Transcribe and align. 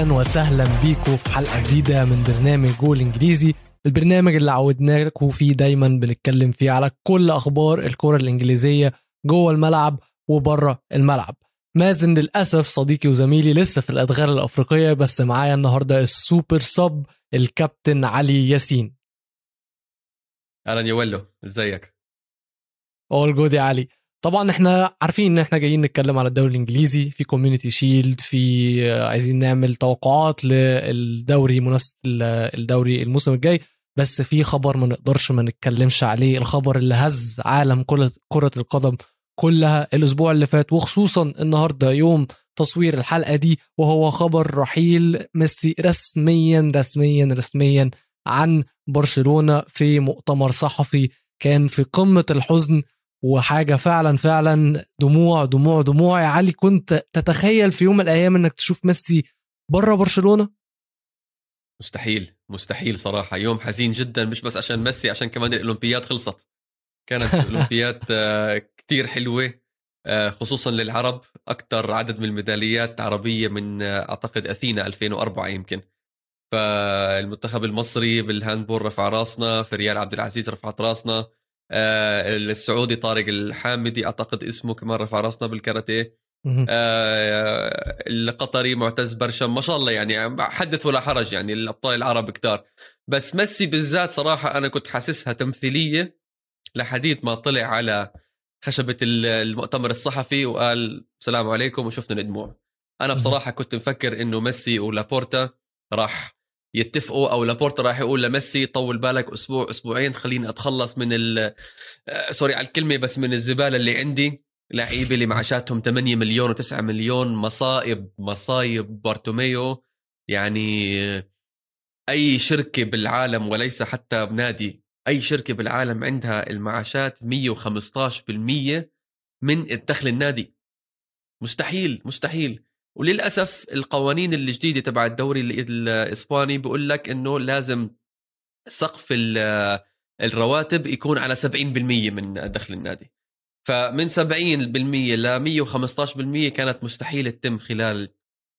أهلا 0.00 0.12
وسهلا 0.12 0.64
بيكم 0.82 1.16
في 1.16 1.32
حلقة 1.32 1.62
جديدة 1.62 2.04
من 2.04 2.24
برنامج 2.28 2.76
جول 2.80 3.00
إنجليزي 3.00 3.54
البرنامج 3.86 4.34
اللي 4.34 4.50
عودناكم 4.50 5.30
فيه 5.30 5.52
دايما 5.52 5.88
بنتكلم 5.88 6.50
فيه 6.50 6.70
على 6.70 6.90
كل 7.02 7.30
أخبار 7.30 7.78
الكرة 7.78 8.16
الإنجليزية 8.16 8.92
جوه 9.26 9.52
الملعب 9.52 10.00
وبره 10.28 10.82
الملعب. 10.92 11.34
مازن 11.76 12.14
للأسف 12.14 12.66
صديقي 12.66 13.08
وزميلي 13.08 13.52
لسه 13.52 13.80
في 13.80 13.90
الأدغال 13.90 14.30
الأفريقية 14.30 14.92
بس 14.92 15.20
معايا 15.20 15.54
النهارده 15.54 16.00
ال 16.00 16.10
super 16.10 16.58
sub 16.58 17.06
الكابتن 17.34 18.04
علي 18.04 18.50
ياسين. 18.50 18.96
أهلا 20.66 20.80
يا 20.80 20.92
ولو 20.92 21.26
إزيك؟ 21.44 21.94
all 23.12 23.34
good 23.34 23.52
يا 23.52 23.60
علي. 23.60 23.88
طبعا 24.22 24.50
إحنا 24.50 24.94
عارفين 25.02 25.32
إن 25.32 25.38
إحنا 25.38 25.58
جايين 25.58 25.80
نتكلم 25.80 26.18
على 26.18 26.28
الدوري 26.28 26.50
الإنجليزي 26.50 27.10
في 27.10 27.24
Community 27.24 27.70
Shield 27.70 28.20
في 28.20 28.92
عايزين 28.92 29.38
نعمل 29.38 29.76
توقعات 29.76 30.44
للدوري 30.44 31.60
منافسه 31.60 31.94
الدوري 32.06 33.02
الموسم 33.02 33.32
الجاي 33.34 33.60
بس 33.98 34.22
في 34.22 34.42
خبر 34.42 34.76
ما 34.76 34.86
نقدرش 34.86 35.30
ما 35.30 35.42
نتكلمش 35.42 36.04
عليه 36.04 36.38
الخبر 36.38 36.76
اللي 36.76 36.94
هز 36.94 37.40
عالم 37.44 37.82
كرة 38.28 38.50
القدم 38.56 38.96
كلها 39.40 39.88
الأسبوع 39.94 40.30
اللي 40.30 40.46
فات 40.46 40.72
وخصوصا 40.72 41.22
النهارده 41.22 41.90
يوم 41.92 42.26
تصوير 42.56 42.98
الحلقة 42.98 43.36
دي 43.36 43.58
وهو 43.78 44.10
خبر 44.10 44.54
رحيل 44.54 45.24
ميسي 45.34 45.74
رسميا 45.80 46.72
رسميا 46.76 47.28
رسميا 47.34 47.90
عن 48.26 48.64
برشلونة 48.88 49.62
في 49.68 50.00
مؤتمر 50.00 50.50
صحفي 50.50 51.08
كان 51.42 51.66
في 51.66 51.82
قمة 51.82 52.24
الحزن 52.30 52.82
وحاجة 53.24 53.74
فعلا 53.76 54.16
فعلا 54.16 54.84
دموع 55.00 55.44
دموع 55.44 55.82
دموع. 55.82 56.22
يا 56.22 56.26
علي 56.26 56.52
كنت 56.52 57.06
تتخيل 57.12 57.72
في 57.72 57.84
يوم 57.84 57.96
من 57.96 58.00
الأيام 58.00 58.36
إنك 58.36 58.52
تشوف 58.52 58.84
ميسي 58.84 59.24
بره 59.72 59.94
برشلونة؟ 59.94 60.48
مستحيل 61.80 62.34
مستحيل 62.48 62.98
صراحة. 62.98 63.36
يوم 63.36 63.60
حزين 63.60 63.92
جدا 63.92 64.24
مش 64.24 64.40
بس 64.40 64.56
عشان 64.56 64.84
ميسي 64.84 65.10
عشان 65.10 65.28
كمان 65.28 65.52
الأولمبياد 65.52 66.04
خلصت. 66.04 66.48
كانت 67.08 67.34
الأولمبياد 67.34 68.00
كتير 68.76 69.06
حلوة 69.06 69.54
خصوصا 70.30 70.70
للعرب. 70.70 71.20
أكثر 71.48 71.92
عدد 71.92 72.18
من 72.18 72.24
الميداليات 72.24 73.00
عربية 73.00 73.48
من 73.48 73.82
أعتقد 73.82 74.46
أثينا 74.46 74.86
2004 74.86 75.48
يمكن. 75.48 75.82
فالمنتخب 76.52 77.64
المصري 77.64 78.22
بالهاندبول 78.22 78.82
رفع 78.82 79.08
راسنا 79.08 79.62
في 79.62 79.76
ريال 79.76 79.98
عبد 79.98 80.12
العزيز 80.12 80.50
رفعت 80.50 80.80
راسنا. 80.80 81.26
السعودي 81.72 82.96
طارق 82.96 83.28
الحامدي 83.28 84.06
أعتقد 84.06 84.44
اسمه 84.44 84.74
كمان 84.74 84.98
رفع 84.98 85.20
راسنا 85.20 85.48
بالكاراتيه 85.48 86.20
القطري 88.06 88.74
معتز 88.74 89.14
برشم 89.14 89.54
ما 89.54 89.60
شاء 89.60 89.76
الله 89.76 89.92
يعني 89.92 90.36
حدث 90.42 90.86
ولا 90.86 91.00
حرج 91.00 91.32
يعني 91.32 91.52
الأبطال 91.52 91.94
العرب 91.94 92.30
كتار. 92.30 92.64
بس 93.08 93.34
ميسي 93.34 93.66
بالذات 93.66 94.10
صراحة 94.10 94.58
أنا 94.58 94.68
كنت 94.68 94.86
حاسسها 94.86 95.32
تمثيلية 95.32 96.20
لحديث 96.74 97.18
ما 97.22 97.34
طلع 97.34 97.62
على 97.62 98.12
خشبة 98.64 98.96
المؤتمر 99.02 99.90
الصحفي 99.90 100.46
وقال 100.46 101.06
السلام 101.20 101.48
عليكم 101.48 101.86
وشفنا 101.86 102.20
الدموع. 102.20 102.60
أنا 103.00 103.14
بصراحة 103.14 103.50
كنت 103.50 103.74
مفكر 103.74 104.22
إنه 104.22 104.40
ميسي 104.40 104.78
ولابورتا 104.78 105.50
راح 105.92 106.39
يتفقوا 106.74 107.32
أو 107.32 107.44
لابورتا 107.44 107.82
راح 107.82 108.00
يقول 108.00 108.22
لميسي 108.22 108.66
طول 108.66 108.98
بالك 108.98 109.32
أسبوع 109.32 109.70
أسبوعين 109.70 110.14
خليني 110.14 110.48
أتخلص 110.48 110.98
من 110.98 111.08
ال 111.12 111.54
سوري 112.30 112.54
على 112.54 112.66
الكلمة 112.66 112.96
بس 112.96 113.18
من 113.18 113.32
الزبالة 113.32 113.76
اللي 113.76 113.98
عندي. 113.98 114.44
لعيبة 114.72 115.14
اللي 115.14 115.26
معاشاتهم 115.26 115.80
8 115.84 116.16
مليون 116.16 116.54
و9 116.54 116.72
مليون 116.72 117.34
مصايب 117.34 118.10
مصايب 118.18 119.02
بارتوميو. 119.02 119.84
يعني 120.28 120.96
أي 122.08 122.38
شركة 122.38 122.84
بالعالم 122.84 123.48
وليس 123.48 123.82
حتى 123.82 124.26
بنادي 124.26 124.84
أي 125.08 125.20
شركة 125.20 125.54
بالعالم 125.54 126.04
عندها 126.04 126.50
المعاشات 126.50 127.18
115% 127.22 128.90
من 129.42 129.70
الدخل 129.70 130.08
النادي. 130.08 130.54
مستحيل 131.42 132.02
مستحيل. 132.04 132.64
وللأسف 132.98 133.66
القوانين 133.72 134.34
الجديدة 134.34 134.80
تبع 134.80 135.06
الدوري 135.06 135.40
الإسباني 135.40 136.58
بيقول 136.58 136.88
لك 136.88 137.08
إنه 137.08 137.38
لازم 137.40 137.90
سقف 138.68 139.14
الرواتب 140.20 140.86
يكون 140.86 141.18
على 141.18 141.36
70% 141.36 141.46
من 142.10 142.52
دخل 142.52 142.74
النادي. 142.74 143.12
فمن 143.68 144.08
70% 144.08 145.14
ل 145.14 145.38
115% 146.48 146.48
كانت 146.48 146.84
مستحيل 146.84 147.32
تتم 147.32 147.58
خلال 147.58 148.14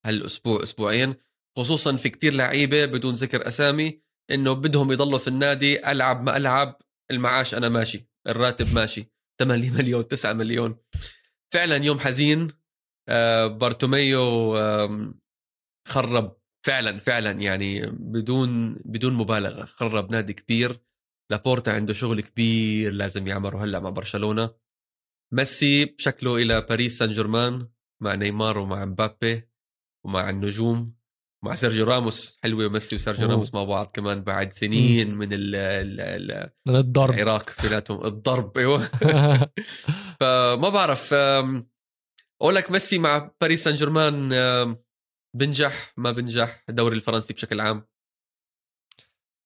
هالأسبوع 0.05 0.63
أسبوعين 0.63 1.15
خصوصا 1.57 1.97
في 1.97 2.09
كتير 2.09 2.33
لعيبة 2.33 2.85
بدون 2.85 3.13
ذكر 3.13 3.47
أسامي 3.47 4.01
إنه 4.31 4.53
بدهم 4.53 4.91
يضلوا 4.91 5.19
في 5.19 5.27
النادي 5.27 5.91
ألعب 5.91 6.23
ما 6.23 6.37
ألعب 6.37 6.81
المعاش 7.11 7.55
أنا 7.55 7.69
ماشي 7.69 8.09
الراتب 8.27 8.75
ماشي 8.75 9.11
8 9.39 9.71
مليون 9.71 10.07
9 10.07 10.33
مليون. 10.33 10.77
فعلا 11.53 11.75
يوم 11.75 11.99
حزين 11.99 12.51
بارتوميو 13.47 14.53
خرب 15.87 16.37
فعلا 16.65 16.99
فعلا 16.99 17.31
يعني 17.31 17.85
بدون 17.91 18.73
بدون 18.85 19.13
مبالغة 19.13 19.65
خرب 19.65 20.11
نادي 20.11 20.33
كبير. 20.33 20.79
لابورتا 21.31 21.71
عنده 21.71 21.93
شغل 21.93 22.21
كبير 22.21 22.93
لازم 22.93 23.27
يعمله 23.27 23.63
هلأ 23.63 23.79
مع 23.79 23.89
برشلونة. 23.89 24.49
ميسي 25.33 25.95
شكله 25.97 26.35
إلى 26.35 26.61
باريس 26.61 26.97
سان 26.97 27.11
جيرمان 27.11 27.67
مع 28.03 28.15
نيمار 28.15 28.57
ومع 28.57 28.85
مبابي 28.85 29.49
ومع 30.05 30.29
النجوم 30.29 30.95
مع 31.45 31.55
سيرجيو 31.55 31.85
راموس. 31.85 32.37
حلوة 32.43 32.69
ميسي 32.69 32.95
وسيرجيو 32.95 33.29
راموس 33.29 33.53
مع 33.53 33.63
بعض 33.63 33.91
كمان 33.93 34.23
بعد 34.23 34.53
سنين 34.53 35.15
من 35.15 35.33
ال 35.33 35.55
ال 35.55 36.49
من 36.67 36.75
الضرب. 36.75 37.13
العراك 37.13 37.61
بيناتهم. 37.63 38.05
الضرب 38.05 38.57
أيوه. 38.57 38.79
فما 40.19 40.69
بعرف 40.69 41.13
أقول 42.41 42.55
لك 42.55 42.71
ميسي 42.71 42.99
مع 42.99 43.31
باريس 43.41 43.63
سان 43.63 43.75
جيرمان 43.75 44.29
بنجح 45.35 45.93
ما 45.97 46.11
بنجح 46.11 46.63
الدوري 46.69 46.95
الفرنسي 46.95 47.33
بشكل 47.33 47.59
عام. 47.61 47.87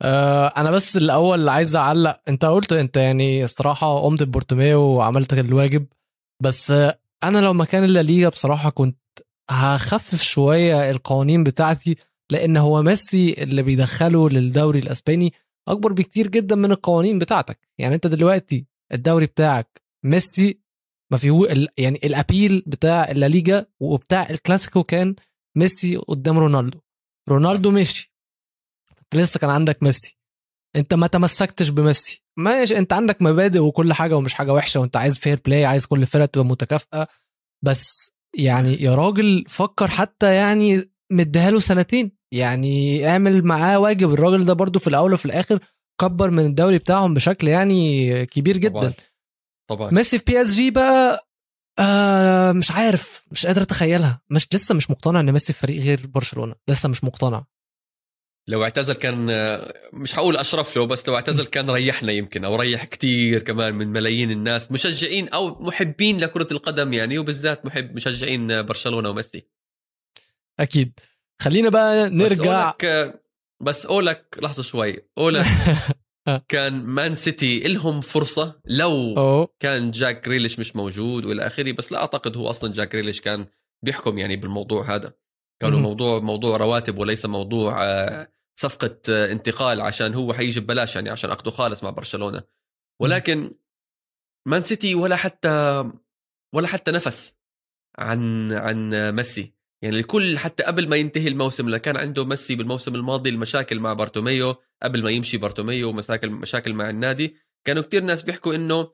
أه 0.02 0.48
أنا 0.48 0.72
بس 0.72 0.98
الأول 0.98 1.50
عايز 1.50 1.76
أعلق 1.76 2.22
أنت 2.28 2.46
قلت 2.46 2.74
أنت 2.74 2.98
يعني 2.98 3.44
الصراحة 3.44 4.00
قمت 4.00 4.24
ببورتوميو 4.24 4.82
وعملت 4.82 5.34
الواجب 5.34 5.86
بس 6.44 6.72
أنا 7.24 7.38
لو 7.38 7.54
مكان 7.54 7.84
الليغا 7.84 8.30
بصراحة 8.30 8.70
كنت 8.70 9.00
هخفف 9.50 10.24
شوية 10.24 10.92
القوانين 10.92 11.44
بتاعتي 11.44 11.96
لأن 12.32 12.58
هو 12.58 12.82
ميسي 12.82 13.34
اللي 13.44 13.64
بيدخله 13.64 14.30
للدوري 14.30 14.80
الأسباني 14.80 15.34
أكبر 15.68 15.94
بكتير 15.94 16.28
جدا 16.28 16.56
من 16.56 16.72
القوانين 16.72 17.20
بتاعتك. 17.20 17.60
يعني 17.78 17.96
أنت 17.96 18.08
دلوقتي 18.08 18.66
الدوري 18.94 19.26
بتاعك 19.26 19.82
ميسي 20.04 20.65
ما 21.12 21.18
فيه 21.18 21.68
يعني 21.78 22.00
ال 22.04 22.12
appeal 22.12 22.64
بتاع 22.68 23.12
الليجا 23.12 23.66
وبتاع 23.80 24.30
الكلاسيكو 24.30 24.84
كان 24.84 25.16
ميسي 25.58 25.98
قدام 25.98 26.40
رونالدو. 26.40 26.80
رونالدو 27.30 27.72
مشي. 27.72 28.14
لسه 29.14 29.40
كان 29.40 29.50
عندك 29.50 29.84
ميسي. 29.84 30.18
انت 30.76 30.94
ما 30.94 31.08
تمسكتش 31.08 31.70
بميسي. 31.70 32.24
ماشي 32.38 32.78
انت 32.78 32.94
عندك 32.94 33.22
مبادئ 33.22 33.60
وكل 33.60 33.94
حاجة 33.94 34.18
ومش 34.18 34.34
حاجة 34.34 34.54
وحشة 34.54 34.80
وانت 34.80 34.98
عايز 34.98 35.18
fair 35.18 35.40
play 35.46 35.66
عايز 35.66 35.86
كل 35.86 36.02
الفرق 36.02 36.26
تبقى 36.26 36.46
متكافئة. 36.46 37.08
بس 37.64 38.12
يعني 38.38 38.82
يا 38.82 38.96
راجل 38.96 39.46
فكر 39.50 39.88
حتى 39.88 40.36
يعني 40.36 40.90
مديها 41.12 41.52
له 41.52 41.60
سنتين. 41.60 42.12
يعني 42.34 43.08
اعمل 43.10 43.46
معاه 43.46 43.80
واجب. 43.80 44.14
الراجل 44.14 44.46
ده 44.46 44.54
برضو 44.54 44.80
في 44.80 44.88
الأول 44.88 45.14
وفي 45.14 45.26
الآخر 45.26 45.60
كبر 46.02 46.30
من 46.32 46.46
الدوري 46.46 46.78
بتاعهم 46.78 47.14
بشكل 47.14 47.48
يعني 47.48 48.26
كبير 48.26 48.58
جدا. 48.58 48.80
طبعا. 48.80 48.94
طبعا. 49.68 49.92
ميسي 49.92 50.18
في 50.18 50.24
PSG 50.28 50.72
بقى 50.72 51.28
آه 51.80 52.52
مش 52.52 52.72
عارف 52.72 53.24
مش 53.32 53.46
قادر 53.46 53.62
أتخيلها. 53.62 54.22
مش 54.30 54.48
لسه 54.54 54.76
مش 54.76 54.92
مقتنع 54.92 55.20
إن 55.20 55.32
ميسي 55.32 55.54
في 55.54 55.60
فريق 55.60 55.82
غير 55.82 56.08
برشلونة. 56.08 56.56
لسه 56.68 56.90
مش 56.90 57.04
مقتنع. 57.04 57.46
لو 58.48 58.64
اعتزل 58.64 58.94
كان 58.94 59.26
مش 59.94 60.16
هقول 60.20 60.38
أشرف 60.38 60.76
له 60.76 60.86
بس 60.86 61.08
لو 61.08 61.16
اعتزل 61.16 61.46
كان 61.46 61.70
ريحنا 61.70 62.12
يمكن 62.12 62.46
أو 62.46 62.56
ريح 62.56 62.86
كتير 62.86 63.44
كمان 63.44 63.76
من 63.76 63.88
ملايين 63.88 64.32
الناس. 64.32 64.72
مشجعين 64.72 65.30
أو 65.30 65.60
محبين 65.62 66.18
لكرة 66.18 66.48
القدم 66.52 66.94
يعني 66.94 67.18
وبالذات 67.18 67.66
محب 67.66 67.96
مشجعين 67.96 68.62
برشلونة 68.64 69.10
وميسي. 69.10 69.48
أكيد. 70.60 71.00
خلينا 71.42 71.70
بقى 71.70 72.10
نرجع. 72.10 72.36
بس 72.72 72.86
أولك, 72.86 73.16
بس 73.62 73.86
أقولك 73.86 74.40
لحظة 74.42 74.64
شوي. 74.64 75.00
اقولك 76.28 76.46
كان 76.48 76.86
مان 76.86 77.16
سيتي 77.16 77.60
لهم 77.60 78.02
فرصة 78.02 78.62
لو 78.66 79.18
أوه. 79.18 79.48
كان 79.60 79.92
جاك 79.92 80.26
جريليش 80.26 80.60
مش 80.60 80.76
موجود 80.76 81.26
وإلى 81.26 81.48
آخره 81.48 81.72
بس 81.72 81.92
لا 81.92 82.02
أعتقد 82.02 82.38
هو 82.38 82.50
أصلا 82.50 82.74
جاك 82.74 82.92
جريليش 82.92 83.22
كان 83.22 83.48
بيحكم 83.84 84.18
يعني 84.18 84.36
بالموضوع 84.36 84.96
هذا. 84.96 85.14
كانوا 85.62 85.80
موضوع 85.80 86.20
موضوع 86.20 86.58
رواتب 86.58 86.98
وليس 86.98 87.26
موضوع 87.26 87.78
صفقة 88.56 89.00
انتقال 89.32 89.82
عشان 89.82 90.14
هو 90.14 90.34
حيجي 90.34 90.60
ببلاش 90.60 90.96
يعني 90.96 91.10
عشان 91.10 91.32
عقده 91.32 91.52
خالص 91.52 91.84
مع 91.84 91.90
برشلونة. 91.90 92.44
ولكن 93.02 93.56
مان 94.48 94.62
سيتي 94.62 94.96
ولا 94.96 95.16
حتى 95.16 95.84
ولا 96.56 96.68
حتى 96.68 96.92
نفس 96.92 97.36
عن 97.98 98.52
عن 98.52 99.12
ميسي. 99.12 99.55
يعني 99.86 99.98
الكل 99.98 100.38
حتى 100.38 100.64
قبل 100.64 100.90
ما 100.90 100.96
ينتهي 100.96 101.28
الموسم 101.28 101.66
اللي 101.66 101.80
كان 101.80 101.98
عنده 101.98 102.26
ميسي 102.26 102.56
بالموسم 102.56 102.96
الماضي 102.96 103.30
المشاكل 103.30 103.80
مع 103.80 103.94
بارتوميو 103.94 104.56
قبل 104.84 105.04
ما 105.04 105.12
يمشي 105.12 105.38
بارتوميو 105.38 105.90
ومشاكل 105.90 106.30
مشاكل 106.30 106.74
مع 106.74 106.90
النادي 106.90 107.36
كانوا 107.66 107.84
كتير 107.84 108.04
ناس 108.04 108.24
بيحكوا 108.24 108.56
إنه 108.56 108.92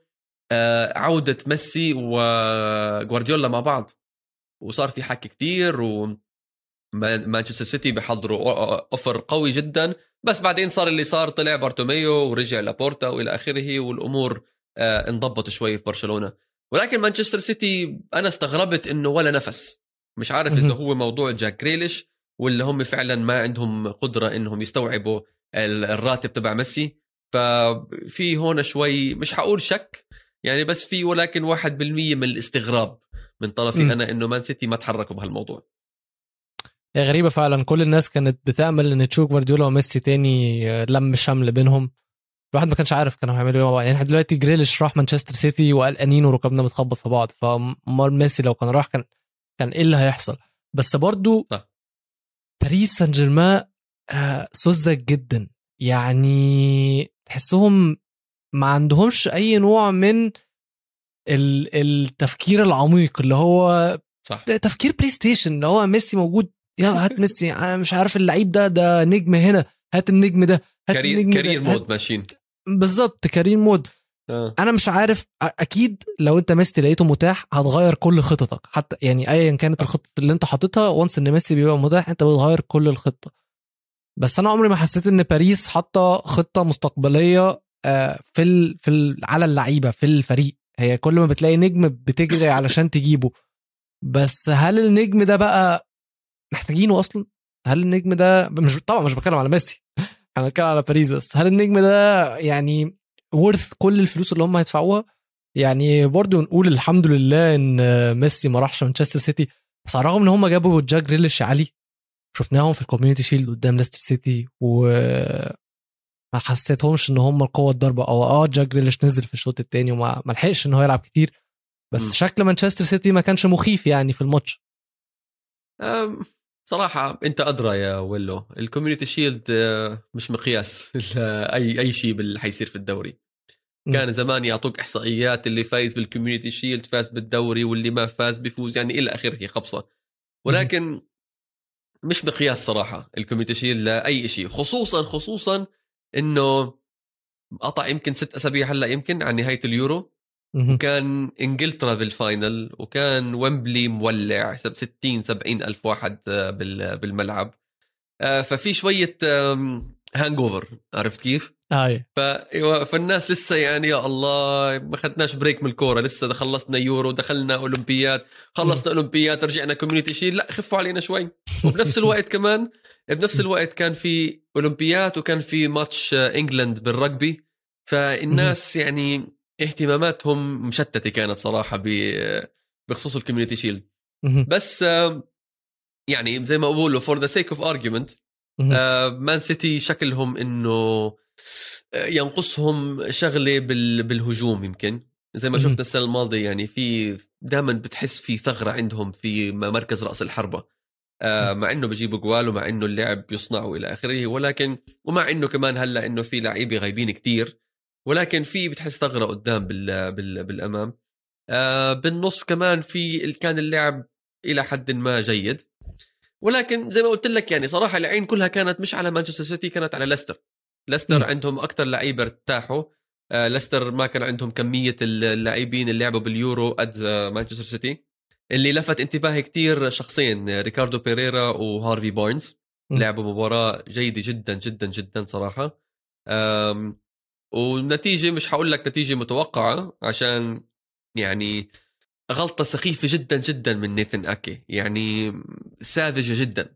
آه، 0.51 0.97
عودة 0.97 1.37
ميسي 1.47 1.93
وغوارديولا 1.93 3.47
مع 3.47 3.59
بعض. 3.59 3.91
وصار 4.63 4.89
في 4.89 5.03
حكي 5.03 5.29
كتير 5.29 5.81
و 5.81 6.17
مانشستر 6.93 7.65
سيتي 7.65 7.91
بيحضروا 7.91 8.91
offer 8.93 9.25
قوي 9.27 9.51
جدا. 9.51 9.95
بس 10.23 10.41
بعدين 10.41 10.69
صار 10.69 10.87
اللي 10.87 11.03
صار 11.03 11.29
طلع 11.29 11.55
بارتوميو 11.55 12.13
ورجع 12.13 12.59
لابورتا 12.59 13.07
وإلى 13.07 13.35
آخره 13.35 13.79
والأمور 13.79 14.41
آه، 14.77 15.09
انضبط 15.09 15.49
شوي 15.49 15.77
في 15.77 15.83
برشلونة. 15.83 16.33
ولكن 16.73 16.99
مانشستر 16.99 17.39
سيتي 17.39 17.99
أنا 18.13 18.27
استغربت 18.27 18.87
إنه 18.87 19.09
ولا 19.09 19.31
نفس. 19.31 19.80
مش 20.19 20.31
عارف 20.31 20.53
إذا 20.53 20.73
هو 20.73 20.95
موضوع 20.95 21.31
جاك 21.31 21.61
جريليش 21.63 22.11
ولا 22.39 22.65
هم 22.65 22.83
فعلا 22.83 23.15
ما 23.15 23.39
عندهم 23.39 23.87
قدرة 23.87 24.35
إنهم 24.35 24.61
يستوعبوا 24.61 25.21
الراتب 25.55 26.33
تبع 26.33 26.53
ميسي. 26.53 27.01
ففي 27.33 28.37
هون 28.37 28.63
شوي 28.63 29.15
مش 29.15 29.33
حقول 29.33 29.61
شك 29.61 30.05
يعني 30.43 30.63
بس 30.63 30.85
في 30.85 31.03
ولكن 31.03 31.55
1% 31.55 31.65
من 31.65 32.23
الاستغراب 32.23 32.99
من 33.41 33.49
طرفي 33.49 33.83
م. 33.83 33.91
أنا 33.91 34.09
إنه 34.09 34.27
مان 34.27 34.41
سيتي 34.41 34.67
ما 34.67 34.75
تحركوا 34.75 35.15
بهالموضوع. 35.15 35.67
هي 36.95 37.03
غريبة 37.03 37.29
فعلا. 37.29 37.63
كل 37.63 37.81
الناس 37.81 38.09
كانت 38.09 38.39
بتأمل 38.45 38.91
إن 38.91 39.09
تشوف 39.09 39.29
جوارديولا 39.29 39.65
وميسي 39.65 39.99
تاني 39.99 40.69
آه، 40.69 40.85
لم 40.89 41.15
شمل 41.15 41.51
بينهم. 41.51 41.91
الواحد 42.53 42.67
ما 42.67 42.75
كانش 42.75 42.93
عارف 42.93 43.15
كانوا 43.15 43.35
هيعملوا 43.35 43.81
إيه 43.81 43.87
يعني 43.87 44.03
دلوقتي 44.03 44.35
جريليش 44.35 44.83
راح 44.83 44.97
مانشستر 44.97 45.33
سيتي 45.33 45.73
وقلقانين 45.73 46.25
وركبنا 46.25 46.63
بتخبط 46.63 46.97
في 46.97 47.09
بعض. 47.09 47.31
فامال 47.31 48.13
ميسي 48.13 48.43
لو 48.43 48.53
كان 48.53 48.69
راح 48.69 48.87
كان 48.87 49.03
كان 49.61 49.69
إيه 49.69 49.81
اللي 49.81 49.97
هيحصل 49.97 50.37
بس 50.75 50.95
برضو 50.95 51.47
صح. 51.51 51.69
باريس 52.63 52.93
سان 52.93 53.11
جيرمان 53.11 53.63
آه 54.09 54.47
سذج 54.51 55.05
جدا 55.05 55.49
يعني 55.81 57.11
تحسهم 57.25 57.97
ما 58.55 58.67
عندهمش 58.67 59.27
أي 59.27 59.57
نوع 59.57 59.91
من 59.91 60.31
التفكير 61.29 62.63
العميق 62.63 63.21
اللي 63.21 63.35
هو 63.35 63.99
صح 64.27 64.43
تفكير 64.45 64.91
PlayStation 64.99 65.53
اللي 65.55 65.67
هو 65.67 65.87
ميسي 65.87 66.17
موجود 66.17 66.51
يلا 66.79 67.05
هات 67.05 67.19
ميسي 67.19 67.53
أنا 67.53 67.77
مش 67.77 67.93
عارف 67.93 68.15
اللعيب 68.15 68.49
ده 68.51 68.67
ده 68.67 69.03
نجم 69.03 69.35
هنا 69.35 69.65
هات 69.93 70.09
النجم 70.09 70.43
ده 70.43 70.53
هات 70.89 70.95
career 70.97 71.19
النجم 71.19 71.33
career 71.33 71.63
ده. 71.63 71.69
mode 71.71 71.89
ماشيين 71.89 72.23
بالظبط 72.67 73.27
career 73.27 73.57
mode 73.57 73.87
آه. 74.31 74.53
أنا 74.59 74.71
مش 74.71 74.89
عارف 74.89 75.25
أكيد 75.41 76.03
لو 76.19 76.39
أنت 76.39 76.51
ميسي 76.51 76.81
لقيته 76.81 77.05
متاح 77.05 77.45
هتغير 77.53 77.93
كل 77.95 78.19
خططك. 78.21 78.67
حتى 78.71 78.95
يعني 79.01 79.31
ايا 79.31 79.55
كانت 79.55 79.81
الخطه 79.81 80.09
اللي 80.19 80.33
أنت 80.33 80.45
حاططها 80.45 80.87
once 80.87 81.17
إن 81.17 81.31
ميسي 81.31 81.55
بيبقى 81.55 81.77
متاح 81.77 82.09
أنت 82.09 82.23
بتغير 82.23 82.61
كل 82.61 82.87
الخطة. 82.87 83.31
بس 84.19 84.39
أنا 84.39 84.49
عمري 84.49 84.69
ما 84.69 84.75
حسيت 84.75 85.07
إن 85.07 85.23
باريس 85.23 85.67
حاطة 85.67 86.17
خطة 86.17 86.63
مستقبلية 86.63 87.61
آه، 87.85 88.19
في 88.33 88.41
ال 88.41 88.77
في 88.77 88.91
ال 88.91 89.19
على 89.23 89.45
اللعيبة 89.45 89.91
في 89.91 90.05
الفريق. 90.05 90.57
هي 90.79 90.97
كل 90.97 91.13
ما 91.13 91.25
بتلاقي 91.25 91.57
نجم 91.57 91.89
بتجري 91.89 92.49
علشان 92.49 92.89
تجيبه. 92.89 93.31
بس 94.03 94.49
هل 94.49 94.79
النجم 94.79 95.23
ده 95.23 95.35
بقى 95.35 95.87
محتاجينه 96.53 96.99
أصلا؟ 96.99 97.25
هل 97.67 97.81
النجم 97.81 98.13
ده 98.13 98.49
مش 98.49 98.79
طبعا 98.79 99.03
مش 99.03 99.13
بتكلم 99.13 99.35
على 99.35 99.49
ميسي. 99.49 99.83
أنا 100.37 100.47
بتكلم 100.47 100.65
على 100.65 100.81
باريس 100.81 101.11
بس. 101.11 101.37
هل 101.37 101.47
النجم 101.47 101.79
ده 101.79 102.37
يعني 102.37 102.97
worth 103.33 103.73
كل 103.77 103.99
الفلوس 103.99 104.33
اللي 104.33 104.43
هم 104.43 104.57
هيدفعوها. 104.57 105.05
يعني 105.57 106.07
برضو 106.07 106.41
نقول 106.41 106.67
الحمد 106.67 107.07
لله 107.07 107.55
إن 107.55 107.77
ميسي 108.19 108.49
ما 108.49 108.59
راحش 108.59 108.83
مانشستر 108.83 109.19
سيتي. 109.19 109.47
بس 109.87 109.95
على 109.95 110.05
الرغم 110.05 110.21
إن 110.21 110.27
هم 110.27 110.47
جابوا 110.47 110.81
جاك 110.81 111.03
جريليش 111.03 111.41
علي 111.41 111.67
شفناهم 112.37 112.73
في 112.73 112.81
ال 112.81 112.85
Community 112.85 113.23
Shield 113.23 113.49
قدام 113.49 113.77
ليستر 113.77 113.99
سيتي 113.99 114.47
و 114.61 114.87
ما 116.33 116.39
حسيتهمش 116.39 117.09
إن 117.09 117.17
هم 117.17 117.43
القوه 117.43 117.71
الضاربه 117.71 118.07
أو 118.07 118.23
آه 118.23 118.47
جاك 118.47 118.67
جريليش 118.67 119.03
نزل 119.03 119.23
في 119.23 119.33
الشوط 119.33 119.59
الثاني 119.59 119.91
وما 119.91 120.21
ما 120.25 120.33
لحقش 120.33 120.67
إن 120.67 120.73
هو 120.73 120.83
يلعب 120.83 120.99
كتير. 120.99 121.41
بس 121.93 122.09
م. 122.09 122.13
شكل 122.13 122.43
مانشستر 122.43 122.85
سيتي 122.85 123.11
ما 123.11 123.21
كانش 123.21 123.45
مخيف 123.45 123.87
يعني 123.87 124.13
في 124.13 124.21
الماتش. 124.21 124.61
صراحة 126.65 127.19
أنت 127.23 127.41
أدرى 127.41 127.77
يا 127.79 127.97
ويلو 127.97 128.47
ال 128.57 128.62
Community 128.62 129.05
Shield 129.05 129.43
آه، 129.49 130.03
مش 130.13 130.31
مقياس 130.31 130.91
أي 131.55 131.79
أي 131.79 131.91
شيء 131.91 132.13
باللي 132.13 132.39
حيصير 132.39 132.67
في 132.67 132.75
الدوري. 132.75 133.17
كان 133.93 134.11
زمان 134.11 134.45
يعطوك 134.45 134.79
إحصائيات 134.79 135.47
اللي 135.47 135.63
فايز 135.63 135.93
بال 135.93 136.04
Community 136.04 136.51
Shield 136.51 136.85
فاز 136.85 137.09
بالدوري 137.09 137.63
واللي 137.63 137.89
ما 137.89 138.05
فاز 138.05 138.37
بيفوز 138.39 138.77
يعني 138.77 138.99
إلى 138.99 139.09
آخره 139.11 139.47
خبصة. 139.47 139.87
ولكن 140.45 141.01
مش 142.03 142.25
مقياس 142.25 142.65
صراحة 142.65 143.09
ال 143.17 143.21
Community 143.21 143.53
Shield 143.53 143.81
لأي 143.81 144.27
شيء 144.27 144.47
خصوصا 144.47 145.03
خصوصا 145.03 145.67
إنه 146.17 146.73
قطع 147.61 147.87
يمكن 147.87 148.13
ست 148.13 148.35
أسابيع 148.35 148.67
هلأ 148.71 148.87
يمكن 148.87 149.23
عن 149.23 149.35
نهاية 149.35 149.59
اليورو. 149.65 150.11
وكان 150.55 151.31
إنجلترا 151.41 151.93
بال 151.93 152.15
final 152.15 152.69
وكان 152.79 153.33
ويمبلي 153.35 153.87
مولع 153.87 154.55
60 154.55 155.23
70 155.23 155.63
ألف 155.63 155.85
واحد 155.85 156.17
آه، 156.27 156.49
بالملعب. 156.95 157.53
آه، 158.21 158.41
ففي 158.41 158.73
شوية 158.73 159.17
hangover 160.15 160.67
عرفت 160.93 161.21
كيف؟ 161.21 161.53
اي 161.71 162.05
أيوة، 162.17 162.83
فالناس 162.83 163.31
لسه 163.31 163.55
يعني 163.55 163.87
يا 163.87 164.05
الله 164.05 164.79
ما 164.79 164.95
اخذناش 164.95 165.35
break 165.35 165.63
من 165.63 165.69
الكورة 165.69 166.01
لسه 166.01 166.33
خلصنا 166.33 166.77
يورو 166.77 167.11
دخلنا 167.11 167.55
اولمبيات 167.55 168.25
خلصنا 168.53 168.93
اولمبيات 168.93 169.43
رجعنا 169.43 169.73
Community 169.73 170.13
Shield 170.13 170.35
لا 170.35 170.51
خفوا 170.51 170.77
علينا 170.77 170.99
شوي. 170.99 171.29
وبنفس 171.65 171.97
الوقت 172.01 172.29
كمان 172.29 172.69
بنفس 173.09 173.39
الوقت 173.39 173.73
كان 173.73 173.93
في 173.93 174.41
اولمبيات 174.55 175.17
وكان 175.17 175.41
في 175.41 175.67
ماتش 175.67 176.13
England 176.13 176.79
بالرجبي. 176.83 177.45
فالناس 177.89 178.75
يعني 178.75 179.33
اهتماماتهم 179.61 180.67
مشتتة 180.67 181.09
كانت 181.09 181.37
صراحة 181.37 181.83
بخصوص 182.89 183.15
ال 183.15 183.19
Community 183.19 183.55
Shield 183.55 183.83
بس 184.47 184.85
يعني 186.09 186.45
زي 186.45 186.57
ما 186.57 186.69
بقولوا 186.71 186.99
for 186.99 187.19
the 187.19 187.25
sake 187.25 187.49
of 187.49 187.61
argument 187.61 188.11
مان 189.19 189.39
سيتي 189.39 189.79
شكلهم 189.79 190.37
إنه 190.37 190.71
آه، 191.93 192.05
ينقصهم 192.05 193.11
شغلة 193.11 193.59
بالهجوم 194.01 194.63
يمكن. 194.63 195.01
زي 195.35 195.49
ما 195.49 195.57
شفنا 195.57 195.81
السنة 195.81 196.03
الماضية 196.03 196.45
يعني 196.45 196.67
في 196.67 197.17
دائما 197.41 197.73
بتحس 197.73 198.21
في 198.21 198.37
ثغرة 198.37 198.71
عندهم 198.71 199.11
في 199.11 199.51
مركز 199.51 200.03
رأس 200.03 200.21
الحربة. 200.21 200.63
آه، 201.21 201.53
مع 201.53 201.71
إنه 201.71 201.87
بجيبوا 201.87 202.19
جوال 202.19 202.49
ومع 202.49 202.67
إنه 202.67 202.85
اللعب 202.85 203.25
يصنعوا 203.31 203.77
إلى 203.77 203.93
آخره 203.93 204.27
ولكن 204.27 204.77
ومع 205.03 205.29
إنه 205.29 205.47
كمان 205.47 205.77
هلأ 205.77 206.05
إنه 206.05 206.21
في 206.21 206.39
لعيبة 206.39 206.77
غايبين 206.77 207.11
كتير. 207.11 207.60
ولكن 208.07 208.43
في 208.43 208.69
بتحس 208.69 208.97
ثغرة 208.97 209.25
قدام 209.25 209.67
بال 209.67 210.11
بال 210.11 210.43
بالأمام. 210.43 210.93
آه 211.49 211.93
بالنص 211.93 212.43
كمان 212.43 212.81
في 212.81 213.33
كان 213.33 213.59
اللعب 213.59 214.05
إلى 214.45 214.63
حد 214.63 214.91
ما 214.91 215.21
جيد. 215.21 215.61
ولكن 216.41 216.91
زي 216.91 217.01
ما 217.01 217.09
قلت 217.09 217.27
لك 217.27 217.51
يعني 217.51 217.67
صراحة 217.67 217.97
العين 217.97 218.25
كلها 218.25 218.47
كانت 218.47 218.81
مش 218.81 218.95
على 218.95 219.11
مانشستر 219.11 219.43
سيتي 219.43 219.69
كانت 219.69 219.95
على 219.95 220.05
ليستر. 220.05 220.41
ليستر 220.89 221.19
م. 221.19 221.23
عندهم 221.23 221.59
أكثر 221.59 221.83
لعيبة 221.83 222.23
ارتاحوا. 222.23 222.83
آه 223.31 223.47
ليستر 223.47 223.91
ما 223.91 224.07
كان 224.07 224.23
عندهم 224.23 224.51
كمية 224.51 224.95
اللاعبين 225.01 225.89
اللي 225.89 226.03
لعبوا 226.03 226.19
باليورو 226.19 226.71
قد 226.71 226.97
مانشستر 227.33 227.63
سيتي 227.63 228.05
اللي 228.51 228.73
لفت 228.73 229.01
انتباهي 229.01 229.41
كتير 229.41 229.89
شخصين 229.89 230.59
ريكاردو 230.59 230.99
بيريرا 230.99 231.47
وهارفي 231.47 232.11
بارنز 232.11 232.57
لعبوا 232.91 233.23
مباراة 233.23 233.83
جيدة 233.87 234.21
جدا 234.25 234.53
جدا 234.53 234.87
جدا 234.87 235.25
صراحة. 235.25 235.81
والنتيجة 237.51 238.31
مش 238.31 238.47
حقول 238.47 238.71
لك 238.71 238.87
نتيجة 238.87 239.15
متوقعة 239.15 239.97
عشان 240.03 240.63
يعني 241.15 241.69
غلطة 242.31 242.63
سخيفة 242.63 243.07
جدا 243.11 243.37
جدا 243.37 243.73
من 243.73 243.95
نيثن 243.95 244.25
أكي 244.25 244.63
يعني 244.69 245.33
ساذجة 245.81 246.41
جدا. 246.41 246.75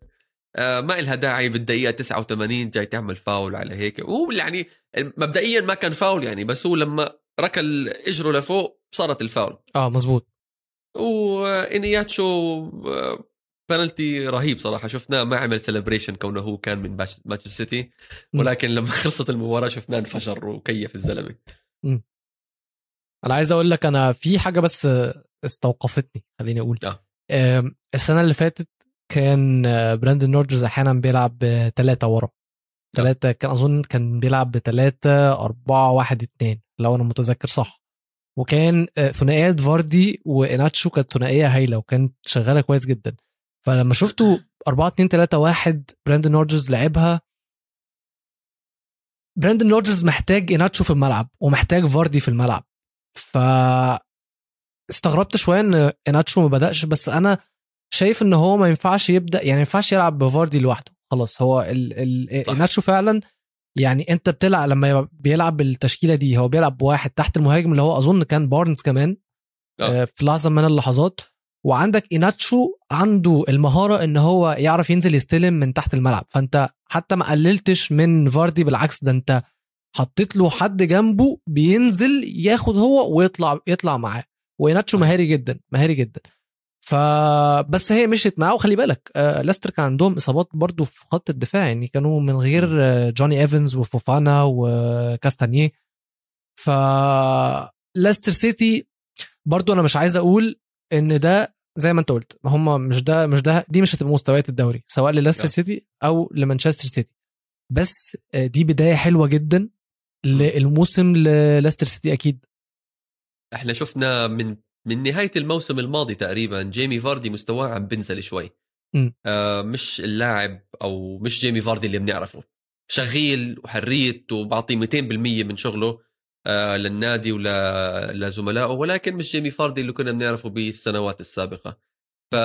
آه 0.55 0.81
ما 0.81 0.99
إلها 0.99 1.15
داعي 1.15 1.49
بالدقيقة 1.49 1.91
89 1.91 2.69
جاي 2.69 2.85
تعمل 2.85 3.15
فاول 3.15 3.55
على 3.55 3.75
هيك. 3.75 4.01
هو 4.01 4.31
يعني 4.31 4.67
مبدئيا 4.97 5.61
ما 5.61 5.73
كان 5.73 5.93
فاول 5.93 6.23
يعني 6.23 6.43
بس 6.43 6.65
هو 6.65 6.75
لما 6.75 7.11
ركل 7.39 7.89
إجره 7.89 8.31
لفوق 8.39 8.81
صارت 8.91 9.21
الفاول. 9.21 9.57
آه 9.75 9.89
مزبوط. 9.89 10.27
وإنياتشو 10.95 12.23
آه، 12.85 13.23
بنالتي 13.69 14.27
رهيب 14.27 14.57
صراحة. 14.57 14.87
شفناه 14.87 15.23
ما 15.23 15.37
عمل 15.37 15.61
celebration 15.61 16.15
كونه 16.15 16.41
هو 16.41 16.57
كان 16.57 16.79
من 16.79 16.97
ماتش 17.25 17.47
سيتي 17.47 17.91
ولكن 18.35 18.67
لما 18.69 18.87
خلصت 19.01 19.29
المباراة 19.29 19.67
شفناه 19.67 19.99
انفجر 19.99 20.45
وكيف 20.45 20.95
الزلمة. 20.95 21.35
أنا 23.25 23.33
عايز 23.33 23.51
أقول 23.51 23.71
لك 23.71 23.85
أنا 23.85 24.13
في 24.13 24.39
حاجة 24.39 24.59
بس 24.59 24.87
استوقفتني 25.45 26.23
خليني 26.39 26.59
أقول. 26.59 26.79
آه. 26.83 27.71
السنة 27.95 28.21
اللي 28.21 28.33
فاتت 28.33 28.69
كان 29.11 29.61
براندن 29.97 30.31
روجرز 30.31 30.63
أحيانا 30.63 30.93
بيلعب 30.93 31.37
بثلاثه 31.37 32.07
ورا. 32.07 32.29
ثلاثة 32.95 33.31
كان 33.31 33.51
أظن 33.51 33.81
كان 33.81 34.19
بيلعب 34.19 34.51
بثلاثة 34.51 35.33
أربعة 35.33 35.91
واحد 35.91 36.23
اتنين 36.23 36.61
لو 36.79 36.95
أنا 36.95 37.03
متذكر 37.03 37.47
صح. 37.47 37.81
وكان 38.37 38.87
ثنائيات 39.11 39.61
فاردي 39.61 40.21
وإناتشو 40.25 40.89
كانت 40.89 41.13
ثنائية 41.13 41.55
هايلة 41.55 41.77
وكانت 41.77 42.15
شغالة 42.25 42.61
كويس 42.61 42.85
جدا. 42.85 43.15
فلما 43.65 43.93
شفتوا 43.93 44.37
4 44.67 44.87
2 44.87 45.09
3 45.09 45.37
1 45.37 45.91
براندن 46.05 46.35
روجرز 46.35 46.71
لعبها 46.71 47.21
براندن 49.39 49.71
روجرز 49.71 50.05
محتاج 50.05 50.53
إناتشو 50.53 50.83
في 50.83 50.89
الملعب 50.89 51.29
ومحتاج 51.39 51.85
فاردي 51.85 52.19
في 52.19 52.27
الملعب 52.27 52.63
ف 53.17 53.37
استغربت 54.89 55.37
شوية 55.37 55.59
إن 55.59 55.91
إناتشو 56.07 56.41
ما 56.41 56.47
بدأش 56.47 56.85
بس 56.85 57.09
أنا 57.09 57.37
شايف 57.93 58.21
إن 58.21 58.33
هو 58.33 58.57
ما 58.57 58.67
ينفعش 58.67 59.09
يبدأ 59.09 59.39
يعني 59.41 59.53
ما 59.53 59.59
ينفعش 59.59 59.91
يلعب 59.91 60.17
بفاردي 60.17 60.59
لوحده 60.59 60.91
خلاص 61.11 61.41
هو 61.41 61.61
ال 61.61 61.93
ال 62.33 62.45
صح. 62.45 62.53
إناتشو 62.53 62.81
فعلا 62.81 63.21
يعني 63.77 64.05
أنت 64.09 64.29
بتلعب 64.29 64.69
لما 64.69 65.07
بيلعب 65.11 65.57
بالتشكيله 65.57 66.15
دي 66.15 66.37
هو 66.37 66.47
بيلعب 66.47 66.77
بواحد 66.77 67.09
تحت 67.09 67.37
المهاجم 67.37 67.71
اللي 67.71 67.81
هو 67.81 67.97
أظن 67.97 68.23
كان 68.23 68.49
بارنز 68.49 68.81
كمان 68.81 69.17
آه. 69.81 70.01
آه، 70.01 70.05
في 70.05 70.25
لحظة 70.25 70.49
من 70.49 70.65
اللحظات 70.65 71.19
وعندك 71.65 72.07
إيناتشو 72.11 72.67
عنده 72.91 73.43
المهارة 73.49 74.03
إن 74.03 74.17
هو 74.17 74.51
يعرف 74.51 74.89
ينزل 74.89 75.15
يستلم 75.15 75.53
من 75.53 75.73
تحت 75.73 75.93
الملعب. 75.93 76.25
فأنت 76.29 76.69
حتى 76.89 77.15
ما 77.15 77.31
قللتش 77.31 77.91
من 77.91 78.29
فاردي 78.29 78.63
بالعكس 78.63 79.03
ده 79.03 79.11
أنت 79.11 79.43
حطيت 79.95 80.35
له 80.35 80.49
حد 80.49 80.83
جنبه 80.83 81.37
بينزل 81.47 82.23
ياخد 82.23 82.77
هو 82.77 83.17
ويطلع 83.17 83.59
يطلع 83.67 83.97
معاه. 83.97 84.23
وإيناتشو 84.61 84.97
مهاري 84.97 85.27
جدا 85.27 85.59
مهاري 85.71 85.93
جدا. 85.93 86.21
فبس 86.85 87.91
هي 87.91 88.07
مشيت 88.07 88.39
معاه. 88.39 88.53
وخلي 88.53 88.75
بالك 88.75 89.11
آه 89.15 89.41
ليستر 89.41 89.69
كان 89.69 89.85
عندهم 89.85 90.15
إصابات 90.15 90.49
برضو 90.53 90.85
في 90.85 91.05
خط 91.11 91.29
الدفاع. 91.29 91.67
يعني 91.67 91.87
كانوا 91.87 92.19
من 92.21 92.35
غير 92.35 92.69
آه 92.71 93.09
جوني 93.09 93.41
إيفنز 93.41 93.75
وفوفانا 93.75 94.43
وكاستانيه 94.47 95.71
ف 96.55 96.69
سيتي 98.29 98.87
برضو 99.45 99.73
أنا 99.73 99.81
مش 99.81 99.95
عايز 99.95 100.15
أقول 100.15 100.59
إن 100.93 101.19
ده 101.19 101.54
زي 101.77 101.93
ما 101.93 101.99
انت 101.99 102.11
قلت 102.11 102.39
هم 102.45 102.81
مش 102.87 103.03
ده 103.03 103.27
مش 103.27 103.41
ده 103.41 103.65
دي 103.69 103.81
مش 103.81 103.95
هتبقى 103.95 104.13
مستويات 104.13 104.49
الدوري 104.49 104.83
سواء 104.87 105.11
لليستر 105.13 105.43
لا. 105.43 105.49
سيتي 105.49 105.85
أو 106.03 106.29
لمانشستر 106.33 106.87
سيتي. 106.87 107.13
بس 107.71 108.17
آه، 108.33 108.45
دي 108.47 108.63
بداية 108.63 108.95
حلوة 108.95 109.27
جدا 109.27 109.69
للموسم 110.25 111.15
لليستر 111.15 111.85
سيتي 111.85 112.13
أكيد. 112.13 112.45
إحنا 113.53 113.73
شفنا 113.73 114.27
من 114.27 114.57
من 114.87 115.03
نهاية 115.03 115.31
الموسم 115.35 115.79
الماضي 115.79 116.15
تقريبا 116.15 116.63
جيمي 116.63 116.99
فاردي 116.99 117.29
مستواه 117.29 117.67
عم 117.67 117.87
بنزل 117.87 118.23
شوي. 118.23 118.51
آه 119.25 119.61
مش 119.61 120.01
اللاعب 120.01 120.61
أو 120.81 121.17
مش 121.19 121.41
جيمي 121.41 121.61
فاردي 121.61 121.87
اللي 121.87 121.99
بنعرفه. 121.99 122.43
شغيل 122.91 123.59
وحريت 123.63 124.31
وبعطي 124.31 124.75
200% 124.75 125.43
من 125.43 125.55
شغله. 125.57 125.99
آه 126.47 126.77
للنادي 126.77 127.31
ولزملائه 127.31 128.71
ولكن 128.71 129.15
مش 129.15 129.31
جيمي 129.31 129.51
فاردي 129.51 129.81
اللي 129.81 129.93
كنا 129.93 130.11
بنعرفه 130.11 130.49
بالسنوات 130.49 131.19
السابقة. 131.19 131.79
ف 132.33 132.35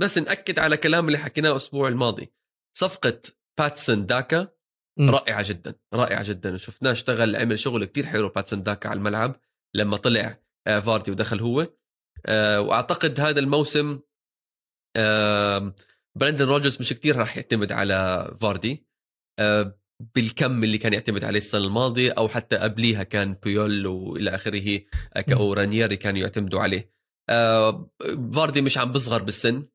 بس 0.00 0.18
نأكد 0.18 0.58
على 0.58 0.76
كلام 0.76 1.06
اللي 1.06 1.18
حكيناه 1.18 1.50
الأسبوع 1.50 1.88
الماضي. 1.88 2.32
صفقة 2.78 3.22
باتسون 3.58 4.06
داكا. 4.06 4.48
رائعة 5.00 5.48
جدا 5.48 5.74
رائعة 5.94 6.22
جدا. 6.28 6.56
شفناه 6.56 6.92
اشتغل 6.92 7.36
عمل 7.36 7.58
شغل 7.58 7.84
كتير 7.84 8.06
حلو 8.06 8.28
باتسون 8.28 8.62
داكا 8.62 8.88
على 8.88 8.96
الملعب 8.98 9.40
لما 9.74 9.96
طلع 9.96 10.38
آه، 10.66 10.80
فاردي 10.80 11.10
ودخل 11.10 11.40
هو. 11.40 11.68
آه، 12.26 12.60
وأعتقد 12.60 13.20
هذا 13.20 13.40
الموسم 13.40 14.00
براندن 16.18 16.46
روجرز 16.46 16.80
مش 16.80 16.92
كتير 16.92 17.16
راح 17.16 17.36
يعتمد 17.36 17.72
على 17.72 18.28
فاردي. 18.40 18.86
بالكم 20.14 20.64
اللي 20.64 20.78
كان 20.78 20.92
يعتمد 20.92 21.24
عليه 21.24 21.38
السنة 21.38 21.64
الماضية 21.66 22.12
أو 22.12 22.28
حتى 22.28 22.56
قبليها 22.56 23.02
كان 23.02 23.34
بيول 23.42 23.86
وإلى 23.86 24.34
آخره 24.34 24.80
آه، 25.14 25.20
ك- 25.20 25.32
أو 25.32 25.52
رانييري 25.52 25.96
كانوا 25.96 26.20
يعتمدوا 26.20 26.60
عليه. 26.60 26.92
آه، 27.28 27.90
فاردي 28.34 28.62
مش 28.62 28.78
عم 28.78 28.92
بصغر 28.92 29.22
بالسن 29.22 29.68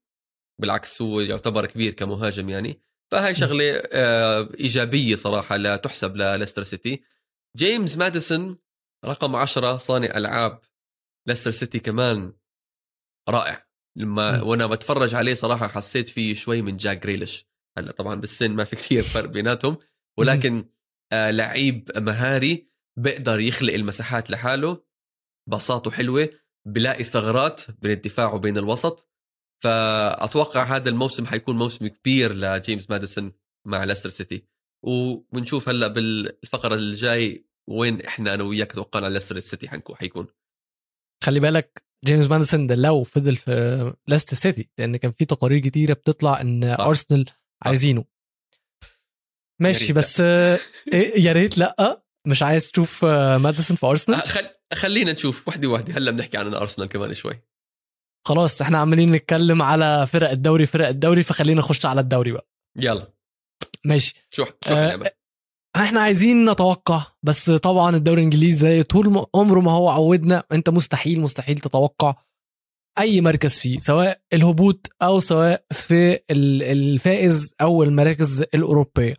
بالعكس 0.61 1.01
هو 1.01 1.19
يعتبر 1.21 1.65
كبير 1.65 1.93
كمهاجم 1.93 2.49
يعني. 2.49 2.81
فهاي 3.11 3.35
شغلة 3.35 3.63
آه، 3.91 4.49
إيجابية 4.59 5.15
صراحة 5.15 5.57
لا 5.57 5.75
تحسب 5.75 6.15
لليستر 6.15 6.63
سيتي. 6.63 7.03
جيمس 7.57 7.97
ماديسون 7.97 8.57
رقم 9.05 9.35
10 9.35 9.77
صانع 9.77 10.17
ألعاب 10.17 10.59
ليستر 11.27 11.51
سيتي 11.51 11.79
كمان 11.79 12.33
رائع. 13.29 13.67
لما. 13.97 14.41
وأنا 14.41 14.67
بتفرج 14.67 15.15
عليه 15.15 15.33
صراحة 15.33 15.67
حسيت 15.67 16.07
فيه 16.09 16.33
شوي 16.33 16.61
من 16.61 16.77
جاك 16.77 17.03
جريليش. 17.03 17.47
هلأ 17.77 17.91
طبعا 17.91 18.15
بالسن 18.15 18.51
ما 18.51 18.63
في 18.63 18.75
كثير 18.75 19.01
فرق 19.01 19.25
بيناتهم. 19.29 19.77
ولكن 20.19 20.69
آه 21.11 21.31
لعيب 21.31 21.91
مهاري 21.97 22.71
بيقدر 22.99 23.39
يخلق 23.39 23.73
المساحات 23.73 24.31
لحاله 24.31 24.83
بساطته 25.49 25.91
حلوة 25.91 26.29
بلاقي 26.67 27.03
ثغرات 27.03 27.61
بين 27.81 27.91
الدفاع 27.91 28.33
وبين 28.33 28.57
الوسط. 28.57 29.07
فأتوقع 29.63 30.63
هذا 30.63 30.89
الموسم 30.89 31.25
حيكون 31.25 31.57
موسم 31.57 31.87
كبير 31.87 32.33
لجيمس 32.33 32.89
ماديسون 32.89 33.33
مع 33.67 33.83
ليستر 33.83 34.09
سيتي. 34.09 34.47
وبنشوف 34.85 35.69
هلأ 35.69 35.87
بالفقرة 35.87 36.75
الجاي 36.75 37.47
وين 37.69 38.01
إحنا 38.01 38.33
أنا 38.33 38.43
وياك 38.43 38.71
توقعنا 38.71 39.07
ليستر 39.07 39.39
سيتي 39.39 39.69
حنكون 39.69 39.95
حيكون. 39.95 40.27
خلي 41.23 41.39
بالك 41.39 41.83
جيمس 42.05 42.27
ماديسون 42.27 42.67
ده 42.67 42.75
لو 42.75 43.03
فضل 43.03 43.35
في 43.35 43.93
ليستر 44.07 44.35
سيتي 44.35 44.69
لأن 44.77 44.97
كان 44.97 45.11
في 45.11 45.25
تقارير 45.25 45.59
كتيرة 45.59 45.93
بتطلع 45.93 46.41
إن. 46.41 46.63
أرسنال 46.63 47.25
عايزينه. 47.61 48.05
ماشي 49.61 49.93
بس 49.93 50.21
آه، 50.21 50.59
إيه، 50.93 51.21
يا 51.25 51.31
ريت 51.33 51.57
لا. 51.57 52.03
مش 52.27 52.43
عايز 52.43 52.71
تشوف 52.71 53.05
آه، 53.05 53.37
ماديسون 53.37 53.77
في 53.77 53.85
أرسنال؟ 53.85 54.19
خل... 54.21 54.45
خلينا 54.73 55.11
نشوف 55.11 55.47
وحده 55.47 55.67
وحده 55.67 55.93
هلا 55.93 56.11
بنحكي 56.11 56.37
عن 56.37 56.53
أرسنال 56.53 56.87
كمان 56.87 57.13
شوي. 57.13 57.41
خلاص 58.27 58.61
إحنا 58.61 58.77
عمالين 58.77 59.11
نتكلم 59.11 59.61
على 59.61 60.07
فرق 60.07 60.29
الدوري 60.29 60.65
فرق 60.65 60.87
الدوري 60.87 61.23
فخلينا 61.23 61.59
نخش 61.59 61.85
على 61.85 62.01
الدوري 62.01 62.31
بقى. 62.31 62.47
يلا. 62.77 63.13
ماشي. 63.85 64.15
شو 64.29 64.45
شو 64.45 64.73
آه، 64.73 65.11
إحنا 65.75 65.99
عايزين 65.99 66.49
نتوقع 66.49 67.05
بس 67.23 67.49
طبعا 67.51 67.95
الدوري 67.95 68.19
الإنجليزي 68.19 68.57
زي 68.57 68.83
طول 68.83 69.25
عمره 69.35 69.59
ما 69.59 69.71
هو 69.71 69.89
عودنا 69.89 70.43
أنت 70.51 70.69
مستحيل 70.69 71.21
مستحيل 71.21 71.57
تتوقع 71.57 72.15
أي 72.99 73.21
مركز 73.21 73.57
فيه 73.57 73.79
سواء 73.79 74.21
الهبوط 74.33 74.87
أو 75.01 75.19
سواء 75.19 75.65
في 75.71 76.13
ال- 76.31 76.63
الفائز 76.63 77.55
أو 77.61 77.83
المراكز 77.83 78.41
الأوروبية. 78.41 79.13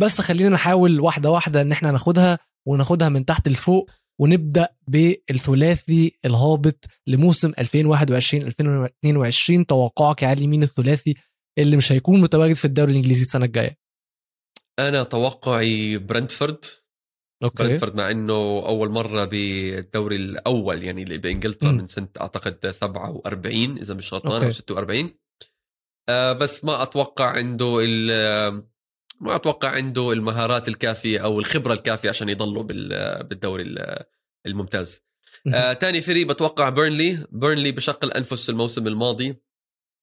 بس 0.00 0.20
خلينا 0.20 0.48
نحاول 0.48 1.00
واحدة 1.00 1.30
واحدة 1.30 1.62
إن 1.62 1.72
إحنا 1.72 1.90
ناخدها 1.90 2.38
وناخدها 2.66 3.08
من 3.08 3.24
تحت 3.24 3.48
لفوق 3.48 3.90
ونبدأ 4.20 4.68
بالثلاثي 4.88 6.18
الهابط 6.24 6.84
لموسم 7.06 7.52
2021 7.58 8.42
2022 8.42 9.66
توقعك 9.66 10.22
يا 10.22 10.28
علي 10.28 10.46
مين 10.46 10.62
الثلاثي 10.62 11.14
اللي 11.58 11.76
مش 11.76 11.92
هيكون 11.92 12.20
متواجد 12.20 12.54
في 12.54 12.64
الدوري 12.64 12.90
الإنجليزي 12.90 13.22
السنة 13.22 13.44
الجاية؟ 13.44 13.78
أنا 14.78 15.02
توقعي 15.02 15.98
برنتفورد. 15.98 16.64
أوكي. 17.42 17.62
برنتفورد 17.62 17.94
مع 17.94 18.10
إنه 18.10 18.34
أول 18.66 18.90
مرة 18.90 19.24
بالدوري 19.24 20.16
الأول 20.16 20.82
يعني 20.84 21.02
اللي 21.02 21.18
بإنجلترا. 21.18 21.72
من 21.72 21.86
سنة 21.86 22.08
أعتقد 22.20 22.70
47 22.70 23.78
إذا 23.78 23.94
مش 23.94 24.14
غلطان 24.14 24.32
أو 24.32 24.38
أوكي. 24.38 24.52
46 24.52 25.14
آه 26.08 26.32
بس 26.32 26.64
ما 26.64 26.82
أتوقع 26.82 27.30
عنده 27.30 27.80
ما 29.20 29.36
أتوقع 29.36 29.68
عنده 29.68 30.12
المهارات 30.12 30.68
الكافية 30.68 31.18
أو 31.18 31.38
الخبرة 31.40 31.72
الكافية 31.74 32.08
عشان 32.08 32.28
يضلوا 32.28 32.62
بال- 32.62 33.24
بالدوري 33.24 33.62
ال- 33.62 34.04
الممتاز. 34.46 35.02
مهم. 35.46 35.54
آه، 35.54 35.72
فريق 36.00 36.26
بتوقع 36.26 36.68
بيرنلي. 36.68 37.26
بيرنلي 37.32 37.72
بشق 37.72 38.04
الأنفس 38.04 38.50
الموسم 38.50 38.86
الماضي. 38.86 39.36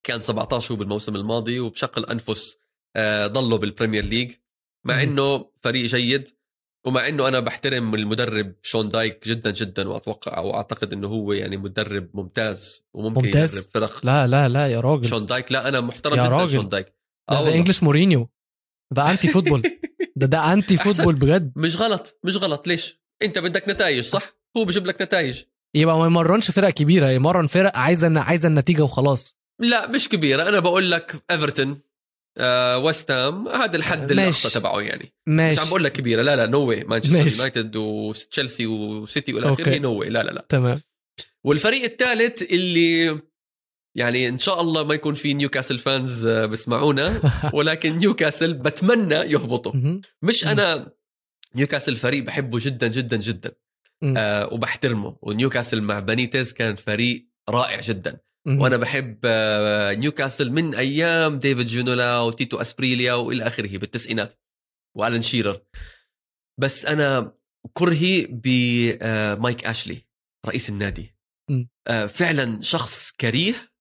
كان 0.04 0.22
17 0.22 0.72
هو 0.72 0.78
بالموسم 0.78 1.16
الماضي 1.16 1.60
وبشق 1.60 1.98
الأنفس 1.98 2.58
آه، 2.96 3.28
ضلوا 3.28 3.58
بال 3.58 3.69
Premier 3.69 4.06
League 4.06 4.32
مع. 4.84 5.04
إنه 5.04 5.52
فريق 5.62 5.86
جيد 5.86 6.30
ومع 6.86 7.08
إنه 7.08 7.28
أنا 7.28 7.40
بحترم 7.40 7.96
المدرب 7.96 8.54
شون 8.64 8.90
دايك 8.90 9.28
جدا 9.28 9.52
جدا 9.52 9.90
وأتوقع 9.90 10.38
أو 10.38 10.54
أعتقد 10.56 10.94
إنه 10.94 11.08
هو 11.08 11.34
يعني 11.34 11.58
مدرب 11.58 12.10
ممتاز 12.14 12.84
وممكن 12.94 13.26
ممتاز؟ 13.26 13.58
يدرب 13.58 13.74
فرق 13.74 14.06
لا 14.06 14.28
لا 14.28 14.50
لا 14.50 14.68
يا 14.68 14.80
راجل. 14.80 15.06
شون 15.10 15.26
دايك. 15.26 15.52
لا 15.52 15.68
أنا 15.68 15.82
محترم 15.82 16.18
يا 16.18 16.24
جدا 16.24 16.30
راجل. 16.30 16.52
شون 16.58 16.70
دايك. 16.70 16.94
ده 17.32 17.56
English 17.56 17.84
مورينيو. 17.84 18.30
ده 18.92 19.12
anti 19.12 19.28
football 19.28 19.80
ده 20.16 20.28
ده 20.28 20.54
anti. 20.54 20.78
football 20.78 21.16
بجد. 21.16 21.52
مش 21.56 21.78
غلط 21.78 22.20
مش 22.24 22.38
غلط. 22.38 22.68
ليش؟ 22.68 23.02
انت 23.22 23.40
بدك 23.40 23.70
نتائج 23.70 24.04
صح؟ 24.04 24.36
هو 24.58 24.66
بجيب 24.66 24.86
لك 24.86 25.02
نتائج. 25.02 25.44
يبقى 25.76 26.00
ما 26.00 26.06
يمرنش 26.06 26.52
فرق 26.52 26.70
كبيرة 26.70 27.10
يمرن 27.10 27.48
فرق 27.48 27.78
عايزة 27.78 28.20
عايزة 28.20 28.48
النتيجة 28.48 28.82
وخلاص. 28.82 29.38
لا 29.60 29.88
مش 29.88 30.10
كبيرة. 30.10 30.50
أنا 30.50 30.60
بقول 30.60 30.92
لك 30.92 31.24
ايفرتون 31.32 31.82
آه 32.38 32.78
ويست 32.78 33.12
هام 33.12 33.48
هذا 33.48 33.78
الحد. 33.78 34.12
الاقصى 34.12 34.60
تبعه 34.60 34.82
يعني. 34.82 35.04
مش 35.04 35.12
ماشي. 35.36 35.62
عم 35.62 35.68
بقول 35.68 35.84
لك 35.84 35.92
كبيرة. 35.92 36.22
لا 36.22 36.36
لا 36.36 36.46
no 36.46 36.60
way 36.60 36.84
مانشستر. 36.84 37.18
يونايتد 37.18 37.76
وتشيلسي 37.76 38.68
وسيتي 38.68 39.34
والى. 39.34 39.54
اخره 39.54 39.78
no 39.78 39.94
way 39.94 40.10
لا 40.10 40.24
لا 40.24 40.32
لا. 40.32 40.46
تمام. 40.50 40.82
والفريق 41.44 41.84
الثالث 41.84 42.44
اللي 42.44 43.20
يعني 43.98 44.28
إن 44.30 44.40
شاء 44.40 44.62
الله 44.62 44.84
ما 44.84 44.94
يكون 44.94 45.16
في 45.16 45.34
نيوكاسل 45.34 45.80
fans 45.80 46.26
آه، 46.28 46.46
بسمعونا 46.46 47.22
ولكن 47.54 47.98
نيوكاسل 47.98 48.54
بتمنى 48.54 49.16
يهبطوا. 49.16 50.02
مش. 50.22 50.48
أنا 50.48 50.92
نيوكاسل 51.56 51.96
فريق 51.96 52.24
بحبه 52.24 52.60
جدا 52.62 52.88
جدا 52.88 53.18
جدا. 53.18 53.52
آه 54.18 54.54
وبحترمه 54.54 55.18
ونيوكاسل 55.22 55.82
مع 55.82 56.00
بينيتيز 56.00 56.54
كان 56.54 56.76
فريق 56.76 57.28
رائع 57.50 57.82
جدا. 57.82 58.20
وأنا 58.48 58.78
بحب 58.78 59.20
آه، 59.26 59.94
نيوكاسل 59.94 60.52
من 60.52 60.76
أيام 60.76 61.40
ديفيد 61.40 61.66
جينولا 61.66 62.20
وتيتو 62.20 62.62
أسبريليا 62.62 63.14
وإلى 63.14 63.48
آخره 63.48 63.78
بالتسعينات 63.78 64.34
وألن 64.98 65.22
شيرر 65.22 65.62
بس 66.60 66.86
أنا 66.86 67.34
كرهي 67.74 68.28
بمايك 68.30 69.66
أشلي 69.66 70.02
رئيس 70.46 70.70
النادي. 70.70 71.16
آه، 71.88 72.06
فعلا 72.06 72.62
شخص 72.62 73.12
كريه 73.12 73.77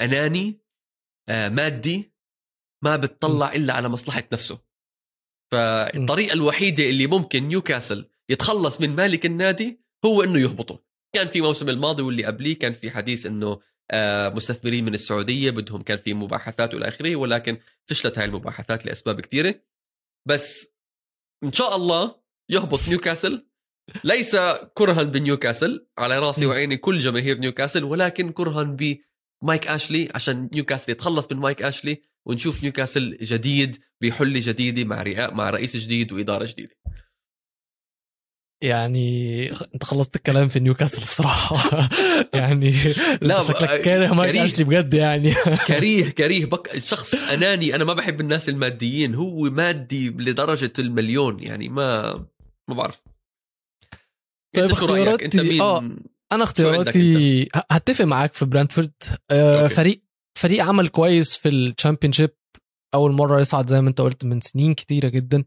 أناني 0.00 0.60
آه، 1.28 1.48
مادي 1.48 2.12
ما 2.84 2.96
بتطلع 2.96 3.52
إلا 3.52 3.74
على 3.74 3.88
مصلحة 3.88 4.22
نفسه. 4.32 4.58
فالطريقة 5.52 6.34
الوحيدة 6.34 6.84
اللي 6.84 7.06
ممكن 7.06 7.48
نيوكاسل 7.48 8.10
يتخلص 8.30 8.80
من 8.80 8.96
مالك 8.96 9.26
النادي 9.26 9.80
هو 10.04 10.22
إنه 10.22 10.38
يهبطه. 10.38 10.84
كان 11.14 11.26
في 11.26 11.40
موسم 11.40 11.68
الماضي 11.68 12.02
واللي 12.02 12.24
قبليه 12.24 12.58
كان 12.58 12.74
في 12.74 12.90
حديث 12.90 13.26
إنه 13.26 13.60
آه، 13.90 14.28
مستثمرين 14.28 14.84
من 14.84 14.94
السعودية 14.94 15.50
بدهم 15.50 15.82
كان 15.82 15.98
في 15.98 16.14
مباحثات 16.14 16.74
والى 16.74 16.88
آخره 16.88 17.16
ولكن 17.16 17.60
فشلت 17.86 18.18
هاي 18.18 18.24
المباحثات 18.24 18.86
لأسباب 18.86 19.20
كثيرة. 19.20 19.54
بس 20.28 20.74
إن 21.44 21.52
شاء 21.52 21.76
الله 21.76 22.20
يهبط 22.50 22.88
نيوكاسل 22.88 23.48
ليس 24.04 24.36
كرها 24.74 25.02
بنيوكاسل 25.02 25.86
على 25.98 26.18
رأسي. 26.18 26.46
وعيني 26.46 26.76
كل 26.76 26.98
جماهير 26.98 27.38
نيوكاسل 27.38 27.84
ولكن 27.84 28.32
كرها 28.32 28.62
بمايك 28.62 29.66
أشلي 29.68 30.08
عشان 30.14 30.48
نيوكاسل 30.54 30.92
يتخلص 30.92 31.32
من 31.32 31.38
مايك 31.38 31.62
أشلي 31.62 32.02
ونشوف 32.26 32.62
نيوكاسل 32.62 33.18
جديد 33.22 33.76
بحله 34.02 34.40
جديده 34.44 34.84
مع 34.84 35.04
مع 35.32 35.50
رئيس 35.50 35.76
جديد 35.76 36.12
وإدارة 36.12 36.44
جديدة. 36.44 36.74
يعني 38.62 39.50
أنت 39.74 39.84
خلصت 39.84 40.16
الكلام 40.16 40.48
في 40.48 40.60
نيوكاسل 40.60 41.02
الصراحه 41.02 41.88
يعني 42.34 42.74
لا، 43.22 43.40
شكلك 43.42 43.80
كاره 43.80 44.14
مايك. 44.14 44.36
أشلي 44.36 44.64
بجد 44.64 44.94
يعني. 44.94 45.34
كريه 45.68 46.10
كريه. 46.10 46.46
بك 46.46 46.78
شخص 46.78 47.14
أناني. 47.14 47.74
أنا 47.74 47.84
ما 47.84 47.94
بحب 47.94 48.20
الناس 48.20 48.48
الماديين. 48.48 49.14
هو 49.14 49.40
مادي 49.50 50.08
لدرجة 50.10 50.72
المليون. 50.78 51.42
يعني 51.42 51.68
ما 51.68 52.12
ما 52.68 52.74
بعرف. 52.74 53.02
طيب 54.56 54.70
رأيك؟ 54.90 55.22
انت 55.22 55.34
اختياراتي- 55.36 55.50
مين؟ 55.50 55.60
آه. 55.60 55.78
أنا 56.32 56.44
اختياراتي 56.44 57.48
هتفق 57.70 58.04
معاك 58.04 58.34
في 58.34 58.44
برنتفورد. 58.44 58.92
آه 59.30 59.62
okay. 59.62 59.74
فريق 59.74 60.00
فريق 60.38 60.64
عمل 60.64 60.88
كويس 60.88 61.36
في 61.36 61.48
ال 61.48 61.54
Championship 61.54 62.30
أول 62.94 63.12
مرة 63.12 63.40
يصعد 63.40 63.70
زي 63.70 63.80
ما 63.80 63.88
أنت 63.88 64.00
قلت 64.00 64.24
من 64.24 64.40
سنين 64.40 64.74
كتيرة 64.74 65.08
جدا. 65.08 65.44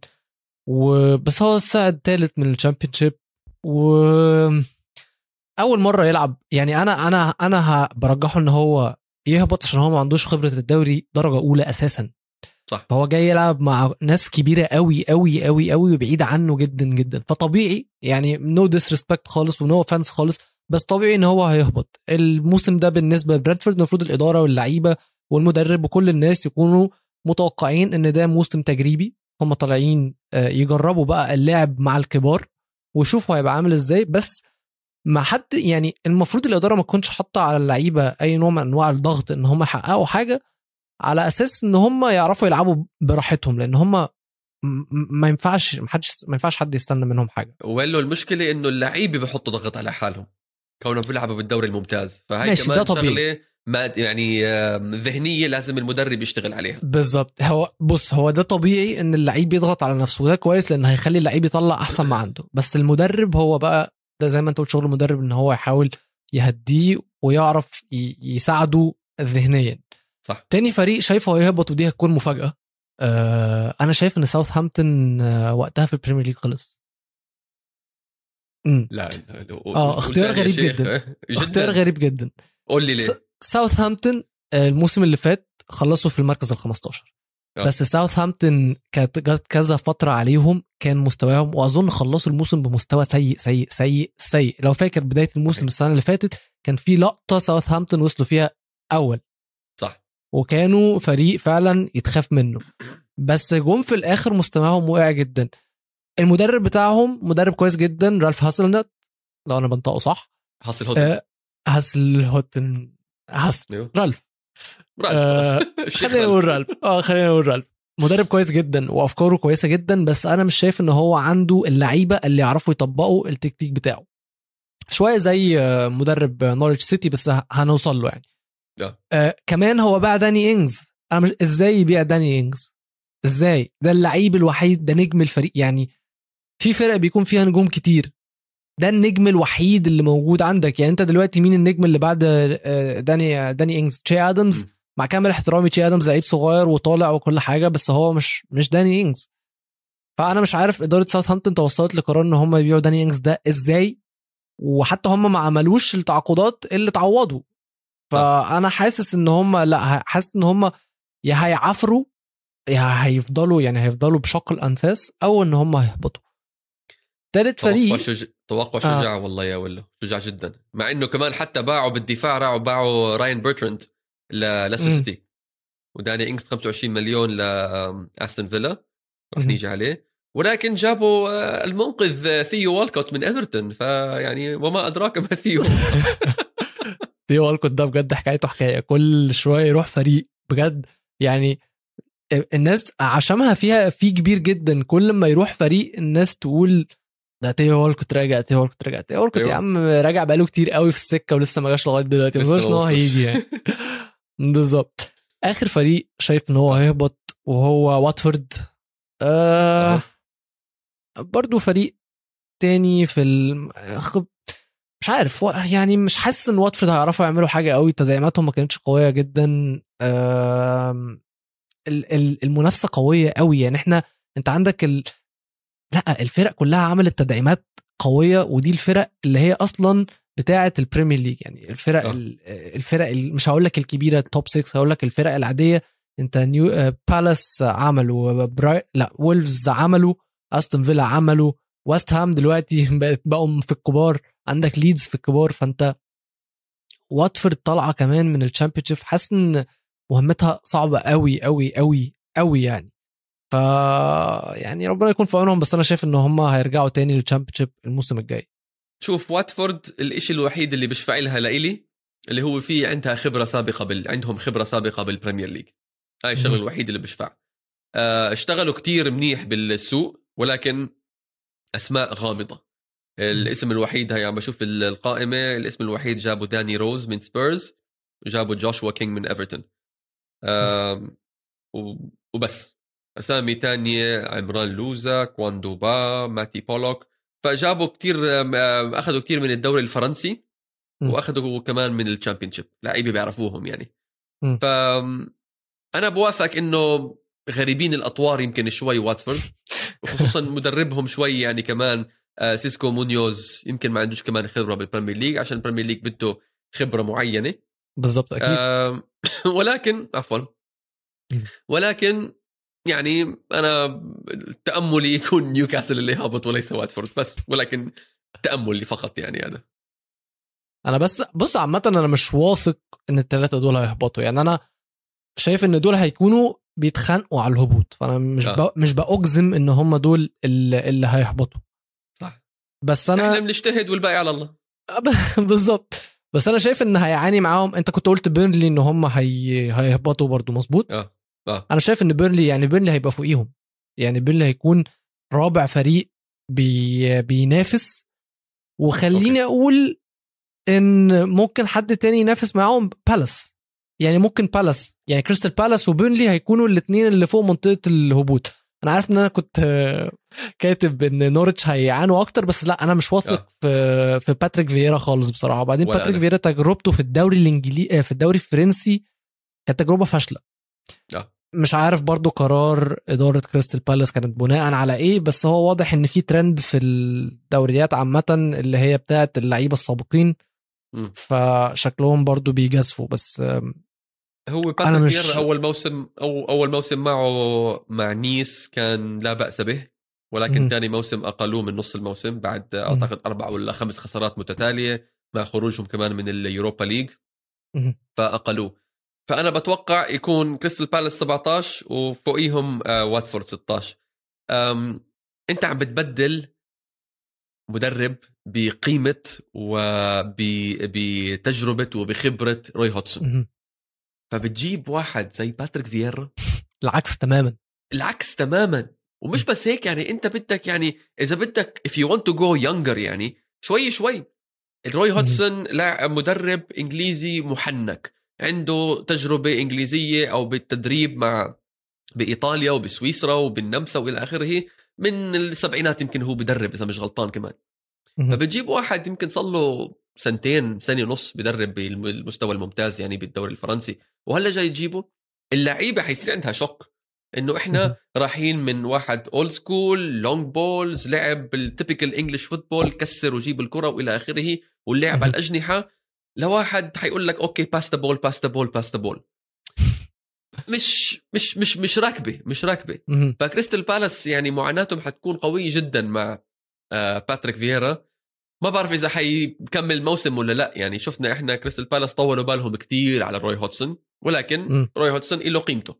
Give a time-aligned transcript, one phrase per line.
[0.70, 3.14] وبس هو صعد ثالث من ال Championship
[3.66, 3.96] و
[5.60, 8.96] أول مرة يلعب يعني أنا أنا أنا برجحه إن هو
[9.28, 12.10] يهبط عشان هو ما عندوش خبرة الدوري درجة أولى أساسا.
[12.72, 12.86] صح.
[12.90, 17.24] فهو جاي يلعب مع ناس كبيرة قوي قوي قوي قوي وبعيده عنه جدا جدا.
[17.28, 20.38] فطبيعي يعني no disrespect خالص و no offence خالص
[20.72, 22.00] بس طبيعي إن هو هيهبط.
[22.10, 24.96] الموسم ده بالنسبة لبرنتفورد المفروض الإدارة واللعيبة
[25.32, 26.88] والمدرب وكل الناس يكونوا
[27.28, 29.16] متوقعين إن ده موسم تجريبي.
[29.42, 32.46] هم طالعين آه، يجربوا بقى اللعب مع الكبار
[32.96, 34.06] ويشوفوا هيبقى عامل إزاي.
[34.06, 34.44] بس
[35.08, 39.32] ما حد يعني المفروض الإدارة ما تكونش حاطة على اللعيبة أي نوع من أنواع الضغط
[39.32, 40.42] إن هم يحققوا حاجة.
[41.02, 44.08] على أساس إن هم يعرفوا يلعبوا براحتهم لأن هم
[44.94, 47.56] ما ينفعش ما حدش ما ينفعش حد يستنى منهم حاجة.
[47.64, 50.26] وله المشكلة إنه اللعيبة بحطوا ضغط على حالهم
[50.84, 52.24] كونهم بيلعبوا بالدوري الممتاز.
[52.30, 53.06] فهي ماشي، كمان ده طبيعي.
[53.06, 54.44] شغلة ما يعني
[54.98, 56.80] ذهنية لازم المدرب يشتغل عليها.
[56.84, 61.18] بالظبط هو بص هو ده طبيعي إن اللعيب يضغط على نفسه وده كويس لأن هيخلي
[61.18, 62.44] اللعيب يطلع أحسن ما عنده.
[62.54, 65.90] بس المدرب هو بقى ده زي ما أنت قلت شغل المدرب إن هو يحاول
[66.34, 67.82] يهديه ويعرف
[68.22, 69.80] يساعده ذهنيا.
[70.28, 70.46] صح.
[70.50, 72.54] تاني فريق شايفه هيهبط ودي هتكون مفاجأة.
[73.00, 76.80] آه أنا شايف إن ساوثهامبتون آه وقتها في ال Premier League خلص.
[78.68, 79.10] امم لا
[79.76, 81.16] آه اختيار غريب جدا.
[81.30, 82.30] اختيار غريب جدا.
[82.70, 83.08] قول لي ليه؟
[83.44, 87.14] ساوثهامبتون آه، الموسم اللي فات خلصوا في المركز ال 15
[87.58, 87.64] آه.
[87.64, 93.68] بس ساوثهامبتون كانت جت كذا فترة عليهم كان مستواهم وأظن خلصوا الموسم بمستوى سيء سيء
[93.70, 94.56] سيء سيء.
[94.60, 95.66] لو فاكر بداية الموسم.
[95.68, 98.50] السنة اللي فاتت كان في لقطة ساوثهامبتون وصلوا فيها
[98.94, 99.20] أول.
[100.34, 102.60] وكانوا فريق فعلا يتخاف منه.
[103.18, 105.50] بس جم في الآخر مستواهم وقع جدا.
[106.20, 108.90] المدرب بتاعهم مدرب كويس جدا رالف هاسلنت.
[109.48, 110.32] لو أنا بنطقه صح.
[110.64, 111.22] حصل هوت آه
[111.68, 112.94] هاسل هوتن.
[113.30, 113.92] هاس أيوه.
[113.96, 114.26] رالف.
[115.02, 115.16] رالف.
[115.18, 115.60] آه،
[116.00, 116.68] خلينا نقول رالف.
[116.84, 117.66] آه خلينا نقول رالف.
[118.00, 122.42] مدرب كويس جدا وأفكاره كويسة جدا بس أنا مش شايف إن هو عنده اللعيبة اللي
[122.42, 124.06] يعرفوا يطبقوا التكتيك بتاعه.
[124.90, 128.26] شوية زي آه، مدرب نورويتش سيتي بس هنوصل له يعني.
[129.14, 129.36] آه.
[129.48, 130.94] كمان هو باع داني إنجز.
[131.12, 132.74] أنا مش إزاي يبيع داني إنجز؟
[133.26, 135.52] إزاي؟ ده اللعيب الوحيد ده نجم الفريق.
[135.56, 135.90] يعني
[136.62, 138.12] في فرق بيكون فيها نجوم كتير.
[138.80, 140.80] ده النجم الوحيد اللي موجود عندك.
[140.80, 144.66] يعني أنت دلوقتي مين النجم اللي بعد آه، داني داني إنجز؟ تشي آدمز.
[145.00, 149.02] مع كامل احترامي تشي آدمز لعيب صغير وطالع وكل حاجة بس هو مش مش داني
[149.02, 149.30] إنجز.
[150.18, 154.00] فأنا مش عارف إدارة ساوثهامبتون توصلت لقرار إن هم يبيعوا داني إنجز ده إزاي؟
[154.60, 157.42] وحتى هم ما عملوش التعاقدات اللي تعوضوا
[158.12, 160.72] فانا حاسس إن هم لأ حاسس إن هم
[161.24, 162.06] يا هيعافروا
[162.70, 166.22] يا هيفضلوا يعني هيفضلوا بشق الأنفاس أو إن هم هيهبطوا.
[167.36, 169.02] تالت توقع فريق شجاع توقع آه.
[169.02, 170.54] شجاع والله يا ولو شجاع جدا.
[170.74, 173.44] مع إنه كمان حتى باعوا بالدفاع راعوا باعوا راين
[174.32, 174.98] لليستر مم.
[174.98, 175.24] سيتي
[175.98, 178.84] وداني إنجز ب 25 مليون لاستون فيلا.
[179.38, 179.46] رح.
[179.46, 180.12] نيجي عليه.
[180.36, 183.74] ولكن جابوا آه، المنقذ آه، ثيو والكوت من إيفرتون.
[183.74, 185.64] فيعني وما أدراك ما ثيو.
[187.32, 190.86] ثيو والكوت ده بجد حكايته حكاية كل شوية يروح فريق بجد
[191.22, 191.60] يعني
[192.54, 196.88] الناس عشمها فيها في كبير جدا كل ما يروح فريق الناس تقول
[197.44, 199.56] ده تيو والكوت راجع تيو والكوت راجع تيو والكوت يا أيوه.
[199.56, 202.84] عم راجع بقاله كتير قوي في السكة ولسه ما جاش لغاية دلوقتي ما إن هو.
[202.84, 203.44] هيجي يعني
[204.54, 205.12] بالظبط
[205.44, 208.54] آخر فريق شايف إن هو هيهبط وهو واتفورد
[209.22, 210.02] آه.
[211.18, 211.96] برضو فريق
[212.62, 213.72] تاني في الم...
[215.02, 219.10] مش عارف يعني مش حاسس إن واتفورد هيعرفوا يعملوا حاجة قوي تدعيماتهم ما كانتش قوية
[219.10, 219.82] جدا.
[222.44, 224.04] المنافسة قوية قوي يعني إحنا
[224.38, 225.04] أنت عندك ال...
[225.94, 227.66] لأ الفرق كلها عملت تدعيمات
[228.02, 230.06] قوية ودي الفرق اللي هي أصلا
[230.38, 232.12] بتاعة ال Premier League يعني الفرق آه.
[232.12, 232.40] ال-
[232.76, 235.84] الفرق ال- مش هقول لك الكبيرة ال top 6 هقول لك الفرق العادية.
[236.20, 240.14] أنت نيو آه، بالاس عملوا براي لأ وولفز عملوا
[240.54, 241.52] استون فيلا عملوا.
[241.88, 244.22] ويست هام دلوقتي بقت بقوا في الكبار.
[244.48, 245.96] عندك ليدز في الكبار فأنت
[247.12, 249.66] واتفورد طالعة كمان من ال Championship حاسس إن
[250.12, 252.92] مهمتها صعبة قوي قوي قوي قوي يعني.
[253.54, 253.56] ف
[254.56, 258.18] يعني ربنا يكون في عونهم بس أنا شايف إن هم هيرجعوا تاني لل Championship الموسم
[258.20, 258.48] الجاي.
[259.04, 261.86] شوف واتفورد الإشي الوحيد اللي بشفع لها لإلي
[262.30, 264.08] اللي هو في عندها خبرة سابقة بال...
[264.08, 265.68] عندهم خبرة سابقة بال Premier League
[266.26, 266.56] هاي الشغلة.
[266.56, 267.36] الوحيدة اللي بشفع
[267.96, 270.90] آه، اشتغلوا كتير منيح بالسوق ولكن
[271.76, 272.66] أسماء غامضة.
[273.20, 277.74] الاسم الوحيد هي عم بشوف ال- القائمة الاسم الوحيد جابوا داني روز من سبيرز
[278.26, 279.64] وجابوا جوشوا كينج من إيفرتون.
[282.36, 282.78] وبس.
[283.18, 287.08] أسامي تانية عمران لوزا كواندوبا ماتي بولوك.
[287.46, 288.16] فجابوا كتير
[289.00, 290.44] أخذوا كتير من الدوري الفرنسي.
[291.04, 292.66] وأخذوا كمان من ال Championship.
[292.84, 293.96] لعيبة بيعرفوهم يعني.
[294.62, 294.66] ف
[295.96, 297.18] أنا بوافقك إنه
[297.50, 299.40] غريبين الأطوار يمكن شوي واتفورد.
[300.04, 302.06] وخصوصا مدربهم شوي يعني كمان
[302.40, 306.04] آه، سيسكو مونيوز يمكن ما عندوش كمان خبرة بال Premier League عشان ال Premier League
[306.04, 306.38] بده
[306.76, 307.54] خبرة معينة.
[307.98, 309.02] بالظبط أكيد.
[309.58, 310.46] ولكن عفوا.
[311.70, 312.34] ولكن
[312.88, 314.02] يعني أنا
[314.66, 317.92] تأملي يكون نيوكاسل اللي هابط وليس واتفورد بس ولكن
[318.44, 319.64] تأملي فقط يعني أنا.
[320.86, 324.24] أنا بس بص عامة أنا مش واثق إن الثلاثه دول هيهبطوا.
[324.24, 324.60] يعني أنا
[325.38, 327.94] شايف إن دول هيكونوا بيتخانقوا على الهبوط.
[327.94, 328.74] فأنا مش آه.
[328.78, 331.62] مش بأجزم إن هم دول اللي, اللي هيهبطوا.
[332.22, 332.44] صح.
[332.86, 334.56] بس إحنا أنا بنجتهد والباقي على الله.
[335.50, 335.94] بالظبط.
[336.36, 337.76] بس أنا شايف إن هيعاني معاهم.
[337.76, 339.72] أنت كنت قلت بيرنلي إن هم هي...
[339.74, 341.16] هيهبطوا برضو مظبوط؟ آه.
[341.48, 341.66] آه.
[341.72, 343.54] أنا شايف إن بيرنلي يعني بيرنلي هيبقى فوقيهم.
[344.00, 344.84] يعني بيرنلي هيكون
[345.34, 346.12] رابع فريق
[346.52, 347.22] بي...
[347.22, 348.06] بينافس.
[348.82, 349.44] وخليني أوكي.
[349.44, 350.02] أقول
[350.70, 353.51] إن ممكن حد تاني ينافس معاهم؟ بالاس
[354.02, 358.52] يعني ممكن بالاس يعني كريستال بالاس وبيرنلي هيكونوا الاثنين اللي فوق منطقة الهبوط
[358.84, 360.12] أنا عارف إن أنا كنت آه،
[360.60, 365.30] كاتب إن نورتش هيعانوا أكتر بس لأ أنا مش واثق في في باتريك فييرا خالص
[365.30, 366.18] بصراحة وبعدين باتريك.
[366.18, 369.04] فييرا تجربته في الدوري الانجليزي في الدوري الفرنسي
[369.68, 370.40] كانت تجربة فاشلة
[371.16, 371.34] آه.
[371.56, 376.06] مش عارف برضو قرار إدارة كريستال بالاس كانت بناء على إيه بس هو واضح إن
[376.06, 380.36] في ترند في الدوريات عامة اللي هي بتاعت اللعيبة السابقين.
[381.14, 383.44] فشكلهم برضو بيجازفوا بس
[384.52, 389.88] هو باتريك مش- أول موسم أو أول موسم معه مع نيس كان لا بأس به
[390.34, 390.70] ولكن.
[390.70, 392.76] ثاني موسم أقلوه من نص الموسم بعد.
[392.76, 397.10] أعتقد أربع ولا خمس خسارات متتالية مع خروجهم كمان من ال Europa League.
[398.18, 398.76] فأقلوه
[399.30, 403.96] فأنا بتوقع يكون كريستال بالاس 17 وفوقيهم آه، واتفورد 16
[404.52, 405.06] أم
[405.50, 406.48] أنت عم بتبدل
[407.70, 413.48] مدرب بقيمة وبتجربه وبخبرة روي هوتسون.
[414.32, 416.30] فبتجيب واحد زي باتريك فييرا
[416.84, 417.56] العكس تماما.
[417.94, 418.88] العكس تماما.
[419.22, 422.98] ومش بس هيك يعني انت بدك يعني إذا بدك if you want to go younger
[422.98, 424.24] يعني شوي شوي.
[424.88, 428.14] روي هودسون لاعب مدرب إنجليزي محنك.
[428.42, 431.56] عنده تجربة إنجليزية أو بالتدريب مع
[432.16, 434.64] بإيطاليا وبسويسرا وبالنمسا وإلى آخره.
[434.98, 437.54] من السبعينات يمكن هو بدرب إذا مش غلطان كمان.
[438.18, 444.50] فبتجيب واحد يمكن صار له سنتين سنه ونص بدرب بالمستوى الممتاز يعني بالدوري الفرنسي وهلا
[444.50, 445.04] جاي تجيبه
[445.54, 446.78] اللعيبة حيصير عندها شك
[447.38, 447.58] إنه.
[447.58, 453.62] إحنا رايحين من واحد old school long balls لعب بال typical English football كسر وجيب
[453.62, 455.24] الكرة وإلى آخره واللعب.
[455.24, 455.90] على الأجنحة
[456.38, 459.24] لواحد حيقول لك okay pass the ball pass the ball pass the ball
[460.70, 463.00] مش مش مش مش راكبة مش راكبة.
[463.40, 466.40] فكريستال بالاس يعني معاناتهم حتكون قوية جدا مع
[466.92, 468.06] آه، باتريك فييرا
[468.64, 470.74] ما بعرف إذا حيكمل الموسم ولا لا.
[470.76, 474.92] يعني شفنا إحنا كريستال بالاس طولوا بالهم كتير على روي هودجسون ولكن مم.
[474.98, 475.96] روي هودجسون له قيمته.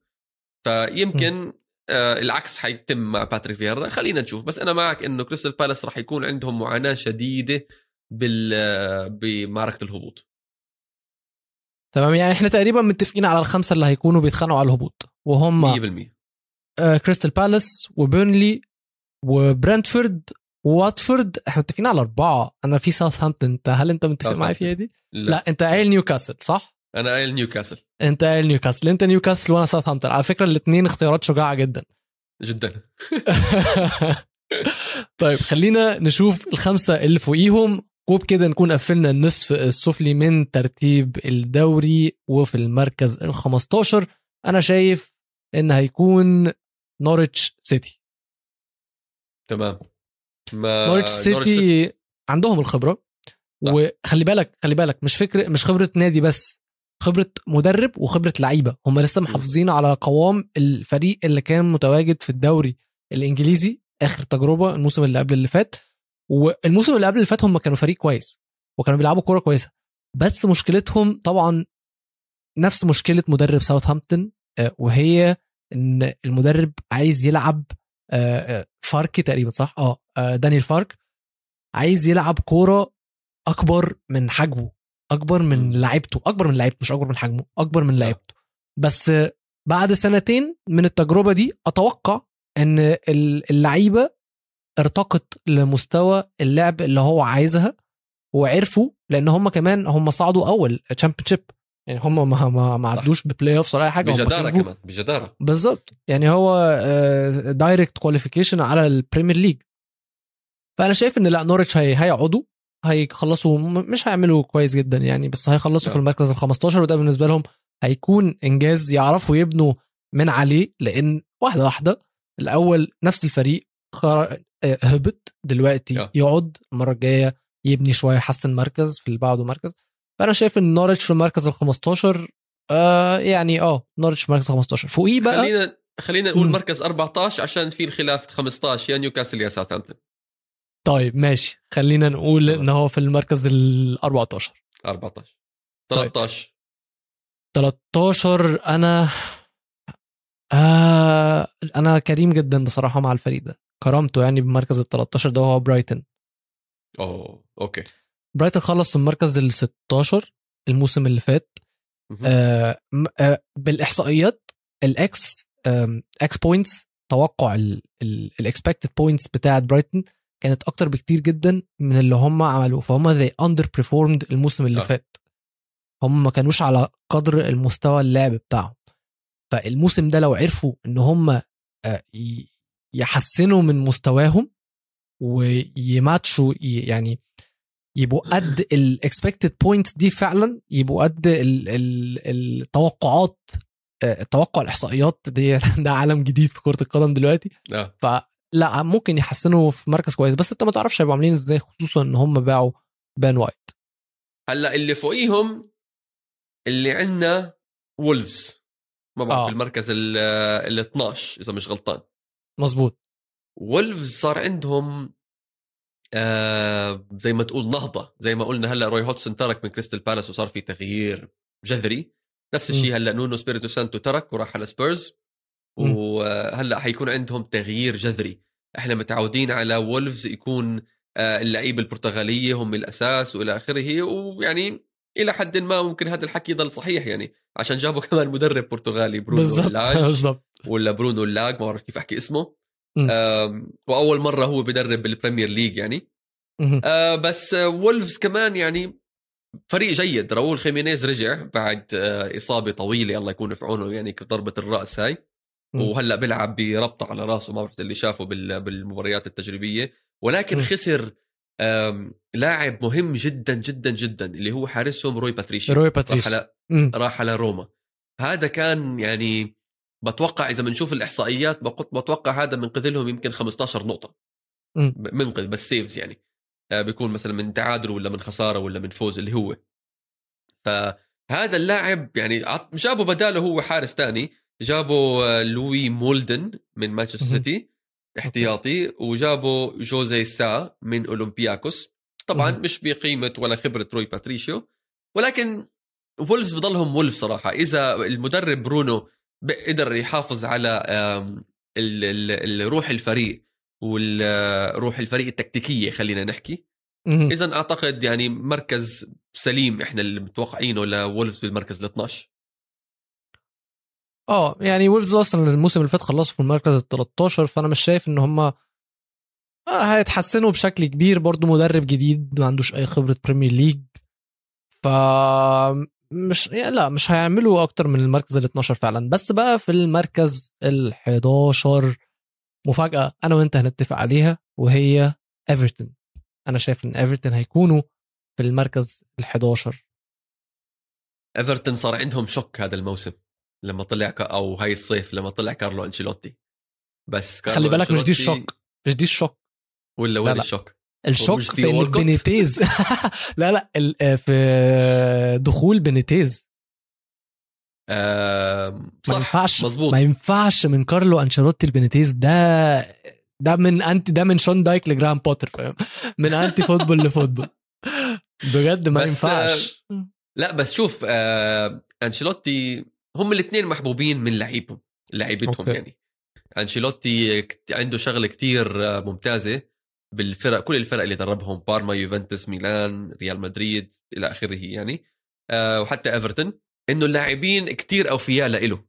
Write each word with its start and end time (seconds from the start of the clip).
فيمكن 0.64 1.54
آه 1.90 2.20
العكس 2.20 2.58
حيتم 2.58 2.98
مع 2.98 3.24
باتريك 3.24 3.58
فييرا. 3.58 3.90
خلينا 3.90 4.22
نشوف. 4.22 4.46
بس 4.46 4.60
أنا 4.60 4.74
معك 4.74 5.04
إنه 5.04 5.24
كريستال 5.24 5.52
بالاس 5.52 5.86
راح 5.86 5.98
يكون 5.98 6.26
عندهم 6.26 6.60
معاناة 6.60 6.94
شديدة 6.94 7.68
بال 8.14 9.10
بمعركة 9.10 9.84
الهبوط. 9.84 10.28
تمام. 11.96 12.16
يعني 12.16 12.32
إحنا 12.32 12.48
تقريبا 12.48 12.82
متفقين 12.82 13.26
على 13.26 13.40
الخمسة 13.40 13.74
اللي 13.74 13.86
هيكونوا 13.86 14.22
بيتخانقوا 14.22 14.60
على 14.60 14.68
الهبوط. 14.68 15.10
وهم 15.28 15.62
100% 15.62 16.12
آه، 16.80 16.98
كريستال 16.98 17.32
بالاس 17.32 17.90
وبيرنلي 17.96 18.62
وبرنتفورد 19.26 20.30
وواتفورد 20.66 21.38
إحنا 21.48 21.62
متفقين 21.62 21.88
على 21.88 22.02
أربعة. 22.02 22.52
أنا 22.66 22.78
في 22.78 22.92
ساوثهامبتون 22.92 23.50
أنت 23.50 23.70
هل 23.70 23.90
أنت 23.90 24.06
متفق 24.06 24.32
معايا 24.32 24.54
فيها 24.54 24.74
دي؟ 24.74 24.92
لا, 25.14 25.30
لا 25.30 25.44
أنت 25.48 25.64
قايل 25.64 25.90
نيوكاسل 25.90 26.36
صح؟ 26.40 26.76
أنا 26.96 27.10
قايل 27.10 27.34
نيوكاسل. 27.34 27.78
أنت 28.02 28.24
قايل 28.24 28.48
نيوكاسل. 28.48 28.88
أنت 28.88 29.04
نيوكاسل 29.04 29.54
وأنا 29.54 29.66
ساوثهامبتون. 29.66 30.12
على 30.12 30.24
فكرة 30.24 30.46
الاثنين 30.46 30.86
اختيارات 30.86 31.24
شجاعة 31.24 31.54
جدا. 31.54 31.84
جدا. 32.48 32.82
طيب 35.18 35.40
خلينا 35.40 36.00
نشوف 36.00 36.48
الخمسة 36.48 37.04
اللي 37.04 37.20
فوقيهم. 37.20 37.92
وبكده 38.10 38.48
نكون 38.48 38.72
قفلنا 38.72 39.10
النصف 39.10 39.52
السفلي 39.52 40.14
من 40.14 40.52
ترتيب 40.52 41.18
الدوري 41.26 42.18
وفي 42.28 42.56
المركز 42.56 43.18
ال 43.24 43.34
15 43.34 44.06
أنا 44.46 44.62
شايف 44.62 45.16
إن 45.56 45.72
هيكون 45.72 46.52
نورتش 47.02 47.56
سيتي. 47.62 48.02
تمام. 49.50 49.80
ما 50.54 50.88
نورتش 50.88 51.10
سيتي 51.10 51.94
عندهم 52.30 52.60
الخبرة. 52.60 53.04
وخلي 53.64 54.24
بالك 54.24 54.58
خلي 54.64 54.76
بالك 54.76 55.04
مش 55.04 55.16
فكره 55.16 55.48
مش 55.50 55.66
خبرة 55.66 55.90
نادي 55.96 56.22
بس 56.22 56.62
خبرة 57.04 57.32
مدرب 57.48 57.92
وخبرة 57.98 58.34
لعيبة. 58.40 58.76
هم 58.88 59.00
لسه 59.00 59.22
محافظين 59.22 59.70
على 59.70 59.98
قوام 60.02 60.50
الفريق 60.58 61.20
اللي 61.24 61.42
كان 61.42 61.72
متواجد 61.72 62.24
في 62.24 62.30
الدوري 62.30 62.78
الإنجليزي 63.14 63.82
آخر 64.02 64.24
تجربة 64.24 64.76
الموسم 64.76 65.04
اللي 65.04 65.20
قبل 65.20 65.34
اللي 65.34 65.48
فات. 65.48 65.76
والموسم 66.32 66.96
اللي 66.96 67.08
قبل 67.08 67.16
اللي 67.16 67.26
فات 67.26 67.44
هم 67.44 67.58
كانوا 67.58 67.78
فريق 67.78 67.98
كويس 67.98 68.40
وكانوا 68.80 68.98
بيلعبوا 68.98 69.22
كورة 69.22 69.40
كويسة. 69.40 69.72
بس 70.18 70.46
مشكلتهم 70.46 71.20
طبعا 71.24 71.66
نفس 72.60 72.84
مشكلة 72.84 73.24
مدرب 73.28 73.62
ساوثهامبتون 73.62 74.32
وهي 74.78 75.36
إن 75.74 76.14
المدرب 76.26 76.74
عايز 76.92 77.26
يلعب 77.26 77.64
آه، 78.12 78.60
آه، 78.60 78.68
فارك 78.86 79.22
تقريبا 79.22 79.50
صح؟ 79.50 79.76
آه. 79.78 79.98
دانيال 80.20 80.62
فارك 80.62 80.98
عايز 81.76 82.08
يلعب 82.08 82.40
كورة 82.40 82.92
أكبر 83.48 83.94
من 84.10 84.30
حجمه 84.30 84.72
أكبر 85.12 85.42
من. 85.42 85.72
لعيبته 85.82 86.22
أكبر 86.26 86.48
من 86.48 86.58
لعيبته 86.58 86.78
مش 86.82 86.92
أكبر 86.92 87.08
من 87.08 87.18
حجمه 87.18 87.46
أكبر 87.58 87.84
من 87.84 87.98
لعيبته. 88.00 88.34
بس 88.80 89.10
آه، 89.10 89.32
بعد 89.70 89.94
سنتين 89.94 90.56
من 90.70 90.86
التجربة 90.86 91.34
دي 91.34 91.54
أتوقع 91.68 92.22
إن 92.58 92.80
ال- 92.80 93.52
اللعيبة 93.52 94.10
ارتقت 94.80 95.34
لمستوى 95.48 96.24
اللعب 96.42 96.82
اللي 96.82 97.00
هو 97.00 97.22
عايزها 97.22 97.76
وعرفوا 98.36 98.90
لأن 99.10 99.28
هم 99.28 99.50
كمان 99.50 99.88
هم 99.88 100.12
صعدوا 100.12 100.48
أول 100.48 100.80
Championship 100.98 101.44
يعني 101.90 102.00
هم 102.04 102.30
ما 102.30 102.50
ما, 102.50 102.78
ما. 102.78 102.90
عدوش 102.90 103.28
ب 103.28 103.58
playoffs 103.58 103.76
ولا 103.76 103.86
أي 103.86 103.92
حاجة 103.92 104.12
بجدارة 104.12 104.50
كمان 104.50 104.76
بجدارة. 104.84 105.36
بالظبط. 105.40 105.94
يعني 106.08 106.30
هو 106.30 106.58
direct 107.52 107.98
qualification 107.98 108.62
على 108.62 108.88
ال 108.88 108.94
Premier 108.94 109.38
League 109.38 109.62
فأنا 110.82 110.94
شايف 110.94 111.18
إن 111.18 111.28
لا 111.28 111.44
نورتش 111.44 111.78
هي 111.78 111.96
هيقعدوا 111.96 112.42
هيخلصوا 112.86 113.58
مش 113.60 114.08
هيعملوا 114.08 114.44
كويس 114.44 114.76
جدا 114.76 114.98
يعني 114.98 115.30
بس 115.30 115.50
هيخلصوا. 115.50 115.92
في 115.92 115.98
المركز 116.00 116.30
ال 116.30 116.36
15 116.36 116.82
وده 116.82 116.96
بالنسبة 116.96 117.28
لهم 117.28 117.44
هيكون 117.84 118.38
إنجاز 118.44 118.92
يعرفوا 118.92 119.36
يبنوا 119.36 119.74
من 120.16 120.30
عليه 120.30 120.74
لأن 120.80 121.22
واحدة 121.44 121.64
واحدة 121.64 122.02
الأول 122.40 122.92
نفس 123.04 123.24
الفريق 123.24 123.68
خر... 123.96 124.38
آه، 124.64 124.78
هبط 124.84 125.36
دلوقتي 125.46 126.00
آه. 126.00 126.12
يقعد 126.16 126.58
المرة 126.74 126.92
الجاية 126.92 127.36
يبني 127.66 127.94
شوية 127.94 128.16
يحسن 128.18 128.56
مركز 128.56 128.98
في 129.00 129.08
اللي 129.08 129.18
بعده 129.20 129.44
مركز 129.44 129.74
فأنا 130.20 130.34
شايف 130.34 130.58
إن 130.58 130.74
نورتش 130.74 131.04
في 131.04 131.14
المركز 131.14 131.48
ال 131.48 131.54
15 131.54 132.28
آه 132.72 133.20
يعني 133.20 133.62
آه 133.62 133.88
نورتش 134.00 134.24
في 134.24 134.32
مركز 134.32 134.48
15 134.52 134.88
فوقيه 134.88 135.22
بقى 135.22 135.34
خلينا 135.42 135.78
خلينا 136.00 136.32
نقول. 136.32 136.48
مركز 136.50 136.82
14 136.82 137.44
عشان 137.44 137.70
في 137.70 137.84
الخلاف 137.84 138.28
15 138.28 138.94
يا 138.94 138.98
نيوكاسل 138.98 139.42
يا 139.42 139.50
ساوثهامبتون 139.50 139.96
طيب 140.88 141.16
ماشي. 141.16 141.64
خلينا 141.74 142.10
نقول. 142.10 142.50
إن 142.50 142.70
هو 142.70 142.88
في 142.88 142.98
المركز 142.98 143.48
ال 143.48 144.00
14 144.04 144.64
14 144.86 145.38
طيب. 145.92 146.12
13 146.12 146.54
13 147.56 148.66
أنا 148.66 149.10
آه 150.54 151.48
أنا 151.76 152.00
كريم 152.00 152.34
جدا 152.34 152.64
بصراحة 152.64 153.00
مع 153.00 153.12
الفريق 153.12 153.44
ده. 153.44 153.60
كرامته 153.84 154.24
يعني 154.24 154.42
بمركز 154.42 154.80
ال 154.80 154.90
13 154.90 155.30
ده 155.30 155.42
هو 155.42 155.60
برايتن. 155.60 156.04
أوه 157.00 157.44
okay. 157.62 157.84
برايتن 158.38 158.60
خلص 158.60 158.90
في 158.90 158.96
المركز 158.96 159.38
ال 159.38 159.54
16 159.54 160.34
الموسم 160.70 161.06
اللي 161.06 161.20
فات. 161.20 161.50
آه 162.26 162.78
آه 163.20 163.44
بالإحصائيات 163.60 164.52
ال 164.84 165.46
expected 166.22 166.38
points 166.38 166.86
توقع 167.12 167.56
ال 168.40 168.45
expected 168.45 168.90
points 168.98 169.28
بتاعت 169.28 169.64
برايتن 169.64 170.04
كانت 170.44 170.64
أكتر 170.64 170.90
بكتير 170.90 171.20
جدا 171.20 171.62
من 171.80 171.98
اللي 172.00 172.16
هم 172.16 172.42
عملوه. 172.42 172.82
فهم 172.82 173.20
they 173.28 173.32
underperformed 173.42 174.24
الموسم 174.32 174.66
اللي 174.66 174.82
آه. 174.82 174.84
فات. 174.84 175.18
هم 176.04 176.24
ما 176.24 176.32
كانوش 176.32 176.62
على 176.62 176.88
قدر 177.12 177.46
المستوى 177.48 178.02
اللعب 178.02 178.32
بتاعهم. 178.32 178.74
فالموسم 179.52 180.08
ده 180.08 180.20
لو 180.20 180.36
عرفوا 180.36 180.74
إن 180.86 180.98
هم 180.98 181.30
آه، 181.86 182.04
يحسنوا 182.96 183.62
من 183.62 183.80
مستواهم 183.80 184.52
ويماتشوا 185.24 186.54
يعني 186.60 187.20
يبقوا 187.98 188.36
قد 188.36 188.60
ال 188.74 188.83
expected 188.83 189.56
points 189.64 189.98
دي 189.98 190.10
فعلا 190.10 190.62
يبقوا 190.72 191.04
قد 191.04 191.28
ال- 191.28 191.70
ال- 191.70 192.28
التوقعات 192.62 193.40
آه، 194.04 194.24
توقع 194.24 194.62
الإحصائيات 194.62 195.20
دي 195.28 195.58
ده 195.86 195.92
عالم 195.92 196.24
جديد 196.24 196.50
في 196.50 196.62
كرة 196.62 196.78
القدم 196.82 197.14
دلوقتي. 197.14 197.50
آه. 197.74 197.96
فلا 198.54 198.84
ممكن 198.84 199.18
يحسنوا 199.18 199.70
في 199.70 199.90
مركز 199.90 200.16
كويس 200.16 200.36
بس 200.36 200.52
انت 200.52 200.64
ما 200.64 200.72
تعرفش 200.72 201.02
هيبقوا 201.02 201.16
عاملين 201.16 201.34
إزاي 201.34 201.60
خصوصا 201.60 202.02
إن 202.02 202.16
هم 202.16 202.34
باعوا 202.34 202.72
بان 203.20 203.38
وايت. 203.38 203.72
هلأ 204.50 204.76
اللي 204.76 204.96
فوقيهم 204.96 205.72
اللي 206.68 206.92
عندنا 206.92 207.54
وولفز. 208.00 208.62
ما 209.18 209.26
بعرف 209.26 209.40
آه. 209.40 209.46
في 209.46 209.52
المركز 209.52 209.90
ال 209.90 210.18
ال 210.18 210.80
12 210.80 211.42
إذا 211.42 211.54
مش 211.54 211.68
غلطان. 211.68 212.02
مظبوط. 212.60 213.00
وولفز 213.60 214.20
صار 214.20 214.40
عندهم 214.40 215.14
آه 216.14 217.08
زي 217.20 217.34
ما 217.34 217.44
تقول 217.44 217.70
نهضة 217.70 218.16
زي 218.20 218.36
ما 218.36 218.46
قلنا 218.46 218.74
هلأ 218.74 218.88
روي 218.88 219.02
هودجسون 219.02 219.36
ترك 219.36 219.64
من 219.64 219.70
كريستال 219.70 220.00
بالاس 220.00 220.30
وصار 220.30 220.48
في 220.48 220.62
تغيير 220.62 221.30
جذري. 221.66 222.14
نفس 222.56 222.70
الشيء 222.70 222.96
هلأ 222.96 223.12
نونو 223.12 223.38
سبيريتو 223.38 223.68
سانتو 223.68 223.98
ترك 223.98 224.34
وراح 224.34 224.56
على 224.56 224.66
سبيرز. 224.66 225.22
وهلأ 225.78 226.80
حيكون 226.80 227.10
عندهم 227.10 227.44
تغيير 227.44 227.96
جذري. 227.96 228.42
إحنا 228.78 228.96
متعودين 228.96 229.52
على 229.52 229.76
وولفز 229.76 230.26
يكون 230.28 230.82
آه، 231.18 231.42
اللعيبه 231.42 231.82
البرتغالية 231.82 232.54
هم 232.54 232.74
الأساس 232.74 233.36
وإلى 233.36 233.56
آخره 233.56 234.02
ويعني 234.02 234.86
إلى 235.18 235.34
حد 235.34 235.58
ما 235.58 235.82
ممكن 235.82 236.08
هذا 236.08 236.26
الحكي 236.26 236.52
يضل 236.52 236.72
صحيح. 236.72 237.08
يعني 237.08 237.34
عشان 237.58 237.78
جابوا 237.78 238.02
كمان 238.12 238.28
مدرب 238.28 238.70
برتغالي 238.70 239.20
برونو 239.20 239.42
بالظبط 239.42 240.44
ولا 240.68 240.92
برونو 240.92 241.24
لاج 241.24 241.54
ما 241.60 241.66
بعرف 241.66 241.82
كيف 241.82 241.98
أحكي 241.98 242.18
اسمه. 242.18 242.54
وأول 243.88 244.20
مرة 244.20 244.46
هو 244.46 244.64
بدرب 244.64 245.02
بال 245.04 245.14
Premier 245.14 245.50
League 245.50 245.78
يعني. 245.78 246.08
آه، 246.84 247.16
بس 247.16 247.54
وولفز 247.54 248.18
كمان 248.18 248.56
يعني 248.56 249.00
فريق 249.72 249.92
جيد. 249.92 250.34
راؤول 250.34 250.60
خيمينيز 250.60 251.06
رجع 251.06 251.44
بعد 251.54 251.86
آه، 251.94 252.36
إصابة 252.36 252.72
طويلة 252.72 253.18
الله 253.18 253.32
يكون 253.32 253.54
في 253.54 253.66
عونه 253.66 253.94
يعني 253.94 254.16
ضربه 254.24 254.54
الرأس 254.58 255.00
هاي. 255.00 255.18
وهلأ 255.76 256.16
بيلعب 256.16 256.56
بربطه 256.56 257.06
على 257.06 257.26
راسه 257.26 257.54
ما 257.54 257.62
بعرف 257.62 257.80
اللي 257.80 257.96
شافه 257.96 258.26
بال- 258.26 258.62
بالمباريات 258.62 259.28
التجريبية. 259.28 259.94
ولكن. 260.24 260.62
خسر 260.62 261.14
لاعب 262.34 262.84
مهم 262.84 263.14
جدا 263.14 263.54
جدا 263.54 263.92
جدا 263.92 264.26
اللي 264.26 264.52
هو 264.52 264.68
حارسهم 264.68 265.18
روي 265.18 265.32
باتريشيو 265.32 265.74
روي 265.74 265.86
راح 265.86 265.94
باتريس 265.96 266.28
على. 266.28 266.50
راح 266.96 267.22
على 267.22 267.36
روما. 267.36 267.68
هذا 268.22 268.48
كان 268.48 269.00
يعني 269.00 269.56
بتوقع 270.06 270.50
إذا 270.50 270.64
بنشوف 270.64 270.94
الإحصائيات 270.94 271.64
بتوقع 271.94 272.44
هذا 272.44 272.58
منقذ 272.58 272.90
لهم 272.90 273.08
يمكن 273.08 273.32
15 273.32 273.88
نقطة. 273.88 274.16
منقذ 274.98 275.48
بس 275.48 275.70
saves 275.70 276.00
يعني. 276.00 276.22
آه، 276.72 276.82
بيكون 276.82 277.12
مثلا 277.14 277.34
من 277.34 277.54
تعادل 277.54 277.92
ولا 277.92 278.10
من 278.10 278.20
خسارة 278.20 278.60
ولا 278.60 278.80
من 278.80 278.90
فوز 278.90 279.20
اللي 279.20 279.34
هو. 279.34 279.56
فهذا 280.66 281.58
اللاعب 281.58 282.18
يعني 282.18 282.44
جابوا 282.74 283.06
بداله 283.06 283.40
هو 283.40 283.62
حارس 283.62 283.96
تاني 283.96 284.32
جابوا 284.62 285.26
آه، 285.40 285.44
لوي 285.44 285.90
مولدن 285.90 286.52
من 286.76 286.90
مانشستر. 286.90 287.26
سيتي 287.26 287.70
احتياطي 288.20 288.94
وجابوا 289.00 289.72
جوزي 289.84 290.24
سا 290.24 290.76
من 290.82 291.06
أولمبياكوس 291.08 291.94
طبعا. 292.28 292.52
مش 292.52 292.80
بقيمة 292.80 293.34
ولا 293.38 293.56
خبرة 293.56 293.88
روي 293.94 294.06
باتريشيو 294.06 294.70
ولكن 295.16 295.68
وولفز 296.20 296.54
بضلهم 296.56 296.96
وولفز 296.96 297.16
صراحة 297.16 297.50
إذا 297.50 297.94
المدرب 297.96 298.64
برونو 298.64 299.08
قدر 299.68 299.96
يحافظ 299.96 300.46
على 300.46 300.68
آم، 300.70 301.46
ال- 301.78 302.04
ال- 302.04 302.62
ال- 302.62 302.68
روح 302.70 302.90
الفريق 302.90 303.46
والروح 303.82 305.00
الفريق 305.00 305.28
التكتيكية 305.28 305.90
خلينا 305.92 306.24
نحكي. 306.24 306.64
اذا 307.08 307.54
أعتقد 307.54 308.04
يعني 308.04 308.30
مركز 308.30 309.14
سليم 309.34 309.82
إحنا 309.82 310.02
اللي 310.02 310.20
متوقعينه 310.20 310.86
لولفز 310.86 311.40
بالمركز 311.40 311.80
ال 311.84 311.86
12 311.86 312.30
آه 314.30 314.56
يعني 314.62 314.90
وولفز 314.90 315.16
أصلا 315.16 315.50
الموسم 315.52 315.80
اللي 315.80 315.90
فات 315.90 316.02
خلصوا 316.02 316.34
في 316.36 316.40
المركز 316.40 316.74
ال 316.74 316.88
13 316.88 317.48
فأنا 317.48 317.68
مش 317.68 317.80
شايف 317.80 318.08
إن 318.08 318.18
هم 318.18 318.40
آه 318.40 318.54
هيتحسنوا 319.68 320.52
بشكل 320.52 320.86
كبير. 320.86 321.20
برضو 321.20 321.48
مدرب 321.48 321.86
جديد 321.86 322.40
ما 322.40 322.46
عندوش 322.46 322.76
أي 322.76 322.86
خبرة 322.86 323.16
Premier 323.24 323.52
League 323.52 323.80
ف 324.84 324.88
مش 326.14 326.48
يعني 326.48 326.76
لا 326.76 326.90
مش 326.90 327.12
هيعملوا 327.12 327.64
أكتر 327.64 327.88
من 327.88 328.00
المركز 328.00 328.38
ال 328.38 328.44
12 328.44 328.74
فعلا. 328.76 329.10
بس 329.10 329.32
بقى 329.32 329.60
في 329.60 329.72
المركز 329.72 330.54
ال 330.64 330.94
11 330.94 331.96
مفاجأة 332.68 333.12
أنا 333.24 333.36
وأنت 333.36 333.56
هنتفق 333.56 333.96
عليها 333.98 334.38
وهي 334.60 335.14
ايفرتون 335.50 335.94
أنا 336.48 336.58
شايف 336.58 336.86
إن 336.86 336.96
ايفرتون 336.96 337.34
هيكونوا 337.34 337.82
في 338.38 338.44
المركز 338.44 339.04
ال11 339.22 339.76
ايفرتون 341.38 341.76
صار 341.76 341.96
عندهم 341.96 342.28
شوك 342.28 342.62
هذا 342.62 342.76
الموسم. 342.76 343.12
لما 343.66 343.84
طلع 343.84 344.10
ك... 344.10 344.22
أو 344.22 344.56
هاي 344.56 344.72
الصيف 344.72 345.14
لما 345.14 345.30
طلع 345.30 345.54
كارلو 345.54 345.86
أنشيلوتي. 345.86 346.36
بس 347.10 347.42
كارلو 347.42 347.56
خلي 347.56 347.70
بالك 347.70 347.92
مش 347.92 348.04
دي 348.04 348.12
الشوك 348.12 348.58
مش 348.88 348.96
دي 348.96 349.04
الشوك. 349.04 349.38
ولا 350.00 350.14
لا، 350.14 350.20
وين. 350.32 350.40
الشوك؟ 350.40 350.76
الشوك 351.08 351.42
في؟ 351.42 351.86
بينيتيز. 351.86 352.60
لا 353.38 353.52
لا 353.52 353.70
ال- 353.76 353.96
آه، 354.02 354.16
في 354.16 355.38
دخول 355.42 355.80
بينيتيز. 355.80 356.52
آم، 357.90 358.74
ما 358.74 358.92
صح 359.08 359.16
ينفعش 359.18 359.64
مزبوط 359.64 359.92
ما 359.94 360.00
ينفعش 360.00 360.66
من 360.66 360.84
كارلو 360.84 361.20
أنشيلوتي 361.22 361.66
البينيتيز 361.68 362.12
ده 362.12 362.82
ده 363.42 363.56
من 363.56 363.82
انتي 363.82 364.12
ده 364.12 364.24
من 364.24 364.38
شون 364.38 364.64
دايك 364.64 364.90
لجرام 364.90 365.18
بوتر 365.20 365.50
فاهم؟ 365.50 365.76
من 366.20 366.34
أنتي 366.34 366.64
فوتبول 366.64 366.98
لفوتبول. 366.98 367.48
بجد 368.54 368.90
ما 368.90 369.02
بس، 369.04 369.08
ينفعش. 369.10 369.86
لا 370.38 370.52
بس 370.56 370.74
شوف 370.74 371.06
آه 371.08 371.82
أنشيلوتي 372.04 372.86
هم 373.16 373.32
الاثنين 373.32 373.66
محبوبين 373.66 374.20
من 374.20 374.38
لعيبهم 374.38 374.80
لعيبتهم. 375.14 375.70
يعني. 375.70 375.98
أنشيلوتي 376.58 377.48
عنده 377.72 377.98
شغلة 377.98 378.28
كتير 378.28 378.86
آه، 378.86 379.00
ممتازة 379.00 379.62
بالفرق 380.16 380.64
كل 380.64 380.76
الفرق 380.76 381.04
اللي 381.04 381.16
دربهم 381.16 381.64
بارما 381.68 381.94
يوفنتوس 381.94 382.50
ميلان 382.50 383.12
ريال 383.12 383.40
مدريد 383.40 383.94
إلى 384.18 384.32
آخره 384.32 384.56
يعني. 384.56 385.04
آه 385.50 385.82
وحتى 385.82 386.14
إيفرتون 386.14 386.54
إنه 386.90 387.06
اللاعبين 387.06 387.72
كتير 387.72 388.12
أوفياء 388.12 388.48
لإله. 388.48 388.86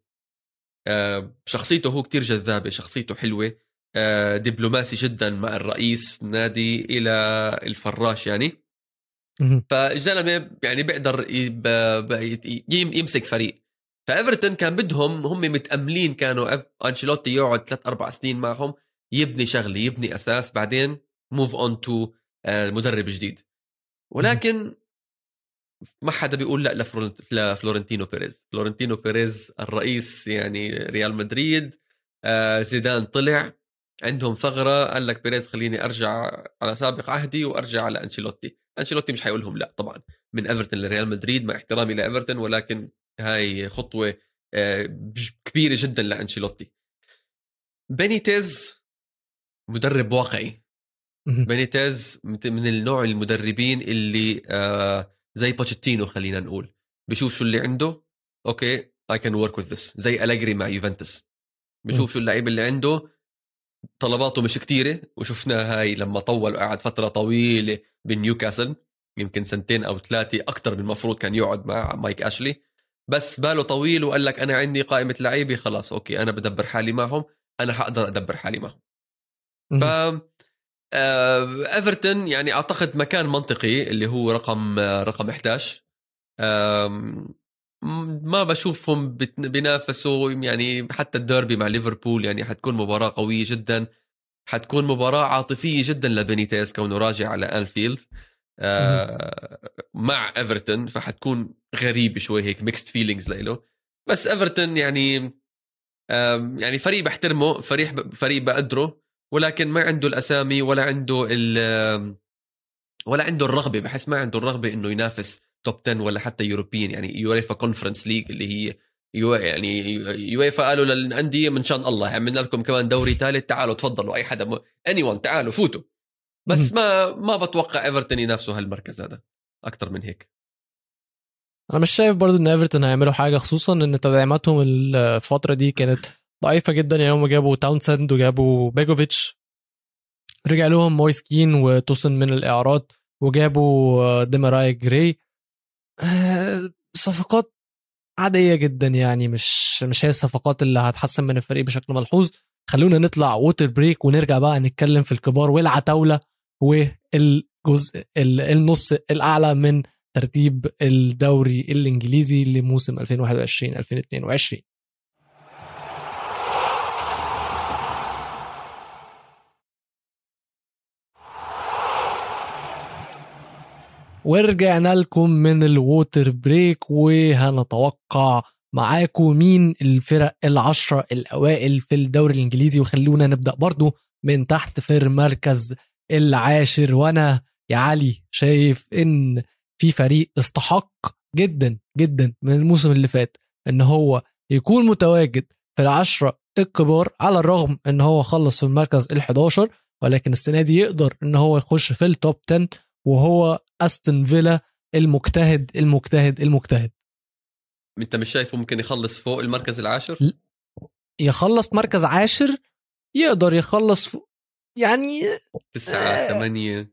آه 0.87 1.37
شخصيته 1.47 1.91
هو 1.91 2.03
كتير 2.03 2.23
جذابة 2.23 2.71
شخصيته 2.71 3.15
حلوة. 3.15 3.59
آه 3.97 4.37
دبلوماسي 4.37 4.97
جدا 4.97 5.31
مع 5.31 5.57
الرئيس 5.57 6.23
نادي 6.23 6.85
إلى 6.85 7.11
الفراش 7.63 8.27
يعني. 8.27 8.63
فالزلمه 9.71 10.51
يعني 10.63 10.83
بيقدر 10.83 11.27
يمسك 12.69 13.25
فريق. 13.25 13.62
فايفرتون 14.09 14.55
كان 14.55 14.77
بدهم 14.77 15.27
هم 15.27 15.41
متأملين 15.41 16.15
كانوا 16.15 16.62
أنشيلوتي 16.88 17.35
يقعد 17.35 17.69
ثلاث 17.69 17.87
أربع 17.87 18.11
سنين 18.11 18.37
معهم 18.41 18.75
يبني 19.12 19.47
شغلة 19.47 19.79
يبني 19.79 20.15
أساس 20.15 20.53
بعدين 20.53 20.99
move 21.33 21.55
on 21.55 21.81
to 21.81 22.12
مدرب 22.49 23.05
جديد. 23.09 23.41
ولكن 24.12 24.75
ما 26.03 26.11
حدا 26.12 26.37
بيقول 26.37 26.65
لا 26.65 26.75
لفلورنت- 26.75 27.33
لفلورنتينو 27.33 28.05
بيريز. 28.05 28.47
فلورنتينو 28.53 28.97
بيريز 28.97 29.53
الرئيس 29.61 30.29
يعني 30.29 30.73
ريال 30.77 31.15
مدريد 31.15 31.75
آه، 32.25 32.62
زيدان 32.62 33.05
طلع 33.05 33.53
عندهم 34.03 34.35
ثغرة 34.35 34.85
قال 34.85 35.07
لك 35.07 35.23
بيريز 35.23 35.47
خليني 35.49 35.85
أرجع 35.85 36.43
على 36.62 36.75
سابق 36.75 37.11
عهدي 37.11 37.45
وأرجع 37.45 37.83
على 37.83 38.03
أنشيلوتي. 38.03 38.59
أنشيلوتي 38.79 39.12
مش 39.12 39.23
حيقول 39.23 39.41
لهم 39.41 39.57
لا 39.59 39.75
طبعا. 39.77 40.03
من 40.33 40.47
إيفرتون 40.47 40.79
لريال 40.81 41.09
مدريد 41.09 41.45
مع 41.45 41.57
احترامي 41.57 41.95
لإيفرتون 41.95 42.37
ولكن 42.37 42.91
هاي 43.20 43.68
خطوة 43.68 44.18
آه، 44.55 45.12
كبيرة 45.44 45.77
جدا 45.79 46.03
لأنشيلوتي. 46.03 46.72
بينيتيز 47.90 48.75
مدرب 49.70 50.12
واقعي. 50.12 50.62
بينيتيز 51.27 52.20
من 52.25 52.66
النوع 52.66 53.05
المدربين 53.05 53.81
اللي 53.81 54.42
آه 54.46 55.16
زي 55.35 55.53
بوتشيتينو 55.53 56.07
خلينا 56.07 56.40
نقول. 56.40 56.75
بشوف 57.11 57.35
شو 57.38 57.44
اللي 57.44 57.61
عنده 57.61 58.03
okay 58.47 58.93
I 59.11 59.19
can 59.19 59.35
work 59.35 59.59
with 59.59 59.65
this 59.65 59.95
زي 59.96 60.25
ألاجري 60.25 60.55
مع 60.55 60.68
يوفنتوس. 60.68 61.29
بشوف 61.87 62.12
شو 62.12 62.18
اللعيبة 62.18 62.48
اللي 62.48 62.64
عنده 62.64 63.09
طلباته 63.98 64.42
مش 64.42 64.59
كتيرة. 64.59 65.03
وشفنا 65.16 65.79
هاي 65.79 65.94
لما 65.94 66.20
طول 66.20 66.55
وقعد 66.55 66.81
فترة 66.81 67.09
طويلة 67.09 67.79
بنيوكاسل 68.05 68.77
يمكن 69.18 69.44
سنتين 69.44 69.85
أو 69.85 69.98
ثلاثة 69.98 70.40
أكتر 70.40 70.75
من 70.75 70.81
المفروض 70.81 71.18
كان 71.18 71.35
يقعد 71.35 71.66
مع 71.66 71.94
مايك 71.94 72.22
أشلي. 72.22 72.62
بس 73.09 73.41
باله 73.41 73.62
طويل 73.62 74.05
وقال 74.05 74.25
لك 74.25 74.41
أنا 74.41 74.57
عندي 74.57 74.83
قائمة 74.83 75.15
لعيبة 75.21 75.57
خلاص 75.57 75.93
okay 75.93 76.23
أنا 76.23 76.31
بدبر 76.31 76.67
حالي 76.67 76.93
معهم 76.93 77.25
أنا 77.61 77.73
حقدر 77.73 78.07
أدبر 78.09 78.37
حالي 78.37 78.59
معهم. 78.59 78.81
ف. 79.81 79.85
آه، 80.95 81.75
إيفرتون 81.77 82.29
يعني 82.29 82.53
أعتقد 82.53 82.97
مكان 82.97 83.27
منطقي 83.27 83.83
اللي 83.91 84.07
هو 84.07 84.33
رقم 84.33 84.79
آه، 84.79 85.03
رقم 85.03 85.31
11 85.31 85.83
آم، 86.41 87.35
م- 87.83 88.31
ما 88.31 88.43
بشوفهم 88.43 89.17
بينافسوا 89.38 90.33
يعني 90.33 90.88
حتى 90.91 91.19
الديربي 91.19 91.57
مع 91.57 91.67
ليفربول 91.67 92.27
يعني 92.27 92.45
حتكون 92.45 92.75
مباراة 92.75 93.12
قوية 93.17 93.45
جدا 93.49 93.87
حتكون 94.49 94.85
مباراة 94.87 95.25
عاطفية 95.25 95.83
جدا 95.85 96.09
لبينيتيز 96.09 96.73
كونه 96.73 96.99
راجع 96.99 97.29
على 97.31 97.47
أنفيلد. 97.47 98.01
آه 98.59 99.59
مع 99.95 100.33
إيفرتون 100.37 100.88
فحتكون 100.88 101.55
غريبة 101.77 102.21
شوي 102.21 102.43
هيك 102.43 102.62
mixed 102.62 102.88
feelings 102.88 103.29
لإله. 103.29 103.62
بس 104.09 104.27
إيفرتون 104.27 104.77
يعني 104.77 105.33
يعني 106.59 106.79
فريق 106.79 107.05
بحترمه 107.05 107.61
فريق 107.61 108.15
فريق 108.15 108.43
بقدره 108.43 109.03
ولكن 109.33 109.69
ما 109.69 109.83
عنده 109.83 110.09
الأسامي 110.09 110.62
ولا 110.62 110.85
عنده 110.85 111.27
ال 111.31 112.17
ولا 113.07 113.25
عنده 113.25 113.47
الرغبة 113.47 113.81
بحس 113.81 114.09
ما 114.09 114.19
عنده 114.21 114.38
الرغبة 114.38 114.73
إنه 114.73 114.91
ينافس 114.91 115.41
top 115.65 115.81
10 115.88 116.03
ولا 116.03 116.21
حتى 116.21 116.45
European 116.45 116.91
يعني 116.91 117.21
UEFA 117.21 117.55
Conference 117.55 118.07
League 118.07 118.31
اللي 118.31 118.49
هي 118.49 118.79
يو 119.15 119.35
يعني 119.35 119.95
يويفا 120.33 120.69
قالوا 120.69 120.85
للأندية 120.85 121.51
من 121.51 121.65
شان 121.65 121.85
الله 121.87 122.09
عملنا 122.09 122.41
لكم 122.41 122.62
كمان 122.62 122.88
دوري 122.88 123.15
ثالث 123.15 123.47
تعالوا 123.47 123.75
تفضلوا 123.75 124.15
أي 124.15 124.25
حدا 124.25 124.61
anyone 124.88 125.21
تعالوا 125.21 125.53
فوتوا. 125.53 125.83
بس 126.49 126.73
ما 126.73 127.13
ما 127.15 127.37
بتوقع 127.37 127.85
إيفرتون 127.85 128.19
ينافسوا 128.19 128.55
هالمركز 128.59 129.01
هذا 129.01 129.21
أكثر 129.65 129.91
من 129.91 130.03
هيك. 130.03 130.31
أنا 131.71 131.79
مش 131.81 131.91
شايف 131.91 132.17
برضو 132.17 132.37
إن 132.37 132.47
إيفرتون 132.49 132.85
هيعملوا 132.85 133.13
حاجة 133.13 133.39
خصوصا 133.39 133.73
إن 133.73 134.01
تدعيماتهم 134.01 134.61
الفترة 134.61 135.55
دي 135.55 135.73
كانت 135.73 136.07
ضعيفة 136.45 136.73
جدا. 136.73 136.97
يعني 136.97 137.11
هم 137.11 137.27
جابوا 137.27 137.57
تاونسند 137.57 138.13
وجابوا 138.13 138.71
بيجوفيتش 138.71 139.39
رجع 140.47 140.67
لهم 140.67 140.97
مويس 140.97 141.23
كين 141.23 141.55
وتوسن 141.55 142.13
من 142.13 142.33
الإعارات 142.33 142.93
وجابوا 143.23 144.25
ديماراي 144.25 144.73
جراي. 144.73 145.19
آه، 146.01 146.73
صفقات 146.97 147.55
عادية 148.19 148.55
جدا 148.55 148.87
يعني 148.87 149.29
مش 149.29 149.83
مش 149.83 150.05
هي 150.05 150.09
الصفقات 150.09 150.63
اللي 150.63 150.81
هتحسن 150.81 151.25
من 151.25 151.37
الفريق 151.37 151.65
بشكل 151.65 151.95
ملحوظ. 151.95 152.31
خلونا 152.71 152.99
نطلع 152.99 153.35
water 153.35 153.67
break 153.67 154.05
ونرجع 154.05 154.39
بقى 154.39 154.61
نتكلم 154.61 155.03
في 155.03 155.13
الكبار 155.13 155.51
والعتاولة. 155.51 156.21
والجزء 156.62 158.05
ال- 158.16 158.40
النص 158.40 158.92
الأعلى 159.11 159.55
من 159.55 159.83
ترتيب 160.16 160.66
الدوري 160.83 161.61
الإنجليزي 161.61 162.44
لموسم 162.44 162.98
2021 162.98 163.77
2022 163.77 164.62
ورجعنا 174.25 174.94
لكم 174.94 175.31
من 175.31 175.62
ال 175.62 175.74
water 175.74 176.31
break 176.31 176.91
وهنتوقع 176.90 178.42
معاكم 178.75 179.37
مين 179.37 179.75
الفرق 179.83 180.37
العشرة 180.44 181.06
الأوائل 181.13 181.81
في 181.81 181.94
الدوري 181.94 182.35
الإنجليزي 182.35 182.81
وخلونا 182.81 183.27
نبدأ 183.27 183.54
برضو 183.54 183.92
من 184.25 184.46
تحت 184.46 184.81
في 184.81 184.96
المركز 184.96 185.75
العاشر 186.13 186.94
وأنا 186.94 187.42
يا 187.71 187.77
علي 187.77 188.23
شايف 188.31 188.87
إن 188.92 189.42
في 189.81 189.92
فريق 189.92 190.31
استحق 190.38 190.92
جدا 191.37 191.79
جدا 191.98 192.35
من 192.42 192.52
الموسم 192.52 192.92
اللي 192.92 193.08
فات 193.08 193.37
إن 193.69 193.81
هو 193.81 194.23
يكون 194.50 194.87
متواجد 194.87 195.44
في 195.77 195.83
العشرة 195.83 196.40
الكبار 196.58 197.08
على 197.21 197.38
الرغم 197.38 197.79
إن 197.87 198.00
هو 198.00 198.23
خلص 198.23 198.60
في 198.60 198.67
المركز 198.67 199.06
ال11 199.06 199.69
ولكن 200.02 200.33
السنة 200.33 200.63
دي 200.63 200.77
يقدر 200.77 201.15
إن 201.23 201.35
هو 201.35 201.56
يخش 201.56 201.92
في 201.92 202.06
التوب 202.06 202.37
10 202.50 202.69
وهو 203.06 203.58
أستون 203.81 204.25
فيلا 204.25 204.60
المجتهد 204.94 205.71
المجتهد 205.77 206.40
المجتهد 206.40 206.90
أنت 207.98 208.17
مش 208.17 208.31
شايفه 208.31 208.58
ممكن 208.58 208.81
يخلص 208.81 209.19
فوق 209.19 209.38
المركز 209.38 209.81
العاشر 209.81 210.33
يخلص 211.21 211.73
مركز 211.73 212.04
عاشر 212.04 212.56
يقدر 213.17 213.54
يخلص. 213.54 214.17
يعني 214.79 215.20
تسعة 215.73 215.98
آه. 216.00 216.29
ثمانية 216.33 216.92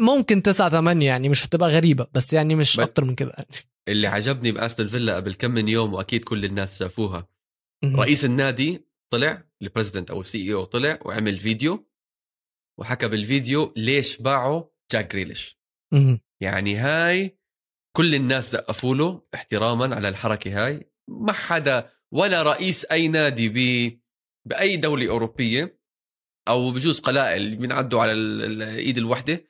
ممكن 0.00 0.42
تسعة 0.42 0.68
ثمانية 0.70 1.06
يعني 1.06 1.28
مش 1.28 1.46
هتبقى 1.46 1.68
غريبة 1.68 2.06
بس 2.14 2.32
يعني 2.32 2.54
مش 2.54 2.76
ب- 2.76 2.80
أكتر 2.80 3.04
من 3.04 3.14
كده 3.14 3.32
يعني. 3.36 3.48
اللي 3.88 4.06
عجبني 4.06 4.52
بأستون 4.52 4.86
فيلا 4.88 5.16
قبل 5.16 5.34
كم 5.34 5.50
من 5.50 5.68
يوم 5.68 5.94
وأكيد 5.94 6.24
كل 6.24 6.44
الناس 6.44 6.78
شافوها. 6.78 7.28
رئيس 7.84 8.24
النادي 8.24 8.88
طلع 9.12 9.44
ال 9.62 9.67
president 9.67 10.10
أو 10.10 10.20
ال 10.20 10.54
CEO 10.54 10.64
طلع 10.64 10.98
وعمل 11.04 11.38
فيديو 11.38 11.88
وحكى 12.80 13.08
بالفيديو 13.08 13.72
ليش 13.76 14.16
باعوا 14.22 14.62
جاك 14.92 15.12
جريليش. 15.12 15.60
يعني 16.42 16.76
هاي 16.76 17.38
كل 17.96 18.14
الناس 18.14 18.52
زقفوا 18.52 18.94
له 18.94 19.22
احتراما 19.34 19.94
على 19.96 20.08
الحركة 20.08 20.66
هاي 20.66 20.90
ما 21.08 21.32
حدا 21.32 21.90
ولا 22.12 22.42
رئيس 22.42 22.84
أي 22.84 23.08
نادي 23.08 23.48
ب 23.48 23.98
بأي 24.48 24.76
دولة 24.76 25.08
أوروبية 25.08 25.77
أو 26.48 26.70
بجوز 26.70 27.00
قلائل 27.00 27.56
بينعدوا 27.56 28.02
على 28.02 28.12
ال- 28.12 28.62
الإيد 28.62 28.98
الواحده 28.98 29.44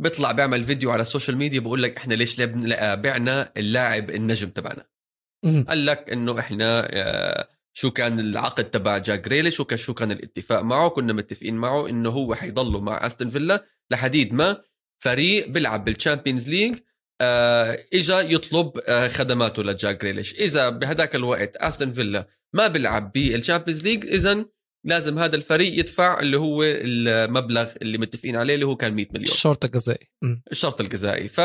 بيطلع 0.00 0.32
بيعمل 0.32 0.64
فيديو 0.64 0.90
على 0.90 1.02
ال 1.02 1.07
social 1.07 1.36
media 1.36 1.60
بقول 1.60 1.82
لك 1.82 1.96
إحنا 1.96 2.14
ليش 2.14 2.40
بعنا 2.40 3.52
اللاعب 3.56 4.10
النجم 4.10 4.48
تبعنا. 4.48 4.86
قال 5.68 5.86
لك 5.86 6.10
إنه 6.10 6.38
إحنا 6.40 6.88
آه، 6.90 7.48
شو 7.72 7.90
كان 7.90 8.20
العقد 8.20 8.64
تبع 8.70 8.98
جاك 8.98 9.24
جريليش 9.28 9.60
وكان 9.60 9.78
شو 9.78 9.94
كان 9.94 10.12
الاتفاق 10.12 10.60
معه 10.62 10.88
كنا 10.88 11.12
متفقين 11.12 11.54
معه 11.56 11.88
إنه 11.88 12.10
هو 12.10 12.34
حيضله 12.34 12.80
مع 12.80 13.06
أستون 13.06 13.30
فيلا 13.30 13.64
لحديت 13.90 14.32
ما 14.34 14.62
فريق 14.98 15.48
بيلعب 15.48 15.84
بال 15.84 15.96
Champions 15.96 16.48
League 16.50 16.78
إجا 17.94 18.20
يطلب 18.20 18.72
آه 18.86 19.08
خدماته 19.08 19.62
لجاك 19.62 20.00
جريليش 20.00 20.34
إذا 20.40 20.68
بهداك 20.68 21.14
الوقت 21.14 21.56
أستون 21.56 21.92
فيلا 21.92 22.26
ما 22.52 22.68
بيلعب 22.68 23.12
بال 23.12 23.25
Champions 23.25 23.84
League 23.84 24.06
اذا 24.06 24.44
لازم 24.86 25.18
هذا 25.18 25.36
الفريق 25.36 25.78
يدفع 25.78 26.20
اللي 26.20 26.36
هو 26.36 26.62
المبلغ 26.62 27.72
اللي 27.82 27.98
متفقين 27.98 28.36
عليه 28.36 28.54
اللي 28.54 28.66
هو 28.66 28.76
كان 28.76 28.94
100 28.94 29.06
مليون. 29.10 29.22
الشرط 29.26 29.64
الجزائي. 29.64 30.08
الشرط 30.52 30.80
الجزائي 30.80 31.28
ف 31.28 31.40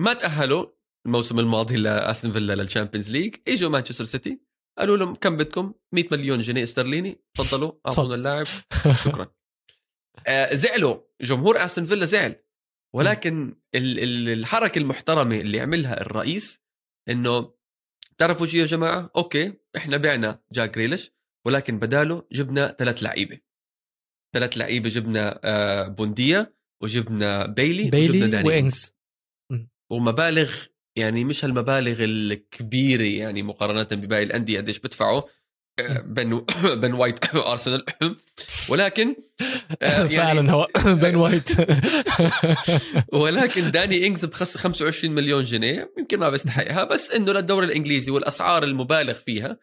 ما 0.00 0.12
تأهلوا 0.20 0.66
الموسم 1.06 1.38
الماضي 1.38 1.76
لاستون 1.76 2.32
فيلا 2.32 2.52
لل 2.54 2.64
Champions 2.64 3.10
League 3.10 3.34
إجوا 3.48 3.70
مانشستر 3.70 4.04
سيتي 4.04 4.40
قالوا 4.78 4.96
لهم 4.96 5.14
كم 5.14 5.36
بدكم؟ 5.36 5.74
100 5.92 6.04
مليون 6.12 6.40
جنيه 6.40 6.62
استرليني. 6.62 7.24
تفضلوا 7.34 7.72
أعطونا 7.86 8.14
اللاعب. 8.14 8.46
شكرا. 9.04 9.32
آه 10.26 10.54
زعلوا. 10.54 11.00
جمهور 11.20 11.64
استون 11.64 11.84
فيلا 11.84 12.04
زعل. 12.06 12.36
ولكن 12.94 13.56
ال- 13.74 13.98
ال- 13.98 14.28
الحركة 14.28 14.78
المحترمة 14.78 15.36
اللي 15.40 15.60
عملها 15.60 16.00
الرئيس 16.00 16.62
إنه 17.08 17.54
تعرفوا 18.18 18.46
شو 18.46 18.56
يا 18.56 18.64
جماعة؟ 18.64 19.10
okay 19.16 19.54
إحنا 19.76 19.96
بعنا 19.96 20.42
جاك 20.52 20.74
جريليش 20.74 21.10
ولكن 21.46 21.78
بداله 21.78 22.24
جبنا 22.32 22.76
ثلاث 22.78 23.02
لعيبة. 23.02 23.40
ثلاث 24.34 24.58
لعيبة 24.58 24.88
جبنا 24.88 25.40
آه 25.44 25.88
بونديا 25.88 26.52
وجبنا 26.82 27.46
بيلي, 27.46 27.82
وجبنا 27.82 28.00
بيلي 28.00 28.26
داني 28.26 28.48
إنجز. 28.48 28.94
ومبالغ 29.90 30.54
يعني 30.96 31.24
مش 31.24 31.44
هالمبالغ 31.44 32.04
الكبيرة 32.04 33.02
يعني 33.02 33.42
مقارنة 33.42 33.88
بباقي 34.02 34.22
الأندية 34.22 34.58
قديش 34.58 34.78
بدفعوا 34.78 35.22
آه، 35.78 36.00
بن 36.00 36.44
بن 36.82 36.92
وايت 36.92 37.34
أرسنال. 37.34 37.84
ولكن 38.70 39.16
آه، 39.82 39.86
يعني 39.96 40.08
فعلا 40.08 40.50
هو 40.50 40.68
بين 40.86 41.16
وايت. 41.16 41.50
ولكن 43.22 43.70
داني 43.70 44.06
إنجز 44.06 44.24
بخص 44.24 44.56
25 44.56 45.14
مليون 45.14 45.42
جنيه 45.42 45.92
يمكن 45.98 46.18
ما 46.18 46.30
بيستحقها 46.30 46.84
بس 46.84 47.10
إنه 47.10 47.32
للدوري 47.32 47.66
الإنجليزي 47.66 48.10
والأسعار 48.12 48.64
المبالغ 48.64 49.18
فيها 49.18 49.58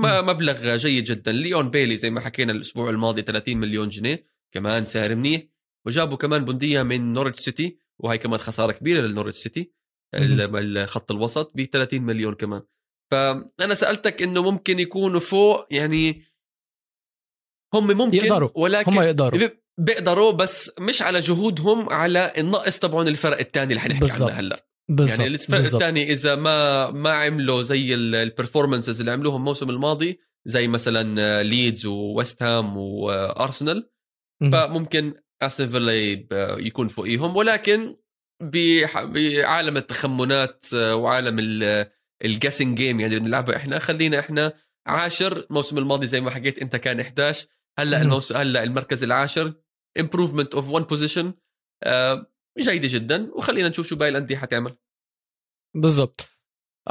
ما 0.00 0.20
مبلغ 0.22 0.76
جيد 0.76 1.04
جدا 1.04 1.32
ليون 1.32 1.70
بيلي 1.70 1.96
زي 1.96 2.10
ما 2.10 2.20
حكينا 2.20 2.52
الأسبوع 2.52 2.90
الماضي 2.90 3.22
30 3.22 3.56
مليون 3.56 3.88
جنيه 3.88 4.24
كمان 4.52 4.84
سعر 4.86 5.14
منيح 5.14 5.42
وجابوا 5.86 6.16
كمان 6.16 6.44
بونديا 6.44 6.82
من 6.82 7.12
نورتش 7.12 7.40
سيتي 7.40 7.78
وهي 7.98 8.18
كمان 8.18 8.38
خسارة 8.40 8.72
كبيرة 8.72 9.00
للنورتش 9.00 9.36
سيتي. 9.38 9.72
الخط 10.14 11.10
الوسط 11.10 11.52
ب 11.54 11.64
30 11.64 12.02
مليون 12.02 12.34
كمان 12.34 12.62
فأنا 13.10 13.74
سألتك 13.74 14.22
إنه 14.22 14.42
ممكن 14.50 14.78
يكونوا 14.78 15.20
فوق 15.20 15.66
يعني 15.70 16.22
هم 17.74 17.86
ممكن 17.96 18.16
يقدروا. 18.16 18.50
ولكن 18.54 18.92
هم 18.92 19.00
يقدروا 19.02 19.38
بي- 19.40 19.60
بيقدروا 19.78 20.32
بس 20.32 20.70
مش 20.80 21.02
على 21.02 21.20
جهودهم 21.20 21.90
على 21.92 22.32
النقص 22.38 22.78
تبعون 22.78 23.08
الفرق 23.08 23.38
الثاني 23.38 23.70
اللي 23.70 23.80
حنحكي. 23.80 24.04
عنها 24.24 24.40
هلأ 24.40 24.56
بالضبط 24.90 25.20
يعني 25.20 25.34
الفرق. 25.34 25.58
الثاني 25.58 26.12
إذا 26.12 26.34
ما 26.34 26.90
ما 26.90 27.10
عملوا 27.10 27.62
زي 27.62 27.94
ال 27.94 28.02
performances 28.02 29.00
اللي 29.00 29.12
عملوهم 29.12 29.36
الموسم 29.36 29.70
الماضي 29.70 30.20
زي 30.46 30.68
مثلا 30.68 31.42
ليدز 31.42 31.86
وويست 31.86 32.42
هام 32.42 32.76
وارسنال. 32.76 33.90
فممكن 34.52 35.14
استون 35.42 35.68
فيلا 35.68 35.92
يب- 35.92 36.56
يكون 36.58 36.88
فوقيهم 36.88 37.36
ولكن 37.36 37.96
بعالم 38.42 39.76
التخمنات 39.76 40.66
آه، 40.74 40.94
وعالم 40.96 41.36
ال 42.24 42.30
guessing 42.30 42.76
game 42.78 43.00
يعني 43.00 43.12
اللي 43.16 43.24
بنلعبها 43.24 43.56
إحنا 43.56 43.78
خلينا 43.78 44.18
إحنا 44.18 44.52
عاشر 44.86 45.46
الموسم 45.50 45.78
الماضي 45.78 46.06
زي 46.06 46.20
ما 46.20 46.30
حكيت 46.30 46.58
أنت 46.58 46.76
كان 46.76 47.00
11 47.00 47.46
هلأ. 47.78 48.02
الموسم 48.02 48.36
هلأ 48.36 48.62
المركز 48.62 49.04
العاشر 49.04 49.54
improvement 50.00 50.54
of 50.54 50.68
one 50.68 50.82
position 50.82 51.34
جيدة 52.58 52.88
جدا 52.88 53.30
وخلينا 53.34 53.68
نشوف 53.68 53.86
شو 53.86 53.96
باقي 53.96 54.08
الأندية 54.08 54.36
حتعمل. 54.36 54.76
بالظبط 55.76 56.28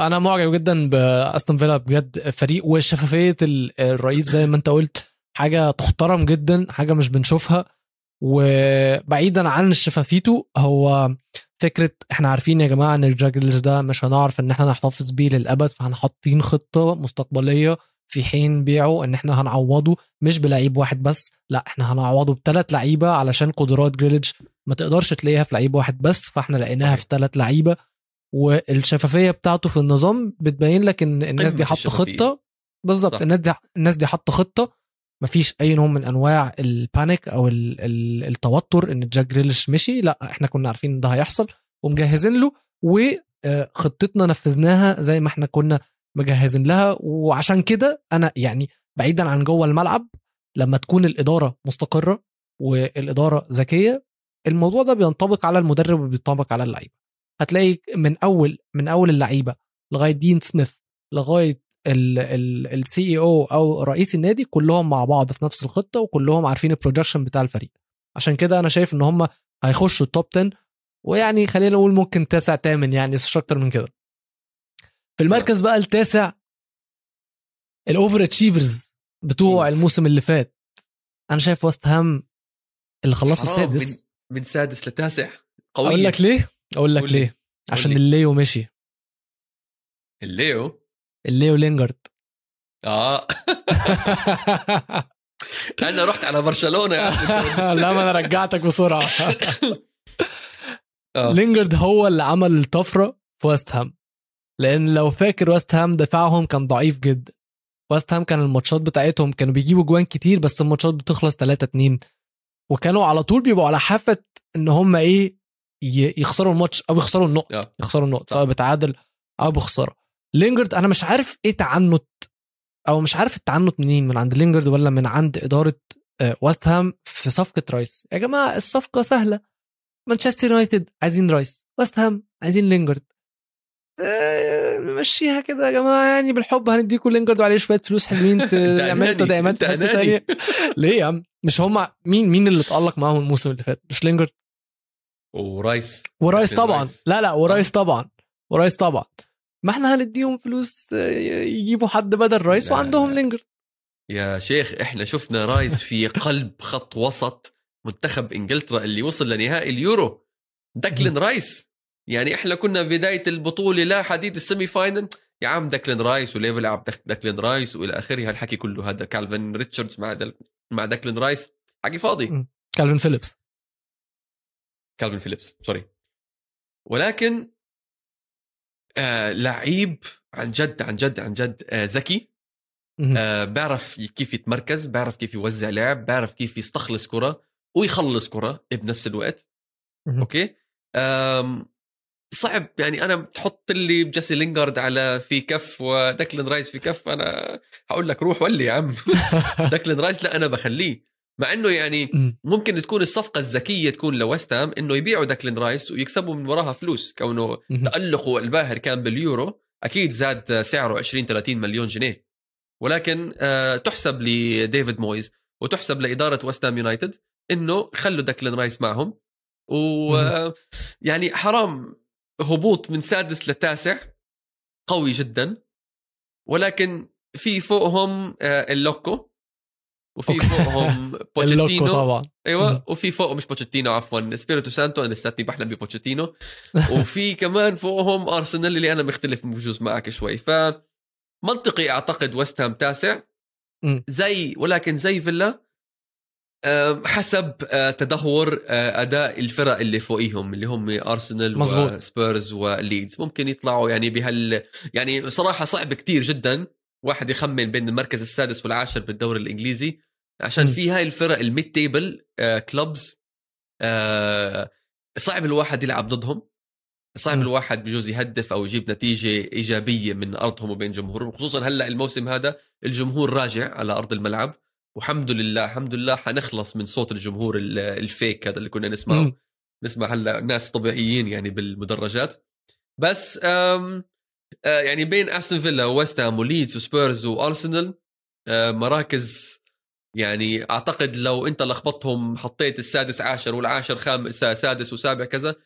أنا 0.00 0.18
معجب 0.18 0.52
جدا 0.54 0.88
باستون 0.88 1.56
فيلا 1.56 1.76
بجد 1.76 2.30
فريق 2.30 2.64
وشفافية 2.66 3.36
ال- 3.42 3.80
الرئيس 3.80 4.24
زي 4.30 4.46
ما 4.46 4.56
أنت 4.56 4.68
قلت 4.68 5.12
حاجة 5.36 5.70
تحترم 5.70 6.24
جدا 6.24 6.66
حاجة 6.72 6.92
مش 6.92 7.08
بنشوفها. 7.08 7.64
وبعيدا 8.22 9.48
عن 9.48 9.72
شفافيته 9.72 10.46
هو 10.56 11.08
فكرة 11.62 11.90
إحنا 12.12 12.28
عارفين 12.28 12.60
يا 12.60 12.66
جماعة 12.66 12.94
إن 12.94 13.04
جاك 13.04 13.16
جريليش 13.16 13.56
ده 13.56 13.82
مش 13.82 14.04
هنعرف 14.04 14.40
إن 14.40 14.50
إحنا 14.50 14.66
نحتفظ 14.70 15.10
بيه 15.10 15.28
للأبد 15.28 15.66
فحاطين 15.66 16.42
خطة 16.42 16.94
مستقبلية 16.94 17.76
في 18.10 18.24
حين 18.24 18.64
بيعه 18.64 19.04
ان 19.04 19.14
إحنا 19.14 19.40
هنعوضه 19.40 19.96
مش 20.22 20.38
بلعيب 20.38 20.76
واحد 20.76 21.02
بس 21.02 21.32
لا 21.50 21.64
إحنا 21.66 21.92
هنعوضه 21.92 22.34
بثلاث 22.34 22.72
لعيبة 22.72 23.10
علشان 23.10 23.50
قدرات 23.52 23.96
جريليش 23.96 24.34
ما 24.68 24.74
تقدرش 24.74 25.14
تلاقيها 25.14 25.44
في 25.44 25.54
لعيب 25.54 25.74
واحد 25.74 25.98
بس 25.98 26.20
فاحنا 26.30 26.56
لقيناها 26.56 26.96
في 26.96 27.06
ثلاث 27.10 27.36
لعيبة 27.36 27.76
والشفافية 28.34 29.30
بتاعته 29.30 29.68
في 29.68 29.76
النظام 29.76 30.32
بتبين 30.40 30.82
لك 30.82 31.02
إن 31.02 31.22
الناس 31.22 31.52
دي 31.52 31.64
حاطه. 31.64 31.90
خطة 31.90 32.40
بالظبط. 32.86 33.22
الناس 33.22 33.40
دي 33.40 33.52
الناس 33.76 33.96
دي 33.96 34.06
حاطه 34.06 34.32
خطة 34.32 34.72
مفيش 35.22 35.54
أي 35.60 35.74
نوع 35.74 35.86
من 35.86 36.04
أنواع 36.04 36.52
ال 36.58 36.70
panic 36.70 37.28
أو 37.28 37.48
ال- 37.48 37.80
ال- 37.80 38.24
التوتر 38.24 38.92
إن 38.92 39.00
جاك 39.08 39.26
جريليش 39.26 39.70
مشي 39.70 40.00
لا 40.00 40.18
إحنا 40.22 40.46
كنا 40.46 40.68
عارفين 40.68 40.90
إن 40.92 41.00
ده 41.00 41.08
هيحصل 41.08 41.46
ومجهزين 41.84 42.40
له 42.40 42.52
وخطتنا 42.82 44.26
نفذناها 44.26 45.02
زي 45.02 45.20
ما 45.20 45.28
إحنا 45.28 45.46
كنا 45.46 45.80
مجهزين 46.16 46.62
لها 46.66 46.96
وعشان 47.00 47.62
كده 47.62 48.02
أنا 48.12 48.32
يعني 48.36 48.68
بعيدا 48.98 49.22
عن 49.28 49.44
جوه 49.44 49.66
الملعب 49.66 50.08
لما 50.56 50.76
تكون 50.76 51.04
الإدارة 51.04 51.56
مستقرة 51.66 52.22
والإدارة 52.62 53.46
ذكية 53.52 54.04
الموضوع 54.46 54.82
ده 54.82 54.94
بينطبق 54.94 55.46
على 55.46 55.58
المدرب 55.58 56.00
وبينطبق 56.00 56.52
على 56.52 56.62
اللعيبة. 56.64 56.92
هتلاقي 57.40 57.78
من 57.96 58.16
أول 58.18 58.58
من 58.74 58.88
أول 58.88 59.10
اللعيبة 59.10 59.54
لغاية 59.92 60.12
دين 60.12 60.40
سميث 60.40 60.72
لغاية 61.14 61.62
ال 61.86 63.02
CEO 63.02 63.44
أو 63.44 63.82
رئيس 63.82 64.14
النادي 64.14 64.44
كلهم 64.44 64.90
مع 64.90 65.04
بعض 65.04 65.32
في 65.32 65.44
نفس 65.44 65.64
الخطة 65.64 66.00
وكلهم 66.00 66.46
عارفين 66.46 66.70
ال 66.70 66.75
projection 66.75 67.24
بتاع 67.24 67.42
الفريق. 67.42 67.70
عشان 68.16 68.36
كده 68.36 68.60
أنا 68.60 68.68
شايف 68.68 68.94
إن 68.94 69.02
هم 69.02 69.26
هيخشوا 69.64 70.06
ال 70.06 70.11
top 70.11 70.26
10 70.36 70.50
ويعني 71.06 71.46
خلينا 71.46 71.76
نقول 71.76 71.94
ممكن 71.94 72.28
تاسع 72.28 72.54
تامن 72.54 72.92
يعني 72.92 73.14
مش 73.14 73.36
أكتر 73.36 73.58
من 73.58 73.70
كده. 73.70 73.88
في 75.20 75.24
المركز 75.24 75.60
بقى 75.60 75.76
التاسع 75.76 76.32
ال 77.88 78.24
overachievers 78.24 78.94
بتوع. 79.24 79.68
الموسم 79.68 80.06
اللي 80.06 80.20
فات. 80.20 80.56
أنا 81.30 81.38
شايف 81.38 81.64
وست 81.64 81.86
هام 81.86 82.28
اللي 83.04 83.14
خلصوا 83.16 83.46
حرام، 83.46 83.76
السادس. 83.76 84.06
من, 84.30 84.36
من 84.36 84.44
سادس 84.44 84.88
لتاسع 84.88 85.30
قوية 85.74 85.88
أقول 85.88 86.04
لك 86.04 86.20
ليه؟ 86.20 86.48
أقول 86.76 86.94
لك. 86.94 87.02
ليه؟ 87.02 87.36
عشان 87.70 87.90
لي. 87.90 87.96
الليو 87.96 88.32
مشي. 88.32 88.66
الليو؟ 90.22 90.80
الليو 91.26 91.56
لينجارد. 91.56 92.06
آه. 92.84 93.26
أنا 95.82 96.04
رحت 96.04 96.24
على 96.24 96.42
برشلونة 96.42 96.94
يا. 96.94 97.10
لا 97.74 97.92
ما 97.92 98.02
أنا 98.02 98.12
رجعتك 98.12 98.60
بسرعة. 98.60 99.08
آه. 101.16 101.32
لينجارد 101.32 101.74
هو 101.74 102.06
اللي 102.06 102.22
عمل 102.22 102.58
الطفرة 102.58 103.18
في 103.38 103.46
ويست 103.46 103.72
هام. 103.72 103.99
لأن 104.60 104.94
لو 104.94 105.10
فاكر 105.10 105.50
ويست 105.50 105.74
هام 105.74 105.96
دفاعهم 105.96 106.46
كان 106.46 106.66
ضعيف 106.66 106.98
جدا 106.98 107.32
ويست 107.92 108.12
هام 108.12 108.24
كان 108.24 108.40
الماتشات 108.40 108.80
بتاعتهم 108.80 109.32
كانوا 109.32 109.54
بيجيبوا 109.54 109.84
جوان 109.84 110.04
كتير 110.04 110.38
بس 110.38 110.60
الماتشات 110.60 110.94
بتخلص 110.94 111.36
3 111.36 111.64
2 111.64 111.98
وكانوا 112.70 113.04
على 113.04 113.22
طول 113.22 113.42
بيبقوا 113.42 113.66
على 113.66 113.80
حافة 113.80 114.16
إن 114.56 114.68
هم 114.68 114.96
إيه 114.96 115.36
يخسروا 116.18 116.52
الماتش 116.52 116.82
أو 116.90 116.96
يخسروا 116.96 117.26
النقط. 117.26 117.52
آه. 117.52 117.74
يخسروا 117.80 118.06
النقط. 118.06 118.30
سواء 118.30 118.44
بتعادل 118.44 118.94
أو 119.40 119.50
بخسارة. 119.50 119.96
لينجارد 120.34 120.74
أنا 120.74 120.88
مش 120.88 121.04
عارف 121.04 121.38
إيه 121.44 121.56
تعنت 121.56 122.04
أو 122.88 123.00
مش 123.00 123.16
عارف 123.16 123.36
التعنت 123.36 123.80
منين 123.80 124.08
من 124.08 124.16
عند 124.16 124.34
لينجارد 124.34 124.66
ولا 124.66 124.90
من 124.90 125.06
عند 125.06 125.38
إدارة 125.38 125.80
آه، 126.20 126.36
ويست 126.40 126.68
هام 126.68 126.92
في 127.04 127.30
صفقة 127.30 127.62
رايس. 127.70 128.08
يا 128.12 128.18
جماعة 128.18 128.56
الصفقة 128.56 129.02
سهلة. 129.02 129.40
مانشستر 130.08 130.50
يونايتد 130.50 130.90
عايزين 131.02 131.30
رايس. 131.30 131.66
ويست 131.78 131.98
هام 131.98 132.22
عايزين 132.42 132.68
لينجارد. 132.68 133.02
آه، 133.02 133.09
نمشيها 134.80 135.40
كده 135.40 135.66
يا 135.66 135.72
جماعة 135.72 136.14
يعني 136.14 136.32
بالحب 136.32 136.68
هنديكوا 136.68 137.10
لينجارد 137.10 137.40
وعليه 137.40 137.56
شوية 137.56 137.78
فلوس 137.84 138.06
حلوين 138.06 138.48
تعملوا 138.78 139.12
تدعيمات 139.12 139.58
في 139.58 139.68
حتة. 139.68 139.92
تانية. 139.92 140.24
ليه 140.76 140.98
يا 140.98 141.04
عم؟ 141.04 141.22
مش 141.44 141.60
هما 141.60 141.92
مين 142.06 142.28
مين 142.28 142.48
اللي 142.48 142.60
اتالق 142.60 142.98
معاهم 142.98 143.16
الموسم 143.16 143.50
اللي 143.50 143.62
فات؟ 143.62 143.82
مش 143.90 144.04
لينجارد؟ 144.04 144.30
ورايس. 145.34 146.02
ورايس 146.20 146.54
طبعا. 146.54 146.88
لا 147.06 147.20
لا 147.20 147.32
ورايس 147.32 147.70
طبعا. 147.70 148.08
ورايس 148.50 148.76
طبعا. 148.76 149.04
ما 149.64 149.70
إحنا 149.72 149.94
هنديهم 149.94 150.38
فلوس 150.38 150.86
آه، 150.92 151.10
يجيبوا 151.42 151.88
حد 151.88 152.14
بدل 152.14 152.42
رايس 152.42 152.72
وعندهم. 152.72 153.12
لينجارد. 153.14 153.42
يا 154.10 154.38
شيخ 154.38 154.74
إحنا 154.80 155.04
شفنا 155.04 155.44
رايس 155.44 155.80
في 155.82 156.06
قلب 156.26 156.52
خط 156.62 156.96
وسط 156.96 157.56
منتخب 157.86 158.32
إنجلترا 158.32 158.84
اللي 158.84 159.02
وصل 159.02 159.28
لنهائي 159.28 159.70
اليورو. 159.70 160.26
ديكلان 160.76 161.18
رايس. 161.18 161.69
يعني 162.08 162.34
إحنا 162.34 162.54
كنا 162.54 162.82
بداية 162.82 163.22
البطولة 163.26 163.84
لا 163.84 164.02
حديت 164.02 164.36
ال 164.36 164.42
semi 164.42 164.66
final. 164.66 165.08
يا 165.42 165.48
عم 165.48 165.68
ديكلان 165.68 166.00
رايس 166.00 166.36
وليه 166.36 166.50
بيلعب 166.50 166.84
ديكلان 167.06 167.40
رايس 167.40 167.76
وإلى 167.76 167.92
آخره. 167.92 168.28
هالحكي 168.28 168.56
كله 168.56 168.90
هذا 168.90 169.04
كالفن 169.04 169.56
ريتشاردز 169.56 170.00
مع 170.00 170.12
دل... 170.12 170.38
مع 170.70 170.84
ديكلان 170.84 171.18
رايس. 171.18 171.50
حكي 171.84 171.98
فاضي. 171.98 172.46
كالفن 172.72 172.96
فيليبس. 172.96 173.36
كالفن 175.00 175.18
فيليبس. 175.18 175.56
sorry. 175.62 175.90
ولكن 176.86 177.52
آه 178.96 179.32
لعيب 179.32 180.04
عن 180.34 180.50
جد 180.50 180.82
عن 180.82 180.96
جد 180.96 181.20
عن 181.20 181.32
جد 181.32 181.64
آه 181.70 181.84
ذكي. 181.84 182.30
آه 183.16 183.44
بيعرف 183.44 184.00
كيف 184.00 184.34
يتمركز 184.34 184.86
بيعرف 184.86 185.16
كيف 185.16 185.34
يوزع 185.34 185.68
لعب 185.68 186.06
بيعرف 186.06 186.34
كيف 186.34 186.58
يستخلص 186.58 187.06
كرة 187.06 187.42
ويخلص 187.76 188.28
كرة 188.28 188.64
بنفس 188.70 189.06
الوقت. 189.06 189.48
أوكي؟ 190.08 190.56
صعب. 192.34 192.66
يعني 192.78 193.04
أنا 193.04 193.16
تحط 193.16 193.70
لي 193.72 194.04
جيسي 194.04 194.34
لينجارد 194.34 194.78
على 194.78 195.20
في 195.20 195.40
كف 195.40 195.80
وديكلان 195.80 196.48
رايس 196.48 196.70
في 196.70 196.78
كف 196.78 197.08
أنا 197.08 197.60
هقول 197.90 198.08
لك 198.08 198.22
روح 198.22 198.42
ولي 198.42 198.64
يا 198.64 198.72
عم. 198.72 198.94
ديكلان 199.72 200.00
رايس 200.00 200.24
لا 200.24 200.36
أنا 200.36 200.46
بخليه. 200.46 201.10
مع 201.40 201.52
إنه 201.52 201.68
يعني 201.68 202.10
ممكن 202.44 202.82
تكون 202.82 203.02
الصفقة 203.02 203.38
الذكية 203.38 203.90
تكون 203.90 204.14
لويست 204.14 204.52
هام 204.52 204.72
إنه 204.78 204.96
يبيعوا 204.96 205.24
ديكلان 205.24 205.58
رايس 205.58 205.90
ويكسبوا 205.90 206.34
من 206.34 206.46
وراها 206.46 206.72
فلوس. 206.72 207.14
كونه 207.18 207.58
تالقه 207.84 208.38
الباهر 208.38 208.78
كان 208.78 209.02
باليورو 209.02 209.60
أكيد 209.82 210.10
زاد 210.10 210.62
سعره 210.62 210.98
20 210.98 211.26
30 211.26 211.56
مليون 211.58 211.86
جنيه. 211.86 212.24
ولكن 212.82 213.34
آه، 213.38 213.76
تحسب 213.76 214.22
لديفيد 214.22 215.00
مويز 215.00 215.32
وتحسب 215.62 216.00
لإدارة 216.00 216.46
ويست 216.46 216.64
هام 216.64 216.78
يونايتد 216.78 217.16
إنه 217.50 217.90
خلوا 217.94 218.22
ديكلان 218.22 218.54
رايس 218.54 218.80
معهم. 218.82 219.14
ويعني 219.70 221.34
حرام. 221.34 221.99
هبوط 222.40 222.90
من 222.90 223.00
سادس 223.00 223.48
لتاسع 223.48 223.98
قوي 224.88 225.12
جدا. 225.12 225.62
ولكن 226.48 227.08
في 227.36 227.60
فوقهم 227.60 228.36
آه، 228.42 228.72
اللوكو 228.72 229.30
وفي. 230.18 230.38
فوقهم 230.38 231.10
بوتشيتينو. 231.36 231.86
طبعا. 231.86 232.22
أيوه 232.46 232.84
وفي 232.88 233.10
فوق 233.10 233.32
مش 233.32 233.46
بوتشيتينو 233.46 233.92
عفوا 233.92 234.36
إسبيريتو 234.36 234.70
سانتو 234.70 235.04
أنا 235.04 235.14
لساتني 235.14 235.44
بحلم 235.44 235.68
ببوتشيتينو. 235.68 236.34
وفي 236.98 237.34
كمان 237.34 237.76
فوقهم 237.76 238.28
ارسنال 238.28 238.76
اللي 238.76 238.92
أنا 238.92 239.02
مختلف 239.02 239.46
بجوز 239.46 239.82
معك 239.82 240.10
شوي. 240.10 240.38
ف 240.38 240.50
منطقي 241.44 241.90
أعتقد 241.90 242.34
ويست 242.34 242.60
هام 242.60 242.74
تاسع. 242.74 243.20
زي 244.08 244.54
ولكن 244.56 244.96
زي 244.96 245.20
فيلا 245.20 245.62
حسب 247.06 247.54
آه، 247.70 247.90
تدهور 247.90 248.62
آه، 248.66 249.02
أداء 249.02 249.40
الفرق 249.40 249.78
اللي 249.78 250.00
فوقيهم 250.00 250.54
اللي 250.54 250.66
هم 250.66 250.90
ارسنال 250.90 251.58
مزبوط. 251.58 251.92
وسبيرز 251.92 252.52
وليدز 252.52 253.20
ممكن 253.20 253.48
يطلعوا 253.48 253.90
يعني 253.90 254.10
بهال 254.10 254.62
يعني 254.94 255.30
صراحة 255.30 255.64
صعب 255.64 255.94
كتير 255.94 256.22
جدا 256.22 256.66
واحد 257.04 257.30
يخمن 257.30 257.70
بين 257.70 257.88
المركز 257.88 258.20
السادس 258.20 258.64
والعاشر 258.64 259.00
بالدوري 259.00 259.40
الإنجليزي 259.40 260.00
عشان. 260.40 260.66
في 260.66 260.90
هاي 260.90 261.02
الفرق 261.02 261.38
ال 261.38 261.47
mid 261.47 261.72
table 261.72 262.24
clubs 262.68 263.20
آه، 263.82 264.70
صعب 265.18 265.44
الواحد 265.44 265.82
يلعب 265.82 266.08
ضدهم 266.08 266.42
صعب. 267.16 267.40
الواحد 267.40 267.84
بجوز 267.84 268.08
يهدف 268.08 268.52
أو 268.52 268.64
يجيب 268.64 268.90
نتيجة 268.90 269.52
إيجابية 269.52 270.14
من 270.14 270.36
أرضهم 270.36 270.70
وبين 270.70 270.92
جمهورهم 270.92 271.32
خصوصا 271.32 271.60
هلأ 271.60 271.86
الموسم 271.86 272.28
هذا 272.28 272.56
الجمهور 272.84 273.32
راجع 273.32 273.74
على 273.74 273.92
أرض 273.92 274.12
الملعب 274.12 274.54
والحمد 274.96 275.30
لله 275.30 275.64
الحمد 275.64 275.94
لله 275.94 276.16
حنخلص 276.16 276.76
من 276.76 276.86
صوت 276.86 277.12
الجمهور 277.12 277.56
ال- 277.58 277.78
ال 277.78 277.92
fake 277.92 278.48
هذا 278.48 278.58
اللي 278.58 278.68
كنا 278.68 278.88
نسمعه 278.88 279.16
مم. 279.22 279.36
نسمع 279.84 280.06
هلأ 280.06 280.40
ناس 280.40 280.70
طبيعيين 280.70 281.28
يعني 281.28 281.50
بالمدرجات 281.50 282.44
بس 283.00 283.40
آم 283.44 284.04
آه 284.64 284.80
يعني 284.80 285.04
بين 285.04 285.28
أستون 285.30 285.60
فيلا 285.60 285.84
وويست 285.84 286.20
هام 286.20 286.38
وليدز 286.38 286.76
وسبيرز 286.76 287.26
وارسنال 287.26 287.94
آه 288.48 288.70
مراكز 288.70 289.60
يعني 290.16 290.70
أعتقد 290.70 291.16
لو 291.16 291.46
أنت 291.46 291.62
لخبطتهم 291.62 292.36
حطيت 292.36 292.78
السادس 292.78 293.20
عاشر 293.20 293.54
والعاشر 293.54 293.98
خامس 293.98 294.34
سادس 294.40 294.92
وسابع 294.92 295.24
كذا 295.24 295.56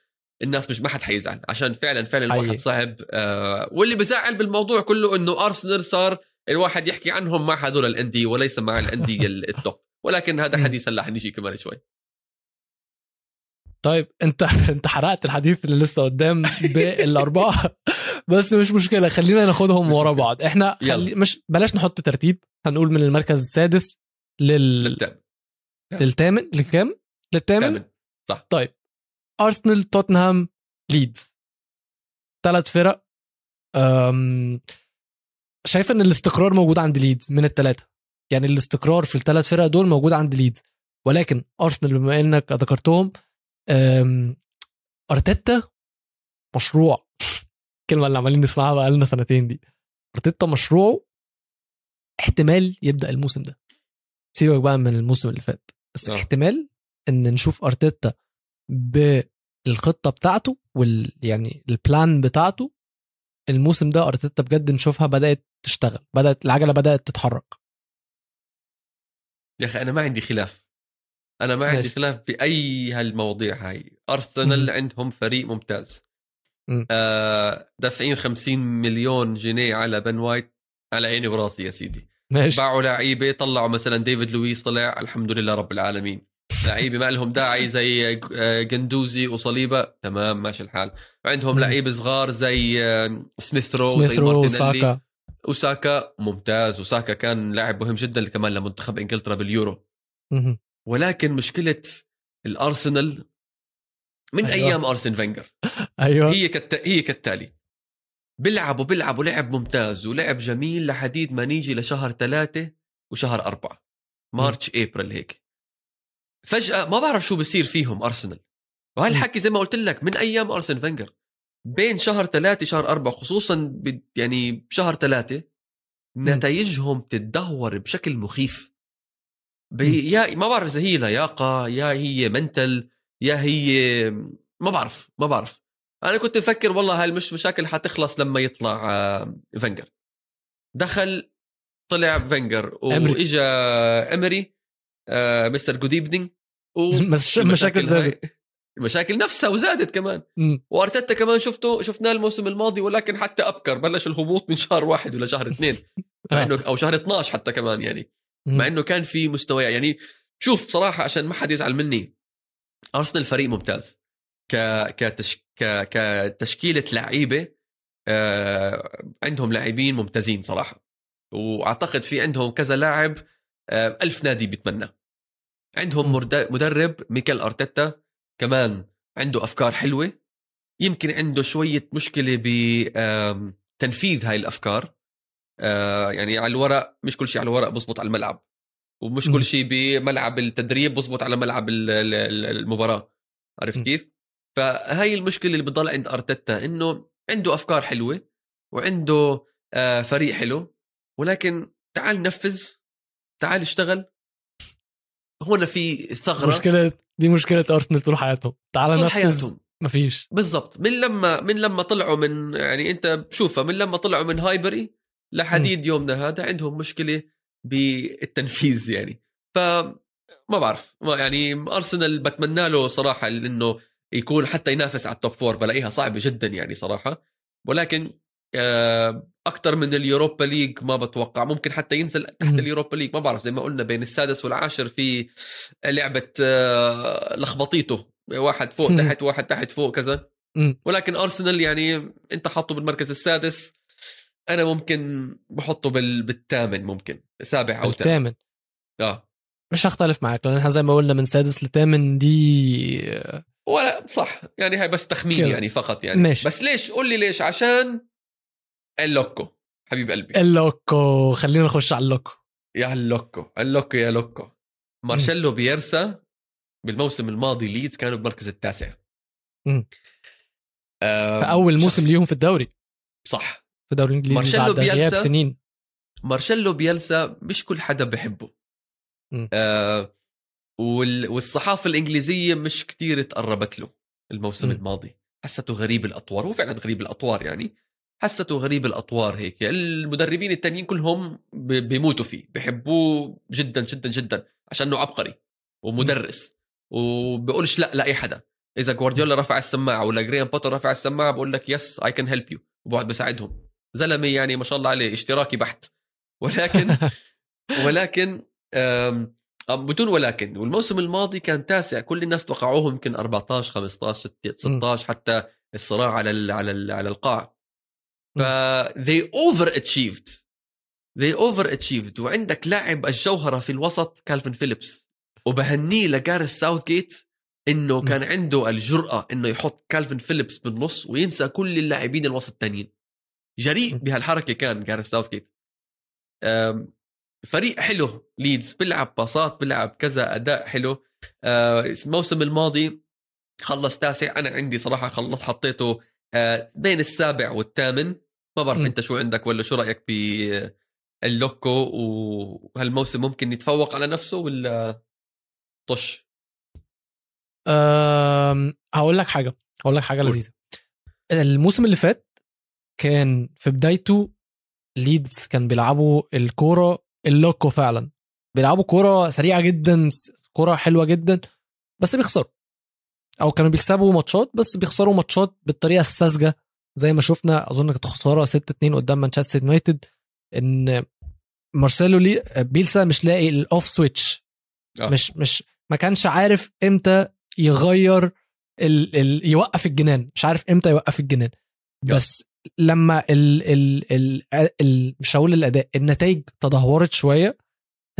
الناس 0.43 0.71
مش 0.71 0.81
ما 0.81 0.89
حد 0.89 1.03
حيزعل 1.03 1.41
عشان 1.49 1.73
فعلا 1.73 2.05
فعلا 2.05 2.25
الواحد. 2.25 2.59
صعب 2.59 2.95
آه 3.11 3.69
واللي 3.73 3.95
بزعل 3.95 4.37
بالموضوع 4.37 4.81
كله 4.81 5.17
إنه 5.17 5.45
ارسنال 5.47 5.85
صار 5.85 6.19
الواحد 6.49 6.87
يحكي 6.89 7.11
عنهم 7.11 7.47
مع 7.47 7.55
هذول 7.67 7.85
الأندية 7.85 8.27
وليس 8.27 8.59
مع 8.59 8.79
الأندية 8.79 9.27
ال- 9.27 9.49
التوب 9.57 9.81
ولكن 10.07 10.41
هذا. 10.41 10.65
حديث 10.65 10.89
هلا 10.89 11.03
حنيجي 11.03 11.31
كمان 11.31 11.57
شوي. 11.57 11.81
طيب 13.85 14.09
انت 14.23 14.43
انت 14.71 14.87
حرقت 14.87 15.25
الحديث 15.25 15.65
اللي 15.65 15.85
لسه 15.85 16.05
قدام 16.05 16.43
بالأربعة. 16.75 17.77
بس 18.31 18.53
مش 18.53 18.71
مشكلة 18.73 19.09
خلينا 19.09 19.47
ناخدهم 19.47 19.93
ورا. 19.93 20.13
بعض. 20.13 20.43
إحنا. 20.43 20.79
خلي... 20.83 21.15
مش 21.15 21.43
بلاش 21.49 21.75
نحط 21.77 22.01
ترتيب. 22.01 22.45
هنقول 22.67 22.93
من 22.93 23.03
المركز 23.03 23.39
السادس 23.41 23.97
لل... 24.41 24.85
للتام 24.85 25.21
للثامن. 25.93 26.51
لكام؟ 26.55 26.97
للثامن؟ 27.35 27.85
صح. 28.31 28.47
طيب. 28.51 28.75
ارسنال 29.41 29.85
توتنهام 29.85 30.49
ليدز 30.91 31.35
ثلاث 32.45 32.71
فرق. 32.71 33.05
أم... 33.77 34.61
شايف 35.67 35.91
إن 35.91 36.01
الاستقرار 36.01 36.55
موجود 36.55 36.79
عند 36.79 36.99
ليدز 36.99 37.33
من 37.33 37.45
الثلاثه 37.45 37.87
يعني 38.33 38.47
الاستقرار 38.47 39.05
في 39.05 39.15
الثلاث 39.15 39.49
فرق 39.49 39.67
دول 39.67 39.87
موجود 39.87 40.13
عند 40.13 40.35
ليدز. 40.35 40.61
ولكن 41.07 41.45
أرسنال 41.61 41.99
بما 41.99 42.21
إنك 42.21 42.53
ذكرتهم. 42.53 43.13
أرتيتا 45.11 45.63
مشروع. 46.57 47.07
الكلمة 47.83 48.07
اللي 48.07 48.19
عمالين 48.19 48.41
نسمعها 48.41 48.75
بقى 48.75 48.91
لنا 48.91 49.05
سنتين 49.05 49.49
دي. 49.49 49.61
أرتيتا 50.17 50.47
مشروعه 50.47 51.01
احتمال 52.21 52.77
يبدأ 52.83 53.11
الموسم 53.11 53.43
ده. 53.43 53.59
سيبك 54.37 54.61
بقى 54.61 54.79
من 54.79 54.95
الموسم 54.95 55.29
اللي 55.29 55.41
فات. 55.41 55.71
بس 55.95 56.11
آه. 56.11 56.17
احتمال 56.17 56.69
إن 57.09 57.35
نشوف 57.35 57.65
أرتيتا 57.65 58.13
بالخطة 58.71 60.11
بتاعته 60.11 60.57
وال 60.75 61.13
يعني 61.23 61.65
ال 61.69 61.79
plan 61.79 62.21
بتاعته. 62.21 62.71
الموسم 63.49 63.91
ده 63.91 64.09
أرتيتا 64.09 64.43
بجد 64.43 64.71
نشوفها 64.71 65.07
بدأت 65.07 65.47
تشتغل 65.65 65.99
بدأت 66.15 66.45
العجلة 66.45 66.73
بدأت 66.73 67.07
تتحرك. 67.07 67.45
يا 69.61 69.67
أخي 69.67 69.83
أنا 69.83 69.93
ما 69.93 70.03
عندي 70.03 70.21
خلاف. 70.21 70.65
أنا 71.43 71.57
ما 71.57 71.67
عندي. 71.67 71.89
خلاف 71.89 72.21
بأي 72.29 72.93
هالمواضيع 72.93 73.57
هاي. 73.71 73.99
أرسنال. 74.11 74.71
عندهم 74.71 75.11
فريق 75.11 75.47
ممتاز. 75.47 76.05
مم. 76.71 76.87
آه 76.91 77.69
دافعين 77.79 78.17
50 78.17 78.59
مليون 78.59 79.35
جنيه 79.35 79.75
على 79.75 80.01
بن 80.01 80.19
وايت 80.19 80.55
على 80.95 81.07
عيني 81.07 81.29
وراسي 81.29 81.65
يا 81.65 81.71
سيدي. 81.71 82.09
ماشي. 82.33 82.57
باعوا 82.61 82.83
لعيبه 82.83 83.33
طلعوا 83.33 83.69
مثلا 83.69 83.97
ديفيد 83.97 84.31
لويس 84.31 84.63
طلع 84.63 85.01
الحمد 85.01 85.33
لله 85.33 85.55
رب 85.55 85.73
العالمين. 85.73 86.27
لعيبه 86.67 86.99
ما 86.99 87.11
لهم 87.11 87.33
داعي 87.33 87.69
زي 87.77 88.21
آه، 88.37 88.63
جندوزي 88.63 89.27
وصليبة. 89.27 89.83
تمام 90.03 90.43
ماشي 90.43 90.63
الحال. 90.63 90.91
عندهم. 91.27 91.59
لعيبة 91.59 91.91
صغار 91.91 92.31
زي 92.31 92.85
آه، 92.85 93.23
سميث 93.39 93.77
رو 93.77 93.89
سميث 93.89 94.19
رو 94.19 94.43
مارتينيلي 94.43 95.01
ساكا 95.53 96.01
وساكا 96.01 96.15
ممتاز. 96.19 96.81
وساكا 96.81 97.15
كان 97.15 97.53
لاعب 97.53 97.83
مهم 97.83 97.95
جدا 97.95 98.29
كمان 98.29 98.55
لمنتخب 98.55 98.99
إنجلترا 98.99 99.35
باليورو. 99.35 99.87
ولكن 100.89 101.33
مشكلة 101.33 101.83
الأرسنال 102.47 103.29
من 104.35 104.45
أيوة. 104.45 104.69
أيام 104.69 104.85
أرسن 104.85 105.15
فينجر. 105.15 105.53
أيوه. 106.01 106.33
هي 106.33 106.49
كالت... 106.49 106.75
هي 106.75 107.03
كالتالي. 107.03 107.53
بيلعبوا 108.41 108.85
بيلعبوا 108.85 109.25
لعب 109.25 109.57
ممتاز 109.57 110.07
ولعب 110.07 110.39
جميل 110.39 110.87
لحديد 110.87 111.33
ما 111.33 111.45
نيجي 111.45 111.75
لشهر 111.75 112.13
ثلاثة 112.13 112.71
وشهر 113.13 113.41
أربعة. 113.41 113.85
March 114.35 114.71
April 114.75 115.13
هيك. 115.13 115.45
فجأة 116.47 116.91
ما 116.91 117.01
بعرف 117.01 117.27
شو 117.27 117.37
بصير 117.37 117.65
فيهم 117.65 118.03
أرسنال. 118.03 118.41
وهالحكي 118.97 119.39
زي 119.39 119.51
ما 119.51 119.59
قلت 119.59 119.75
لك 119.75 120.05
من 120.05 120.17
أيام 120.17 120.51
أرسن 120.51 120.81
فينجر. 120.81 121.15
بين 121.67 121.99
شهر 121.99 122.27
ثلاثة 122.27 122.67
شهر 122.67 122.89
أربعة 122.89 123.15
خصوصا. 123.15 123.83
يعني 124.17 124.53
بشهر 124.53 124.95
ثلاثة 124.95 125.43
نتائجهم 126.17 127.01
تتدهور 127.01 127.79
بشكل 127.79 128.17
مخيف. 128.17 128.75
يا 129.81 130.35
ما 130.35 130.49
بعرف 130.49 130.67
إذا 130.67 130.81
هي 130.81 130.97
لياقة 130.97 131.69
يا 131.69 131.93
هي 131.93 132.29
mental 132.29 132.91
يا 133.23 133.41
هي 133.43 134.11
ما 134.61 134.71
بعرف 134.71 135.11
ما 135.19 135.27
بعرف 135.27 135.63
أنا 136.05 136.19
كنت 136.19 136.39
مفكر 136.39 136.73
والله 136.73 137.01
هاي 137.01 137.05
المش 137.05 137.33
مشاكل 137.33 137.67
حتخلص 137.67 138.21
لما 138.21 138.41
يطلع 138.41 138.91
آه، 138.91 139.37
فينجر 139.59 139.89
دخل 140.77 141.31
طلع 141.91 142.19
فينجر 142.19 142.79
أمري. 142.85 143.13
وإجا 143.13 143.45
أمري 144.15 144.55
آه، 145.09 145.49
Mister 145.49 145.77
Good 145.77 145.93
Evening 145.93 146.31
مش 147.13 147.39
مشاكل 147.39 147.83
زادت 147.83 148.37
المشاكل 148.79 149.19
نفسها 149.19 149.51
وزادت 149.51 149.91
كمان. 149.91 150.23
وأرتيتا 150.71 151.15
كمان 151.15 151.39
شفته 151.39 151.83
شفناه 151.83 152.13
الموسم 152.13 152.47
الماضي 152.47 152.81
ولكن 152.81 153.17
حتى 153.17 153.43
أبكر 153.43 153.79
بلش 153.79 154.07
الهبوط 154.07 154.51
من 154.51 154.57
شهر 154.57 154.85
واحد 154.85 155.15
ولا 155.15 155.27
شهر 155.27 155.49
اثنين. 155.49 155.77
مع 156.33 156.41
آه. 156.41 156.45
انه 156.45 156.63
أو 156.67 156.77
شهر 156.77 156.95
12 156.95 157.33
حتى 157.33 157.53
كمان 157.53 157.83
يعني. 157.83 158.11
مع 158.49 158.67
إنه 158.67 158.83
كان 158.83 159.03
في 159.03 159.29
مستوى 159.29 159.65
يعني 159.65 159.99
شوف 160.43 160.71
صراحة 160.71 161.05
عشان 161.05 161.25
ما 161.25 161.35
حد 161.35 161.51
يزعل 161.51 161.75
مني 161.75 162.17
أرسنال 162.95 163.25
فريق 163.25 163.49
ممتاز. 163.49 164.01
ك 164.51 164.57
كتش... 164.97 165.47
ك 165.57 165.89
كتشكيلة 165.89 166.85
لعيبة 166.93 167.49
آه... 168.09 169.13
عندهم 169.23 169.53
لاعبين 169.53 169.95
ممتازين 169.95 170.43
صراحة. 170.43 170.85
وأعتقد 171.35 172.03
في 172.03 172.21
عندهم 172.21 172.51
كذا 172.51 172.77
لاعب 172.77 173.19
آه... 173.71 173.99
ألف 174.03 174.25
نادي 174.25 174.47
بيتمنى. 174.47 174.89
عندهم 175.77 176.13
مرد... 176.13 176.53
مدرب 176.53 176.97
ميكال 177.11 177.41
أرتيتا 177.41 178.04
كمان 178.41 178.85
عنده 179.19 179.45
أفكار 179.45 179.73
حلوة. 179.73 180.13
يمكن 180.81 181.11
عنده 181.11 181.43
شوية 181.43 181.89
مشكلة 181.93 182.37
بتنفيذ 182.45 184.27
هاي 184.27 184.37
الأفكار. 184.37 184.95
آه، 185.61 186.13
يعني 186.13 186.39
على 186.39 186.51
الورق 186.51 186.99
مش 187.03 187.17
كل 187.17 187.29
شيء 187.29 187.41
على 187.41 187.49
الورق 187.49 187.69
بزبط 187.69 188.01
على 188.01 188.07
الملعب. 188.07 188.45
ومش 189.03 189.31
كل 189.31 189.45
شيء 189.45 189.69
بملعب 189.71 190.39
التدريب 190.39 190.95
بزبط 190.95 191.23
على 191.23 191.37
ملعب 191.37 191.69
المباراة. 191.69 193.13
عرفت 193.63 193.79
كيف؟ 193.79 194.11
فهاي 194.57 195.15
المشكلة 195.15 195.53
اللي 195.53 195.63
بتضل 195.63 195.89
عند 195.89 196.09
أرتيتا 196.09 196.65
إنه 196.65 197.11
عنده 197.31 197.55
أفكار 197.55 197.83
حلوة 197.83 198.29
وعنده 198.75 199.45
آه، 199.75 200.03
فريق 200.03 200.35
حلو. 200.35 200.75
ولكن 201.19 201.73
تعال 201.97 202.23
نفذ 202.23 202.63
تعال 203.43 203.61
اشتغل. 203.61 204.05
هنا 205.49 205.67
في 205.67 205.97
ثغرة. 206.15 206.49
مشكلة 206.49 206.93
دي 207.19 207.29
مشكلة 207.29 207.65
أرسنال 207.71 208.01
طول 208.01 208.17
حياتهم. 208.17 208.53
تعال 208.73 209.01
طول 209.01 209.11
حياتهم. 209.11 209.59
مفيش. 209.83 210.29
بالضبط. 210.31 210.81
من 210.81 211.01
لما 211.01 211.41
من 211.41 211.57
لما 211.57 211.83
طلعوا 211.83 212.17
من 212.17 212.55
يعني 212.55 212.91
أنت 212.91 213.07
بشوفها 213.31 213.65
من 213.65 213.79
لما 213.79 213.97
طلعوا 213.97 214.25
من 214.25 214.39
هايبري 214.39 214.95
لحديد 215.33 215.87
يومنا 215.87 216.29
هذا 216.29 216.47
عندهم 216.47 216.79
مشكلة 216.79 217.23
بالتنفيذ 217.67 218.91
يعني. 218.91 219.23
ف 219.55 219.59
ما 220.49 220.59
بعرف. 220.59 220.95
ما 221.01 221.17
يعني 221.17 221.53
أرسنال 221.53 222.19
بتمنى 222.19 222.69
له 222.69 222.87
صراحة 222.87 223.29
إنه 223.29 223.81
يكون 224.13 224.47
حتى 224.47 224.73
ينافس 224.73 225.07
على 225.07 225.15
ال 225.15 225.19
top 225.19 225.33
four 225.33 225.57
بلاقيها 225.57 225.91
صعبة 225.91 226.21
جدا 226.23 226.47
يعني 226.47 226.75
صراحة. 226.75 227.23
ولكن 227.69 228.13
أكثر 229.47 229.77
من 229.77 229.95
اليوروبا 229.95 230.45
ليج 230.45 230.79
ما 230.83 230.97
بتوقع 230.97 231.45
ممكن 231.45 231.73
حتى 231.73 231.97
ينزل 231.97 232.25
تحت 232.25 232.55
اليوروبا 232.55 232.97
ليج 232.97 233.15
ما 233.15 233.21
بعرف 233.21 233.43
زي 233.43 233.51
ما 233.51 233.63
قلنا 233.63 233.83
بين 233.83 234.03
السادس 234.03 234.45
والعاشر 234.45 234.89
في 234.89 235.29
لعبة 235.85 236.29
آه، 236.41 237.37
لخبطيته. 237.37 238.07
واحد 238.33 238.73
فوق 238.73 238.97
تحت 238.97 239.23
واحد 239.23 239.47
تحت 239.47 239.73
فوق 239.73 239.95
كذا. 239.95 240.29
ولكن 240.85 241.17
أرسنال 241.17 241.61
يعني 241.61 242.13
أنت 242.33 242.49
حاطه 242.49 242.75
بالمركز 242.75 243.11
السادس 243.11 243.73
أنا 244.51 244.65
ممكن 244.65 245.31
بحطه 245.51 245.91
بال... 245.91 246.23
بالثامن 246.23 246.85
ممكن 246.85 247.21
سابع 247.43 247.83
أو 247.83 247.89
الثامن 247.89 248.33
آه. 249.01 249.29
مش 249.73 249.87
هختلف 249.87 250.23
معك 250.23 250.47
لأن 250.47 250.57
إحنا 250.57 250.71
زي 250.71 250.83
ما 250.83 250.95
قلنا 250.95 251.15
من 251.15 251.25
سادس 251.25 251.65
لثامن 251.65 252.19
دي 252.19 253.21
ولا 253.69 254.07
صح 254.09 254.43
يعني 254.59 254.77
هاي 254.77 254.89
بس 254.89 255.07
تخمين. 255.07 255.49
يعني 255.49 255.69
فقط 255.69 256.05
يعني. 256.05 256.23
ماشي. 256.23 256.47
بس 256.49 256.63
ليش؟ 256.63 256.91
قول 256.91 257.09
لي 257.09 257.17
ليش؟ 257.17 257.43
عشان 257.43 258.01
اللوكو 259.01 259.49
حبيب 259.91 260.11
قلبي. 260.11 260.41
اللوكو 260.41 261.31
خلينا 261.31 261.65
نخش 261.65 261.93
على 261.93 262.05
اللوكو. 262.05 262.33
يا 262.77 262.93
اللوكو 262.93 263.53
اللوكو 263.59 263.97
يا 263.97 264.11
لوكو. 264.11 264.51
مارسيلو 265.05 265.53
بييلسا 265.53 266.25
بالموسم 266.87 267.29
الماضي 267.29 267.69
ليدز 267.69 267.97
كانوا 267.97 268.17
بالمركز 268.17 268.49
التاسع. 268.49 268.95
أول 271.43 271.81
موسم 271.81 272.07
ليهم 272.07 272.25
في 272.25 272.33
الدوري. 272.33 272.73
صح. 273.29 273.67
في 273.87 273.93
الدوري 273.93 274.11
الإنجليزي 274.11 274.41
مارسيلو 274.41 274.65
بعد 274.65 274.81
غياب 274.81 275.15
سنين. 275.15 275.59
مارسيلو 276.23 276.73
بييلسا 276.73 277.39
مش 277.43 277.65
كل 277.65 277.81
حدا 277.81 278.05
بحبه. 278.05 278.55
آه 279.53 280.17
وال... 280.81 281.29
والصحافة 281.29 281.91
الإنجليزية 281.91 282.55
مش 282.55 282.87
كتير 282.87 283.23
تقربت 283.23 283.79
له 283.79 283.95
الموسم 284.33 284.69
م. 284.69 284.71
الماضي. 284.71 285.17
حسته 285.45 285.75
غريب 285.75 286.05
الأطوار 286.05 286.47
هو 286.47 286.53
فعلا 286.53 286.73
غريب 286.73 287.01
الأطوار 287.01 287.43
يعني. 287.47 287.77
حسته 288.23 288.57
غريب 288.57 288.87
الأطوار 288.87 289.35
هيك. 289.35 289.63
المدربين 289.63 290.51
التانيين 290.51 290.85
كلهم 290.85 291.39
بيموتوا 291.53 292.25
فيه 292.25 292.49
بحبوه 292.55 293.39
جدا 293.51 293.81
جدا 293.81 294.11
جدا 294.11 294.47
عشان 294.71 294.87
إنه 294.87 294.99
عبقري 294.99 295.35
ومدرس 295.85 296.55
وبقولش 296.91 297.79
لأ 297.79 297.91
لأي 297.95 298.15
حدا. 298.15 298.41
إذا 298.79 298.93
جوارديولا 298.93 299.35
رفع 299.35 299.59
السماعة 299.59 300.05
ولا 300.05 300.23
جراهام 300.23 300.47
بوتر 300.47 300.73
رفع 300.73 300.91
السماعة 300.91 301.31
بقول 301.31 301.53
لك 301.53 301.69
yes 301.69 302.01
I 302.01 302.13
can 302.13 302.29
help 302.29 302.53
you 302.53 302.59
وبقعد 302.87 303.07
بساعدهم. 303.07 303.65
زلمة 303.95 304.27
يعني 304.27 304.57
ما 304.57 304.65
شاء 304.65 304.79
الله 304.79 304.91
عليه 304.91 305.13
اشتراكي 305.13 305.57
بحت. 305.57 305.85
ولكن 306.45 306.97
ولكن 307.87 308.43
بدون 309.71 310.09
ولكن 310.09 310.57
والموسم 310.57 310.99
الماضي 310.99 311.41
كان 311.41 311.67
تاسع. 311.67 312.01
كل 312.01 312.23
الناس 312.23 312.45
توقعوه 312.45 312.93
يمكن 312.93 313.15
14 313.15 313.73
15 313.73 314.31
16 314.57 315.09
حتى 315.09 315.43
الصراع 315.75 316.13
على 316.13 316.31
ال 316.31 316.51
على 316.51 316.71
ال 316.71 316.91
على 316.91 317.09
القاع. 317.09 317.54
ف 318.39 318.43
they 318.89 319.29
over 319.33 319.69
achieved 319.71 320.45
they 321.19 321.35
over 321.37 321.67
achieved 321.67 322.21
وعندك 322.21 322.69
لاعب 322.69 323.07
الجوهرة 323.07 323.59
في 323.59 323.73
الوسط 323.73 324.23
كالفن 324.27 324.53
فيليبس. 324.53 325.11
وبهنيه 325.47 326.07
لجاريث 326.07 326.51
ساوث 326.51 326.85
جيت 326.85 327.15
انه 327.69 328.03
كان 328.03 328.23
عنده 328.23 328.69
الجرأة 328.69 329.27
إنه 329.33 329.49
يحط 329.49 329.87
كالفن 329.89 330.19
فيليبس 330.19 330.59
بالنص 330.59 331.07
وينسى 331.07 331.49
كل 331.49 331.79
اللاعبين 331.79 332.27
الوسط 332.27 332.53
الثانيين 332.53 332.93
جريء 333.59 333.97
بهالحركة 333.97 334.53
كان 334.53 334.85
جاريث 334.85 335.07
ساوث 335.07 335.19
جيت 335.19 335.29
فريق 337.47 337.81
حلو. 337.81 338.31
ليدز 338.39 338.73
بيلعب 338.73 339.15
باصات 339.17 339.61
بيلعب 339.61 339.89
كذا 339.89 340.35
أداء 340.35 340.67
حلو. 340.67 341.05
آه، 341.45 341.81
الموسم 342.07 342.43
الماضي 342.43 343.03
خلص 343.61 343.99
تاسع. 343.99 344.33
أنا 344.37 344.51
عندي 344.51 344.79
صراحة 344.79 345.09
خلص 345.09 345.43
حطيته 345.43 346.01
آه، 346.35 346.71
بين 346.75 347.01
السابع 347.01 347.51
والثامن. 347.51 348.17
ما 348.57 348.63
بعرف 348.63 348.81
أنت 348.81 349.01
شو 349.01 349.17
عندك 349.17 349.47
ولا 349.47 349.63
شو 349.63 349.75
رأيك 349.75 350.05
بال 350.07 350.61
loco 350.61 351.71
وهالموسم 351.71 353.21
ممكن 353.21 353.53
يتفوق 353.53 353.95
على 353.95 354.07
نفسه 354.07 354.37
ولا 354.37 355.03
طش؟ 355.91 356.29
أه 357.67 358.75
هقول 358.95 359.19
لك 359.19 359.27
حاجة 359.27 359.57
هقول 359.81 359.97
لك 359.97 360.03
حاجة 360.03 360.23
لذيذة. 360.23 360.51
الموسم 361.33 361.85
اللي 361.85 361.97
فات 361.97 362.39
كان 363.01 363.49
في 363.59 363.71
بدايته 363.71 364.31
ليدز 364.99 365.47
كان 365.47 365.69
بيلعبوا 365.69 366.23
الكورة 366.35 367.05
ال 367.27 367.36
loco 367.36 367.71
فعلا. 367.71 368.11
بيلعبوا 368.57 368.85
كورة 368.85 369.31
سريعة 369.31 369.61
جدا 369.61 370.09
كورة 370.53 370.75
حلوة 370.75 371.05
جدا 371.05 371.41
بس 372.03 372.17
بيخسروا. 372.17 372.53
أو 373.41 373.51
كانوا 373.51 373.71
بيكسبوا 373.71 374.13
ماتشات 374.13 374.51
بس 374.55 374.77
بيخسروا 374.77 375.15
ماتشات 375.15 375.57
بالطريقة 375.63 376.01
الساذجة. 376.01 376.57
زي 376.97 377.13
ما 377.13 377.21
شفنا 377.21 377.71
أظن 377.71 377.91
كانت 377.91 378.07
خسارة 378.07 378.45
6 378.45 378.71
2 378.71 378.95
قدام 378.95 379.19
مانشستر 379.19 379.63
يونايتد 379.63 380.05
إن 380.57 381.05
مارسيلو 381.77 382.45
بيلسا 382.57 383.05
مش 383.05 383.25
لاقي 383.25 383.49
ال 383.49 383.58
off 383.58 383.87
switch 383.87 384.45
آه. 385.01 385.09
مش 385.09 385.37
مش 385.37 385.65
ما 385.91 385.97
كانش 385.97 386.27
عارف 386.27 386.71
إمتى 386.83 387.27
يغير 387.59 388.25
ال 388.81 389.17
ال 389.17 389.47
يوقف 389.47 389.87
الجنان 389.87 390.31
مش 390.35 390.45
عارف 390.45 390.65
إمتى 390.71 390.91
يوقف 390.91 391.21
الجنان 391.21 391.51
آه. 391.53 392.15
بس 392.15 392.45
لما 392.79 393.25
ال 393.31 393.63
ال 393.63 394.13
ال 394.13 394.43
ال 394.81 395.15
مش 395.21 395.37
هقول 395.37 395.53
الأداء 395.53 395.89
النتائج 395.95 396.43
تدهورت 396.61 397.13
شوية 397.13 397.59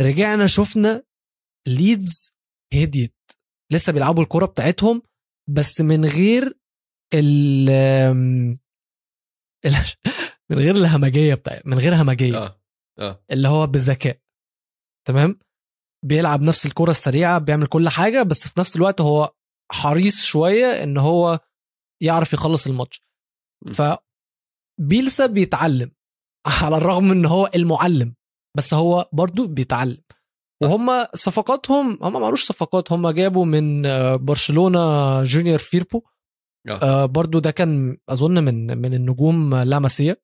رجعنا 0.01 0.47
شفنا 0.47 1.03
ليدز 1.67 2.35
هديت 2.73 3.15
لسه 3.71 3.93
بيلعبوا 3.93 4.23
الكرة 4.23 4.45
بتاعتهم 4.45 5.01
بس 5.49 5.81
من 5.81 6.05
غير 6.05 6.57
ال 7.13 7.69
من 10.49 10.59
غير 10.59 10.75
الهمجية 10.75 11.33
بتاع 11.33 11.61
من 11.65 11.77
غير 11.77 11.95
همجية. 11.95 12.37
آه. 12.37 12.61
آه. 12.99 13.23
اللي 13.31 13.47
هو 13.47 13.67
بالذكاء. 13.67 14.17
تمام؟ 15.07 15.39
بيلعب 16.05 16.41
نفس 16.41 16.65
الكرة 16.65 16.91
السريعة 16.91 17.39
بيعمل 17.39 17.67
كل 17.67 17.89
حاجة 17.89 18.23
بس 18.23 18.47
في 18.47 18.59
نفس 18.59 18.75
الوقت 18.75 19.01
هو 19.01 19.33
حريص 19.71 20.23
شوية 20.23 20.83
إن 20.83 20.97
هو 20.97 21.39
يعرف 22.03 22.33
يخلص 22.33 22.67
الماتش. 22.67 23.01
ف 23.73 23.81
بيلسا 24.81 25.25
بيتعلم 25.25 25.91
على 26.61 26.77
الرغم 26.77 27.11
إن 27.11 27.25
هو 27.25 27.51
المعلم 27.55 28.15
بس 28.57 28.73
هو 28.73 29.09
برضو 29.13 29.47
بيتعلم. 29.47 30.03
وهم 30.63 31.05
صفقاتهم 31.13 31.99
هم 32.01 32.13
ما 32.13 32.19
عملوش 32.25 32.45
صفقات 32.45 32.91
هم 32.91 33.09
جابوا 33.09 33.45
من 33.45 33.85
آه، 33.85 34.15
برشلونة 34.15 35.23
جونيور 35.23 35.57
فيربو. 35.57 36.01
آه. 36.69 37.05
برضو 37.05 37.39
ده 37.39 37.51
كان 37.51 37.97
أظن 38.09 38.43
من 38.43 38.77
من 38.77 38.93
النجوم 38.93 39.55
لاماسيا 39.55 40.15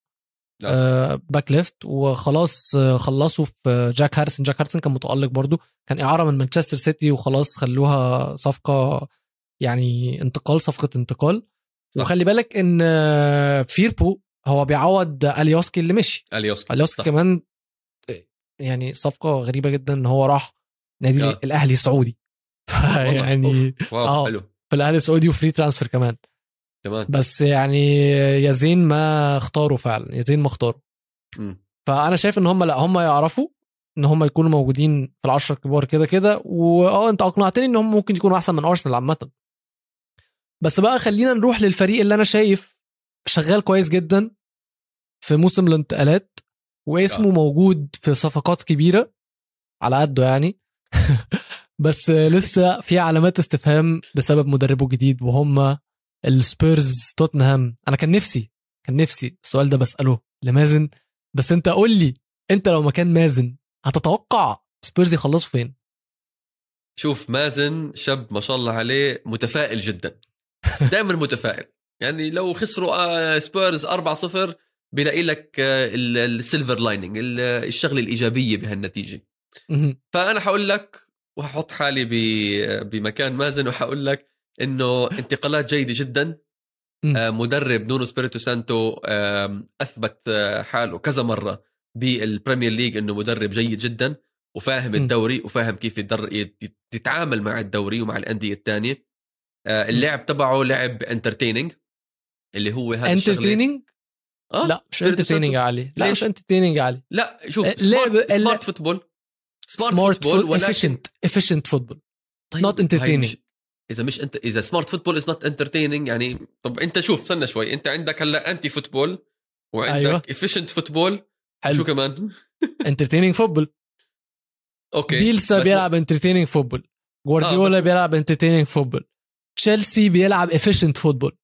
آه 0.65 1.21
back 1.29 1.51
left. 1.51 1.85
وخلاص 1.85 2.75
آه، 2.75 2.97
خلصوا 2.97 3.45
في 3.45 3.93
جاك 3.95 4.19
هارسون 4.19 4.43
جاك 4.43 4.61
هارسون 4.61 4.81
كان 4.81 4.93
متألق 4.93 5.27
برضو. 5.27 5.59
كان 5.89 5.99
إعارة 5.99 6.23
من 6.23 6.37
مانشستر 6.37 6.77
سيتي 6.77 7.11
وخلاص 7.11 7.57
خلوها 7.57 8.35
صفقة 8.35 9.07
يعني 9.61 10.21
انتقال 10.21 10.61
صفقة 10.61 10.89
انتقال. 10.95 11.47
صح. 11.95 12.01
وخلي 12.01 12.23
بالك 12.23 12.57
إن 12.57 12.79
آه، 12.81 13.61
فيربو 13.61 14.19
هو 14.47 14.65
بيعوض 14.65 15.25
أليوسكي 15.25 15.79
اللي 15.79 15.93
مشي. 15.93 16.25
أليوسكي. 16.33 16.73
أليوسكي 16.73 17.03
كمان 17.03 17.41
يعني 18.61 18.93
صفقة 18.93 19.29
غريبة 19.29 19.69
جدا 19.69 19.93
إن 19.93 20.05
هو 20.05 20.25
راح 20.25 20.53
نادي 21.03 21.23
آه. 21.23 21.39
الأهلي 21.43 21.73
السعودي. 21.73 22.17
يعني 22.97 23.75
آه. 23.93 24.25
حلو. 24.25 24.39
في 24.69 24.75
الأهلي 24.75 24.97
السعودي 24.97 25.29
و 25.29 25.34
free 25.34 25.51
transfer 25.51 25.87
كمان. 25.87 26.15
كمان 26.83 27.07
بس 27.09 27.41
يعني 27.41 28.09
يا 28.43 28.51
زين 28.51 28.87
ما 28.87 29.37
اختاروا 29.37 29.77
فعلا 29.77 30.15
يا 30.15 30.21
زين 30.21 30.39
ما 30.39 30.47
اختاروا. 30.47 30.81
فأنا 31.87 32.15
شايف 32.15 32.37
إن 32.37 32.47
هم 32.47 32.63
لا 32.63 32.77
هم 32.77 32.99
يعرفوا 32.99 33.47
إن 33.97 34.05
هم 34.05 34.23
يكونوا 34.23 34.49
موجودين 34.49 35.07
في 35.07 35.25
العشرة 35.25 35.55
الكبار 35.55 35.85
كده 35.85 36.05
كده 36.05 36.41
وآه 36.45 37.09
أنت 37.09 37.21
أقنعتني 37.21 37.65
إن 37.65 37.75
هم 37.75 37.91
ممكن 37.91 38.15
يكونوا 38.15 38.37
أحسن 38.37 38.55
من 38.55 38.65
ارسنال 38.65 38.95
عامة 38.95 39.29
بس 40.63 40.79
بقى 40.79 40.99
خلينا 40.99 41.33
نروح 41.33 41.61
للفريق 41.61 41.99
اللي 42.01 42.15
أنا 42.15 42.23
شايف 42.23 42.81
شغال 43.27 43.61
كويس 43.61 43.89
جدا 43.89 44.31
في 45.25 45.35
موسم 45.35 45.67
الانتقالات 45.67 46.39
واسمه 46.87 47.27
آه. 47.27 47.31
موجود 47.31 47.95
في 48.01 48.13
صفقات 48.13 48.63
كبيرة 48.63 49.13
على 49.83 49.95
قده 49.95 50.25
يعني 50.25 50.59
بس 51.83 52.09
لسه 52.09 52.81
في 52.81 52.99
علامات 52.99 53.39
استفهام 53.39 54.01
بسبب 54.15 54.47
مدربه 54.47 54.85
الجديد 54.85 55.21
وهم 55.21 55.77
السبيرز 56.25 57.13
توتنهام. 57.17 57.75
أنا 57.87 57.95
كان 57.95 58.11
نفسي 58.11 58.51
كان 58.87 58.95
نفسي 58.95 59.37
السؤال 59.43 59.69
ده 59.69 59.77
بسأله 59.77 60.19
لمازن. 60.43 60.89
بس 61.33 61.51
أنت 61.51 61.69
قول 61.69 61.91
لي 61.97 62.13
أنت 62.51 62.67
لو 62.67 62.81
مكان 62.81 63.13
مازن 63.13 63.55
هتتوقع 63.85 64.59
سبيرز 64.85 65.13
يخلصوا 65.13 65.49
فين؟ 65.49 65.75
شوف 66.99 67.29
مازن 67.29 67.91
شاب 67.95 68.33
ما 68.33 68.41
شاء 68.41 68.55
الله 68.57 68.71
عليه 68.71 69.23
متفائل 69.25 69.79
جدا. 69.79 70.19
دائما 70.91 71.13
متفائل. 71.15 71.65
يعني 72.01 72.29
لو 72.29 72.53
خسروا 72.53 72.95
آه، 72.95 73.39
سبيرز 73.39 73.85
4-0 73.85 74.53
بيلاقي 74.93 75.21
لك 75.21 75.55
آه، 75.59 75.87
ال- 75.95 76.17
ال 76.17 76.26
silver 76.26 76.79
lining 76.79 77.17
ال- 77.17 77.39
الشغلة 77.41 77.99
الإيجابية 77.99 78.57
بهالنتيجة. 78.57 79.27
فأنا 80.13 80.39
حقول 80.39 80.69
لك 80.69 81.05
وهحط 81.37 81.71
حالي 81.71 82.05
ب- 82.05 82.89
بمكان 82.89 83.33
مازن 83.33 83.67
وحقول 83.67 84.05
لك 84.05 84.30
إنه 84.61 85.11
انتقالات 85.11 85.73
جيدة 85.73 85.93
جدا. 85.95 86.37
آه، 87.17 87.29
مدرب 87.29 87.87
نونو 87.87 88.05
اسبيريتو 88.05 88.39
سانتو 88.39 88.93
أثبت 89.81 90.27
آه، 90.27 90.61
حاله 90.61 90.97
كذا 90.97 91.23
مرة 91.23 91.63
بالبريمير 91.97 92.71
ليج 92.71 92.97
إنه 92.97 93.15
مدرب 93.15 93.49
جيد 93.49 93.77
جدا 93.77 94.15
وفاهم. 94.57 94.95
الدوري 94.95 95.39
وفاهم 95.41 95.75
كيف 95.75 95.97
يتعامل 96.93 97.41
مع 97.41 97.59
الدوري 97.59 98.01
ومع 98.01 98.17
الأندية 98.17 98.53
الثانية. 98.53 99.05
اللعب 99.67 100.25
تبعه 100.25 100.63
لعب 100.63 101.03
entertaining 101.03 101.71
اللي 102.55 102.73
هو 102.73 102.91
هذا 102.93 103.11
entertaining 103.13 103.81
آه 104.53 104.67
لا 104.67 104.85
مش 104.91 105.03
entertaining 105.03 105.55
علي. 105.55 105.93
لا؟ 105.97 106.11
مش 106.11 106.23
entertaining 106.23 106.77
علي. 106.77 107.01
لا 107.11 107.39
شوف 107.49 107.67
آه، 107.67 107.75
smart, 107.75 108.31
smart 108.31 108.63
football 108.63 109.01
smart 109.67 110.23
football 110.23 110.49
ولكن- 110.51 110.63
efficient 110.63 111.07
efficient 111.23 111.67
football 111.67 112.01
entertaining. 112.55 113.09
مش- 113.09 113.37
إذا 113.91 114.03
مش 114.03 114.23
انت 114.23 114.35
إذا 114.35 114.61
smart 114.61 114.89
football 114.89 115.15
is 115.15 115.29
not 115.29 115.45
entertaining 115.45 116.07
يعني 116.07 116.47
طب 116.61 116.79
أنت 116.79 116.99
شوف 116.99 117.21
استنى 117.21 117.47
شوي 117.47 117.73
أنت 117.73 117.87
عندك 117.87 118.21
هلأ 118.21 118.51
anti 118.51 118.69
football 118.69 119.25
وعندك 119.75 120.29
أيوة. 120.29 120.65
football 120.67 121.17
شو 121.17 121.23
حلو. 121.63 121.83
كمان؟ 121.83 122.31
entertaining 122.87 123.33
football 123.33 123.73
okay. 124.93 125.19
بيلسا 125.19 125.63
بيلعب 125.63 125.93
entertaining 125.93 126.47
football 126.47 126.87
جوارديولا 127.27 127.77
آه، 127.77 127.81
بيلعب 127.81 128.13
entertaining 128.13 128.67
football 128.67 129.07
تشيلسي 129.57 130.09
بيلعب 130.09 130.51
efficient 130.51 130.97
football 130.97 131.37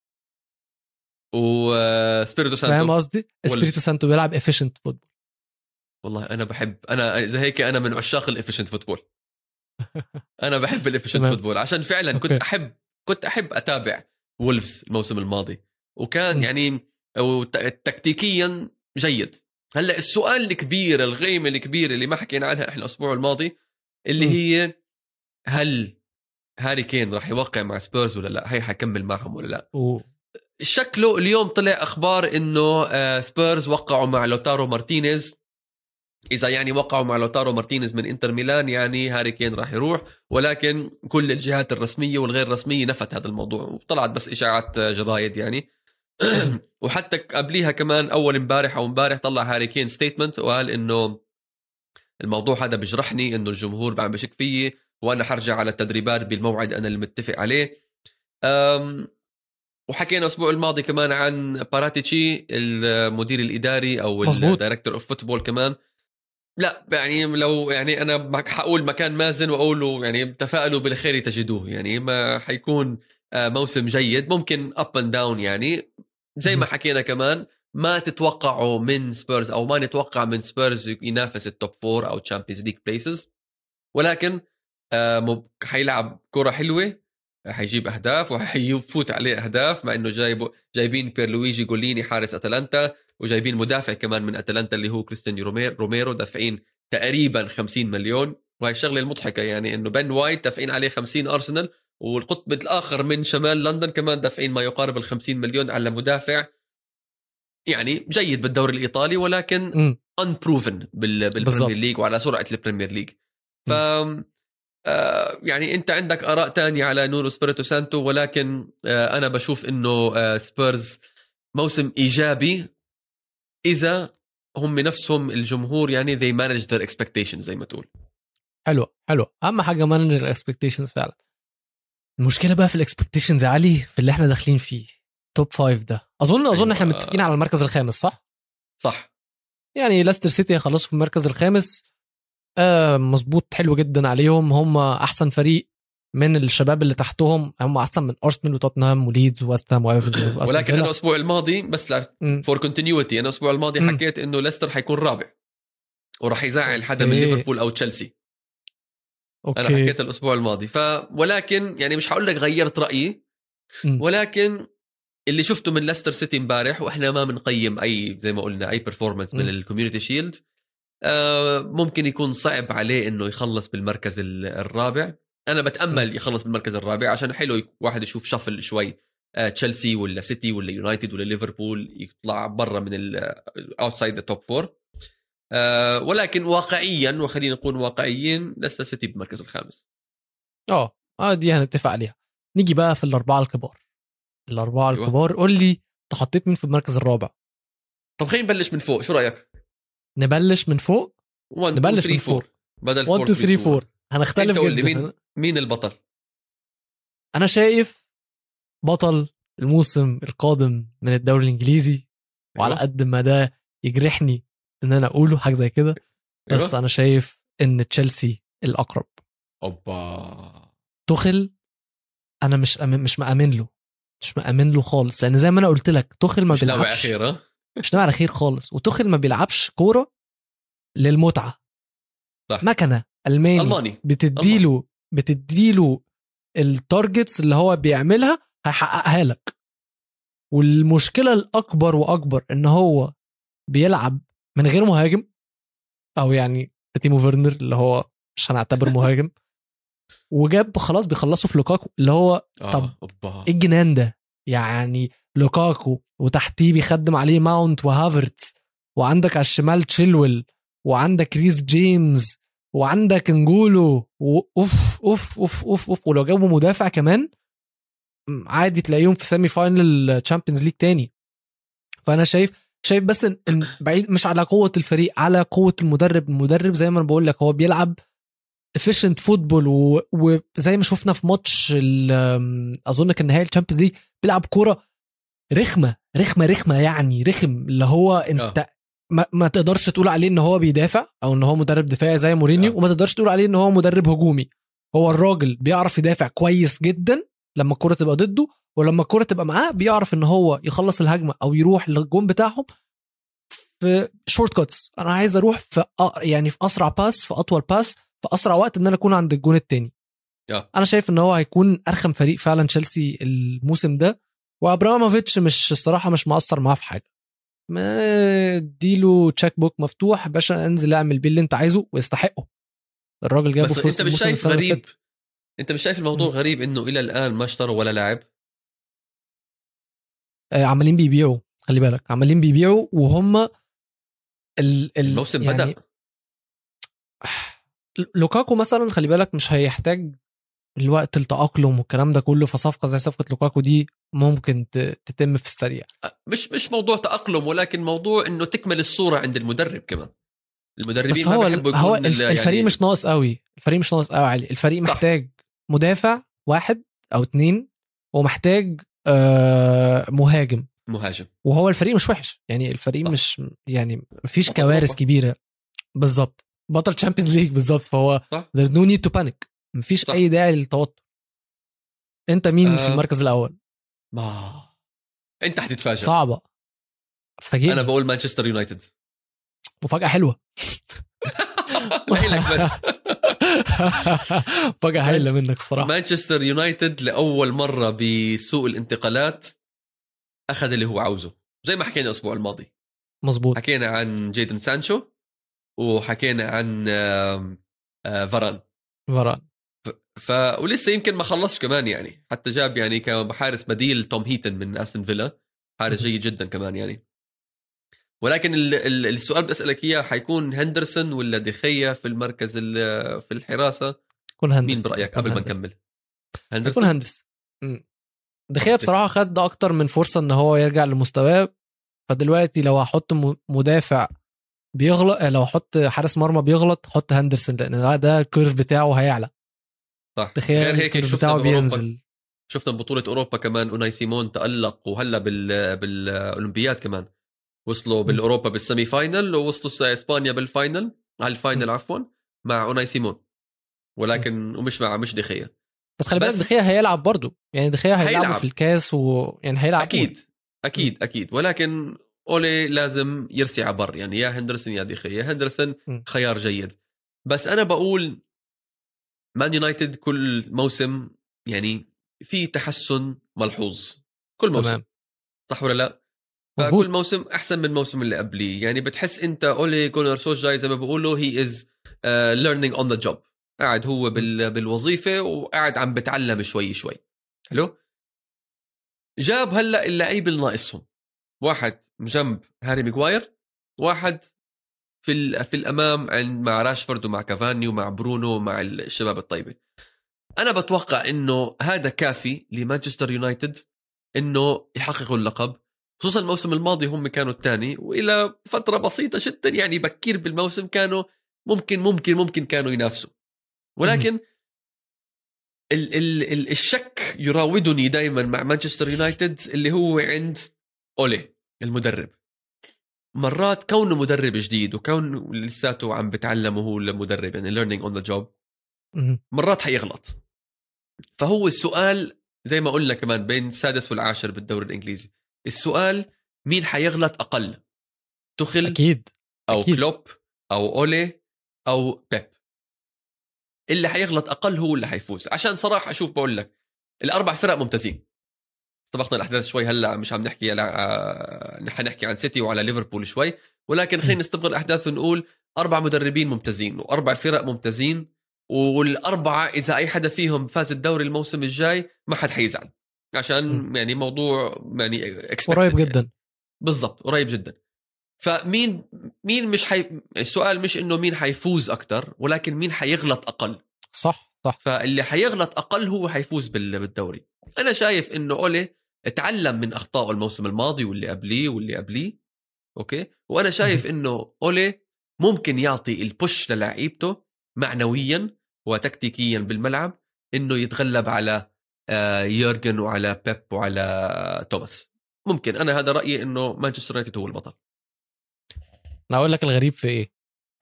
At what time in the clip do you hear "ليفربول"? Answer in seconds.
157.12-157.60, 181.24-181.94, 542.64-543.08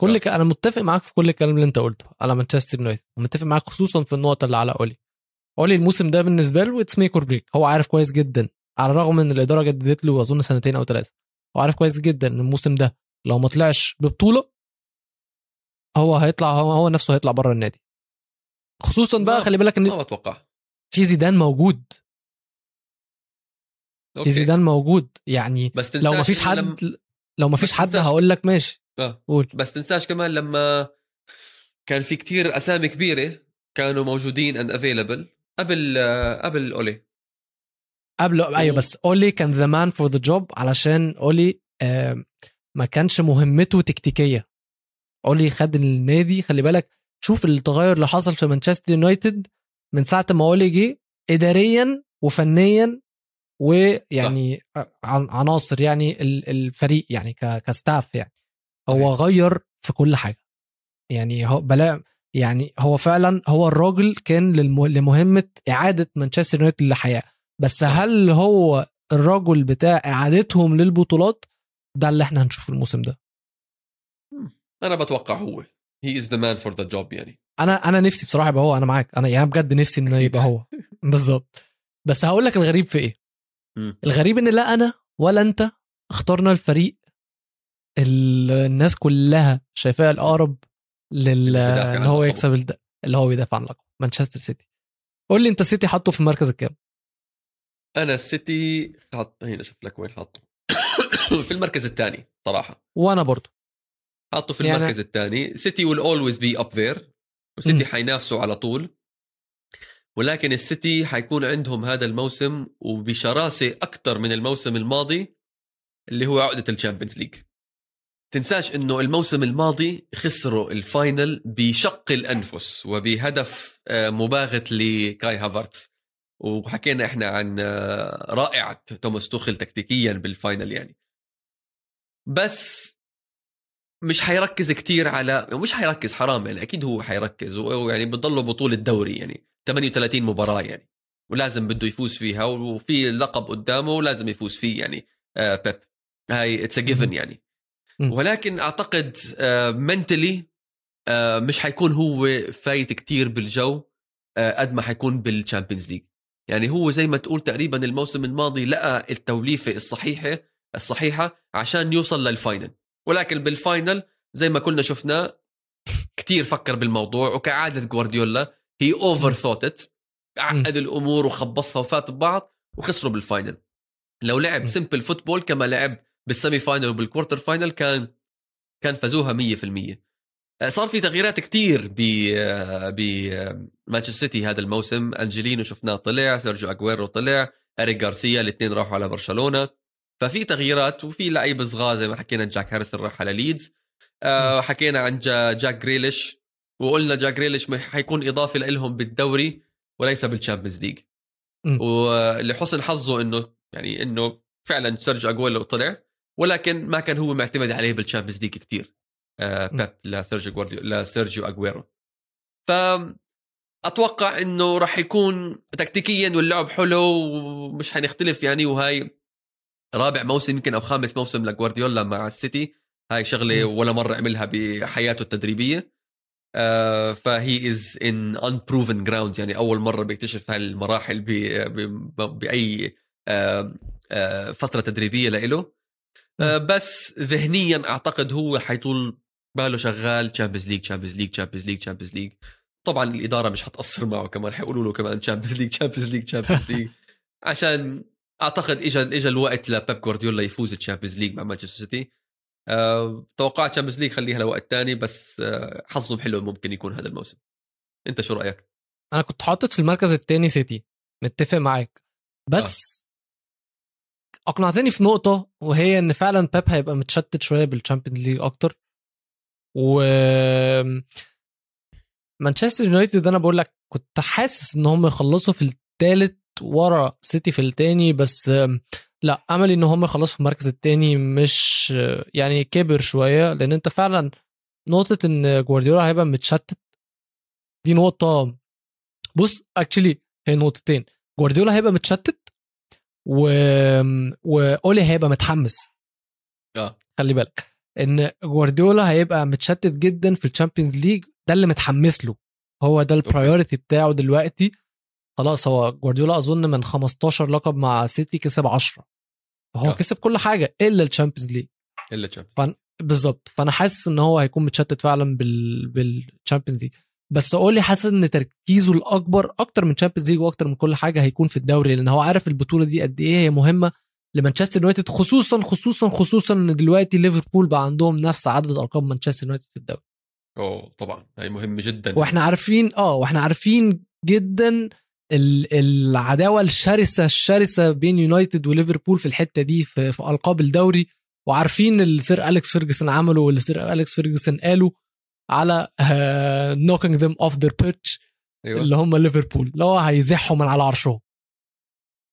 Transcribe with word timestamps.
كل. 0.01 0.17
ك... 0.17 0.27
أنا 0.27 0.43
متفق 0.43 0.81
معاك 0.81 1.03
في 1.03 1.13
كل 1.13 1.29
الكلام 1.29 1.55
اللي 1.55 1.65
أنت 1.65 1.79
قلته 1.79 2.05
على 2.21 2.35
مانشستر 2.35 2.79
يونايتد. 2.79 3.03
ومتفق 3.17 3.43
معاك 3.45 3.69
خصوصا 3.69 4.03
في 4.03 4.15
النقطة 4.15 4.45
اللي 4.45 4.57
على 4.57 4.71
أولي. 4.79 4.95
أولي 5.59 5.75
الموسم 5.75 6.11
ده 6.11 6.21
بالنسبة 6.21 6.63
له 6.63 6.81
it's 6.81 6.99
make 6.99 7.13
or 7.13 7.23
break 7.23 7.49
هو 7.55 7.65
عارف 7.65 7.87
كويس 7.87 8.11
جدا 8.11 8.49
على 8.79 8.91
الرغم 8.91 9.19
إن 9.19 9.31
الإدارة 9.31 9.61
جددت 9.61 10.05
له 10.05 10.21
أظن 10.21 10.41
سنتين 10.41 10.75
أو 10.75 10.83
ثلاثة 10.83 11.11
هو 11.57 11.61
عارف 11.61 11.75
كويس 11.75 11.99
جدا 11.99 12.27
إن 12.27 12.39
الموسم 12.39 12.75
ده 12.75 12.97
لو 13.27 13.37
ما 13.37 13.47
طلعش 13.47 13.95
ببطولة 13.99 14.49
هو 15.97 16.17
هيطلع 16.17 16.51
هو, 16.51 16.71
هو 16.71 16.89
نفسه 16.89 17.13
هيطلع 17.13 17.31
بره 17.31 17.51
النادي. 17.51 17.81
خصوصا 18.83 19.23
بقى 19.23 19.41
خلي 19.41 19.57
بالك 19.57 19.77
إن 19.77 19.87
ما 19.87 20.03
بتوقع 20.03 20.41
في 20.93 21.05
زيدان 21.05 21.37
موجود. 21.37 21.83
في 24.13 24.19
أوكي. 24.19 24.31
زيدان 24.31 24.63
موجود. 24.63 25.09
يعني 25.27 25.71
بس 25.75 25.95
لو 25.95 26.11
ما 26.13 26.23
فيش 26.23 26.41
حد. 26.41 26.97
لو 27.39 27.49
ما 27.49 27.57
فيش 27.57 27.71
حد 27.71 27.95
هقول 27.95 28.29
لك 28.29 28.45
ماشي. 28.45 28.84
آه. 28.99 29.23
قول. 29.27 29.47
بس 29.53 29.73
تنساش 29.73 30.07
كمان 30.07 30.31
لما 30.31 30.87
كان 31.89 32.01
في 32.01 32.15
كتير 32.15 32.57
أسامي 32.57 32.87
كبيرة 32.87 33.39
كانوا 33.77 34.03
موجودين 34.03 34.57
and 34.57 34.71
available 34.71 35.27
قبل 35.59 35.97
قبل 36.43 36.73
أولي. 36.73 37.05
قبل 38.19 38.55
أيوه 38.55 38.75
بس 38.75 38.97
أولي 39.05 39.31
كان 39.31 39.51
the 39.51 39.65
man 39.65 39.89
for 39.89 40.07
the 40.07 40.17
job 40.19 40.51
علشان 40.57 41.15
أولي 41.17 41.59
آه 41.81 42.25
ما 42.77 42.85
كانش 42.85 43.21
مهمته 43.21 43.81
تكتيكية. 43.81 44.47
أولي 45.27 45.49
خد 45.49 45.75
النادي 45.75 46.41
خلي 46.41 46.61
بالك 46.61 46.89
شوف 47.23 47.45
التغير 47.45 47.93
اللي 47.93 48.07
حصل 48.07 48.35
في 48.35 48.45
مانشستر 48.45 48.91
يونايتد 48.93 49.47
من 49.93 50.03
ساعة 50.03 50.25
ما 50.31 50.45
أولي 50.45 50.69
جه 50.69 50.99
اداريا 51.29 52.03
وفنيا 52.23 53.01
ويعني 53.61 54.61
عن- 55.03 55.27
عناصر 55.29 55.81
يعني 55.81 56.21
ال- 56.21 56.49
الفريق 56.49 57.05
يعني 57.09 57.33
كستاف 57.65 58.15
يعني. 58.15 58.31
هو 58.89 59.11
غير 59.11 59.59
في 59.85 59.93
كل 59.93 60.15
حاجة. 60.15 60.39
يعني 61.11 61.47
هو 61.47 61.61
بلا 61.61 62.03
يعني 62.35 62.73
هو 62.79 62.97
فعلا 62.97 63.41
هو 63.47 63.67
الراجل 63.67 64.15
كان 64.25 64.53
للم- 64.53 64.85
لمهمة 64.87 65.49
إعادة 65.69 66.11
مانشستر 66.15 66.57
يونايتد 66.57 66.81
للحياة. 66.83 67.23
بس 67.61 67.83
هل 67.83 68.29
هو 68.29 68.89
الرجل 69.11 69.63
بتاع 69.63 70.01
إعادتهم 70.05 70.77
للبطولات؟ 70.77 71.45
ده 71.97 72.09
اللي 72.09 72.23
إحنا 72.23 72.43
هنشوفه 72.43 72.73
الموسم 72.73 73.01
ده. 73.01 73.19
أنا 74.83 74.95
بتوقع 74.95 75.35
هو. 75.37 75.63
he 76.03 76.17
is 76.17 76.27
the 76.29 76.37
man 76.37 76.55
for 76.55 76.73
the 76.75 76.83
job 76.83 77.13
يعني. 77.13 77.39
أنا 77.59 77.75
أنا 77.89 77.99
نفسي 77.99 78.25
بصراحة 78.25 78.49
يبقى 78.49 78.63
هو. 78.63 78.77
أنا 78.77 78.85
معاك. 78.85 79.17
أنا 79.17 79.27
يعني 79.27 79.45
بجد 79.45 79.73
نفسي 79.73 80.01
إنه. 80.01 80.17
يبقى 80.17 80.43
هو. 80.43 80.65
بالظبط. 81.11 81.63
بس 82.07 82.25
هقول 82.25 82.45
لك 82.45 82.57
الغريب 82.57 82.85
في 82.85 82.99
إيه. 82.99 83.15
الغريب 84.03 84.37
إن 84.37 84.47
لا 84.47 84.73
أنا 84.73 84.93
ولا 85.19 85.41
أنت 85.41 85.71
اخترنا 86.11 86.51
الفريق 86.51 86.95
الناس 87.99 88.95
كلها 88.95 89.61
شايفاه 89.77 90.11
الأقرب 90.11 90.57
لل 91.13 91.27
اللي 91.27 91.97
ان 91.97 92.03
هو. 92.03 92.23
يكسب 92.23 92.53
الد... 92.53 92.79
اللي 93.05 93.17
هو 93.17 93.27
بيدافع 93.27 93.57
عن 93.57 93.63
لقبه 93.63 93.83
مانشستر 94.01 94.39
سيتي. 94.39 94.67
قول 95.31 95.43
لي 95.43 95.49
انت 95.49 95.61
السيتي 95.61 95.87
حاطه 95.87 96.11
في 96.11 96.19
المركز 96.19 96.49
الكام؟ 96.49 96.75
أنا 97.97 98.13
السيتي 98.13 98.93
حط 99.13 99.43
هنا 99.43 99.61
أشوف 99.61 99.77
لك 99.83 99.99
وين 99.99 100.09
حاطه 100.11 100.41
في 101.47 101.51
المركز 101.51 101.85
الثاني 101.85 102.25
صراحة. 102.47 102.83
وأنا 102.97 103.23
برضو. 103.23 103.49
حطه 104.33 104.53
في 104.53 104.63
يعني- 104.63 104.77
المركز 104.77 104.99
الثاني. 104.99 105.57
City 105.57 105.85
will 105.85 105.99
always 105.99 106.37
be 106.37 106.59
up 106.59 106.73
there. 106.73 107.11
وسيتي 107.57 107.85
حينافسوا 107.85 108.41
على 108.41 108.55
طول. 108.55 108.95
ولكن 110.17 110.51
السيتي 110.51 111.05
حيكون 111.05 111.45
عندهم 111.45 111.85
هذا 111.85 112.05
الموسم 112.05 112.67
وبشراسة 112.79 113.67
أكثر 113.67 114.17
من 114.17 114.31
الموسم 114.31 114.75
الماضي 114.75 115.35
اللي 116.09 116.25
هو 116.25 116.39
عقدة 116.39 116.73
ال 116.73 116.78
Champions 116.78 117.17
League. 117.17 117.35
تنساش 118.35 118.75
إنه 118.75 118.99
الموسم 118.99 119.43
الماضي 119.43 120.07
خسروا 120.15 120.71
ال 120.71 120.83
final 120.83 121.41
بشق 121.45 122.11
الأنفس 122.11 122.85
وبهدف 122.85 123.81
آه، 123.87 124.09
مباغت 124.09 124.71
لكاي 124.71 125.37
هافرتز 125.37 125.89
وحكينا 126.39 127.05
إحنا 127.05 127.25
عن 127.25 127.59
آه، 127.59 128.25
رائعة 128.29 128.83
توماس 129.01 129.29
توخل 129.29 129.55
تكتيكيا 129.55 130.13
بال 130.13 130.30
final 130.30 130.71
يعني. 130.71 130.97
بس 132.27 132.95
مش 134.03 134.21
حيركز 134.21 134.71
كتير 134.71 135.07
على 135.07 135.47
مش 135.51 135.73
حيركز 135.73 136.13
حرام 136.13 136.47
يعني 136.47 136.61
أكيد 136.61 136.85
هو 136.85 137.01
حيركز 137.01 137.57
ويعني 137.57 138.05
بتضله 138.05 138.41
بطولة 138.41 138.75
دوري 138.75 139.15
يعني 139.15 139.47
38 139.67 140.23
مباراة 140.23 140.61
يعني. 140.61 140.89
ولازم 141.31 141.67
بده 141.67 141.87
يفوز 141.87 142.17
فيها 142.17 142.43
وفي 142.43 143.11
لقب 143.11 143.43
قدامه 143.43 143.91
ولازم 143.91 144.27
يفوز 144.27 144.57
فيه 144.57 144.79
يعني 144.79 145.07
آه 145.37 145.55
بيب. 145.55 145.79
هاي 146.31 146.63
it's 146.63 146.79
given 146.79 147.13
يعني. 147.13 147.44
ولكن 148.01 148.59
أعتقد 148.59 149.17
mentally 149.75 150.45
مش 151.39 151.59
حيكون 151.59 151.91
هو 151.91 152.27
فايت 152.51 152.93
كتير 152.93 153.27
بالجو 153.27 153.83
آه، 154.37 154.61
قد 154.61 154.73
ما 154.73 154.81
حيكون 154.81 155.21
بال 155.21 155.34
Champions 155.34 155.89
League 155.89 156.03
يعني 156.49 156.69
هو 156.69 156.91
زي 156.91 157.07
ما 157.07 157.17
تقول 157.17 157.41
تقريبا 157.41 157.85
الموسم 157.85 158.25
الماضي 158.25 158.65
لقى 158.65 159.05
التوليفة 159.09 159.71
الصحيحة 159.71 160.39
الصحيحة 160.75 161.35
عشان 161.53 161.93
يوصل 161.93 162.23
لل 162.23 162.37
final 162.37 162.71
ولكن 163.07 163.43
بال 163.43 163.60
final 163.60 164.03
زي 164.33 164.49
ما 164.49 164.59
كلنا 164.59 164.81
شفنا 164.81 165.37
كتير 166.17 166.43
فكر 166.43 166.75
بالموضوع 166.75 167.33
وكعادة 167.33 167.85
جوارديولا 167.85 168.53
he 168.81 168.93
overthought 168.93 169.91
عقد 170.39 170.77
الأمور 170.77 171.25
وخبصها 171.25 171.79
وفات 171.79 172.11
ببعض 172.11 172.55
وخسروا 172.77 173.11
بال 173.11 173.24
final 173.24 173.57
لو 174.23 174.39
لعب. 174.39 174.67
simple 174.67 175.01
football 175.01 175.41
كما 175.41 175.65
لعب 175.65 176.04
بال 176.27 176.59
semi-final 176.59 176.87
وبال 176.87 177.37
quarter-final 177.37 177.71
كان 177.71 178.07
كان 178.83 178.95
فازوها 178.95 179.33
100% 179.33 180.05
آه، 180.61 180.69
صار 180.69 180.87
في 180.87 181.01
تغييرات 181.01 181.39
كتير 181.39 181.87
ب 181.87 182.01
بمانشستر 182.95 184.13
سيتي 184.13 184.45
هذا 184.45 184.61
الموسم. 184.61 185.13
أنجلينو 185.13 185.63
شفناه 185.63 185.95
طلع 185.95 186.37
سيرجيو 186.37 186.71
اجويرو 186.71 187.05
طلع 187.05 187.51
إريك 187.79 188.03
غارسيا 188.03 188.41
الاثنين 188.41 188.73
راحوا 188.73 188.95
على 188.95 189.07
برشلونة. 189.07 189.69
ففي 190.21 190.43
تغييرات 190.43 191.03
وفي 191.03 191.29
لعيبه 191.29 191.63
صغار 191.63 191.95
زي 191.95 192.07
ما 192.07 192.15
حكينا 192.15 192.45
جاك 192.45 192.73
هاريسون 192.73 192.99
راح 192.99 193.21
على 193.21 193.33
ليدز. 193.33 193.73
آه 194.23 194.61
حكينا 194.61 194.99
عن 194.99 195.19
جا 195.19 195.53
جاك 195.53 195.77
جريليش. 195.77 196.37
وقلنا 196.81 197.15
جاك 197.15 197.33
جريليش 197.33 197.71
حيكون 197.71 198.27
إضافة 198.27 198.59
لهم 198.59 198.97
بالدوري 198.97 199.61
وليس 199.99 200.25
بال 200.25 200.35
Champions 200.35 200.79
League. 200.79 200.99
مم. 201.65 201.81
ولحسن 201.81 202.81
حظه 202.81 203.21
انه 203.21 203.53
يعني 203.73 204.03
إنه 204.03 204.39
فعلا 204.67 204.95
سيرجيو 204.95 205.29
اجويرو 205.29 205.61
طلع. 205.63 206.04
ولكن 206.39 206.87
ما 206.87 206.99
كان 206.99 207.17
هو 207.17 207.33
معتمد 207.33 207.71
عليه 207.71 207.93
بال 207.93 208.02
Champions 208.02 208.41
League 208.41 208.57
كثير 208.57 208.93
آه. 209.39 209.67
بيب 209.67 209.89
لسيرجيو 210.03 210.53
جوارديو 210.53 210.79
لسيرجيو 210.79 211.45
اجويرو 211.45 211.83
ف 212.67 212.71
أتوقع 213.85 214.41
إنه 214.41 214.77
راح 214.77 214.99
يكون 214.99 215.57
تكتيكيا 215.71 216.29
واللعب 216.29 216.69
حلو 216.69 217.01
ومش 217.01 217.91
حنختلف 217.91 218.43
يعني 218.43 218.65
وهاي 218.65 219.19
رابع 219.95 220.23
موسم 220.23 220.55
يمكن 220.55 220.73
أو 220.73 220.81
خامس 220.81 221.17
موسم 221.17 221.45
لجوارديولا 221.45 222.03
مع 222.03 222.27
السيتي. 222.27 222.73
هاي 223.11 223.23
شغلة. 223.23 223.65
ولا 223.65 223.91
مرة 223.91 224.15
عملها 224.15 224.45
بحياته 224.45 225.23
التدريبية. 225.23 225.91
آه، 226.55 227.13
فهي 227.13 227.67
is 227.67 227.99
on 228.03 228.37
unproven 228.37 229.03
ground 229.03 229.39
يعني 229.39 229.55
أول 229.57 229.79
مرة 229.79 230.03
بيكتشف 230.03 230.51
هالمراحل 230.51 231.19
بأي 232.17 232.95
آه، 233.27 233.73
آه، 234.11 234.51
فترة 234.51 234.81
تدريبية 234.81 235.29
لإله. 235.29 235.71
بس 236.41 237.13
ذهنيا 237.19 237.89
أعتقد 237.89 238.33
هو 238.33 238.59
حيطول 238.59 239.17
باله 239.57 239.77
شغال 239.77 240.31
Champions 240.31 240.67
League 240.67 240.81
Champions 240.81 241.15
League 241.15 241.29
Champions 241.29 241.65
League 241.65 241.79
Champions 241.79 242.13
League 242.13 242.33
طبعا 242.87 243.03
الإدارة 243.03 243.49
مش 243.49 243.63
حتقصر 243.63 244.05
معه 244.05 244.27
كمان 244.27 244.53
حيقولوا 244.53 244.83
له 244.83 244.93
كمان 244.93 245.19
Champions 245.19 245.53
League 245.53 245.69
Champions 245.69 246.11
League 246.11 246.23
Champions 246.23 246.71
League 246.71 246.89
عشان 247.43 248.03
أعتقد 248.41 248.77
اجى 248.77 249.01
اجى 249.01 249.29
الوقت 249.29 249.69
لبيب 249.69 250.01
جوارديولا 250.01 250.43
يفوز 250.43 250.73
ال 250.73 250.78
Champions 250.78 251.19
League 251.19 251.35
مع 251.35 251.43
مانشستر 251.43 251.77
سيتي 251.77 252.11
أه 252.69 253.27
توقعت 253.37 253.71
Champions 253.71 253.99
League 253.99 254.11
خليها 254.11 254.39
لوقت 254.39 254.71
تاني 254.71 254.95
بس 254.95 255.39
أه 255.39 255.85
حظهم 255.89 256.19
حلو 256.19 256.41
ممكن 256.41 256.73
يكون 256.73 256.93
هذا 256.93 257.07
الموسم. 257.07 257.37
أنت 258.07 258.21
شو 258.21 258.33
رأيك؟ 258.33 258.69
أنا 259.13 259.21
كنت 259.21 259.41
حاطط 259.41 259.73
في 259.73 259.79
المركز 259.79 260.11
الثاني 260.11 260.49
سيتي 260.49 260.83
متفق 261.23 261.57
معاك. 261.57 262.01
بس 262.51 263.04
أقنعتني 264.47 264.91
في 264.91 265.03
نقطة 265.03 265.49
وهي 265.61 265.99
إن 265.99 266.13
فعلا 266.13 266.49
بيب 266.53 266.63
هيبقى 266.67 266.95
متشتت 266.95 267.41
شوية 267.43 267.65
بال 267.65 267.76
Champions 267.76 268.27
League 268.27 268.41
أكتر. 268.41 268.79
و 269.77 270.01
مانشستر 272.41 272.83
يونايتد 272.83 273.27
أنا 273.27 273.37
بقول 273.37 273.57
لك 273.57 273.73
كنت 273.93 274.19
حاسس 274.19 274.75
إن 274.75 274.85
هم 274.85 275.05
يخلصوا 275.07 275.53
في 275.53 275.61
الثالث 275.61 276.35
ورا 276.61 277.17
سيتي 277.21 277.51
في 277.51 277.61
الثاني 277.61 278.13
بس 278.13 278.51
لا 279.23 279.43
أملي 279.51 279.73
إن 279.73 279.83
هم 279.83 280.03
يخلصوا 280.03 280.33
في 280.33 280.39
المركز 280.39 280.67
الثاني 280.67 281.15
مش 281.17 281.93
يعني 282.33 282.63
كبر 282.63 283.01
شوية 283.01 283.53
لأن 283.53 283.71
أنت 283.73 283.89
فعلا 283.89 284.31
نقطة 284.89 285.25
إن 285.25 285.63
جوارديولا 285.63 286.07
هيبقى 286.07 286.25
متشتت 286.25 286.77
دي 287.85 287.93
نقطة. 287.93 288.57
بص 289.35 289.63
actually 289.77 290.21
هي 290.47 290.55
نقطتين. 290.55 291.05
جوارديولا 291.39 291.75
هيبقى 291.75 291.91
متشتت 291.91 292.44
و... 293.25 293.49
وأولي 294.43 295.03
هيبقى 295.03 295.29
متحمس. 295.29 295.75
آه. 296.77 296.97
خلي 297.19 297.33
بالك. 297.33 297.75
إن 297.99 298.31
جوارديولا 298.43 299.09
هيبقى 299.09 299.45
متشتت 299.45 299.97
جدا 299.97 300.35
في 300.35 300.45
ال 300.45 300.51
Champions 300.51 301.05
League 301.05 301.25
ده 301.47 301.53
اللي 301.53 301.67
متحمس 301.67 302.25
له. 302.25 302.35
هو 302.83 303.03
ده 303.03 303.15
ال 303.15 303.22
priority 303.22 303.77
بتاعه 303.77 304.11
دلوقتي. 304.11 304.71
خلاص 305.37 305.67
هو 305.67 305.91
جوارديولا 305.91 306.37
أظن 306.37 306.69
من 306.69 306.83
15 306.83 307.49
لقب 307.49 307.75
مع 307.75 308.07
سيتي 308.07 308.37
كسب 308.37 308.67
10 308.67 309.05
فهو 309.75 309.89
آه. 309.89 309.93
كسب 309.93 310.15
كل 310.17 310.37
حاجة 310.37 310.75
إلا 310.81 311.03
ال 311.03 311.08
Champions 311.08 311.51
League. 311.51 311.65
إلا 312.13 312.27
Champions 312.27 312.75
بالظبط. 313.01 313.49
فأنا 313.55 313.71
حاسس 313.71 314.07
إن 314.07 314.19
هو 314.19 314.39
هيكون 314.39 314.65
متشتت 314.65 315.01
فعلا 315.01 315.37
بال 315.37 315.87
بال 315.87 316.04
Champions 316.04 316.81
League. 316.83 316.93
بس 317.33 317.55
أقول 317.55 317.73
لي 317.75 317.81
حاسس 317.81 318.05
إن 318.05 318.29
تركيزه 318.29 318.93
الأكبر 318.93 319.51
أكتر 319.59 319.85
من 319.85 319.95
Champions 319.95 320.29
League 320.31 320.39
وأكتر 320.39 320.67
من 320.67 320.75
كل 320.75 320.95
حاجة 320.95 321.21
هيكون 321.21 321.47
في 321.47 321.57
الدوري؟ 321.57 321.95
لأن 321.95 322.07
هو 322.07 322.19
عارف 322.19 322.47
البطولة 322.47 322.85
دي 322.85 323.01
قد 323.01 323.19
إيه 323.21 323.35
هي 323.37 323.49
مهمة 323.49 323.91
لمانشستر 324.35 324.79
يونايتد 324.81 325.09
خصوصا 325.09 325.61
خصوصا 325.61 326.09
خصوصا 326.09 326.53
إن 326.53 326.75
دلوقتي 326.75 327.17
ليفربول 327.17 327.67
بقى 327.67 327.85
عندهم 327.85 328.17
نفس 328.19 328.47
عدد 328.47 328.71
أرقام 328.77 329.07
مانشستر 329.07 329.45
يونايتد 329.47 329.65
في 329.71 329.77
الدوري. 329.77 330.01
أوه 330.57 330.91
طبعا. 330.97 331.25
هاي 331.39 331.49
مهمة 331.49 331.81
جدا. 331.81 332.19
وإحنا 332.19 332.41
عارفين 332.41 332.91
آه 332.97 333.15
وإحنا 333.15 333.39
عارفين 333.41 334.03
جدا 334.25 334.89
ال- 335.31 335.73
العداوة 335.73 336.61
الشرسة 336.61 337.25
الشرسة 337.25 337.91
بين 337.91 338.19
يونايتد 338.19 338.67
وليفربول 338.67 339.19
في 339.19 339.25
الحتة 339.25 339.61
دي 339.61 339.83
في, 339.83 340.11
في 340.11 340.19
ألقاب 340.19 340.61
الدوري 340.61 341.07
وعارفين 341.47 342.01
اللي 342.01 342.21
سير 342.21 342.47
أليكس 342.47 342.71
فيرجسون 342.71 343.09
عمله 343.09 343.41
واللي 343.41 343.59
سير 343.59 343.93
أليكس 343.93 344.13
فيرجسون 344.15 344.57
قاله. 344.57 344.91
على 345.49 345.87
knocking 346.77 347.15
them 347.15 347.35
off 347.41 347.57
their 347.57 347.73
perch 347.81 348.19
اللي 348.65 348.95
هم 348.95 349.15
ليفربول. 349.17 349.67
اللي 349.67 349.85
هو 349.85 349.97
هيزحوا 349.99 350.57
من 350.57 350.67
على 350.67 350.83
عرشهم 350.83 351.19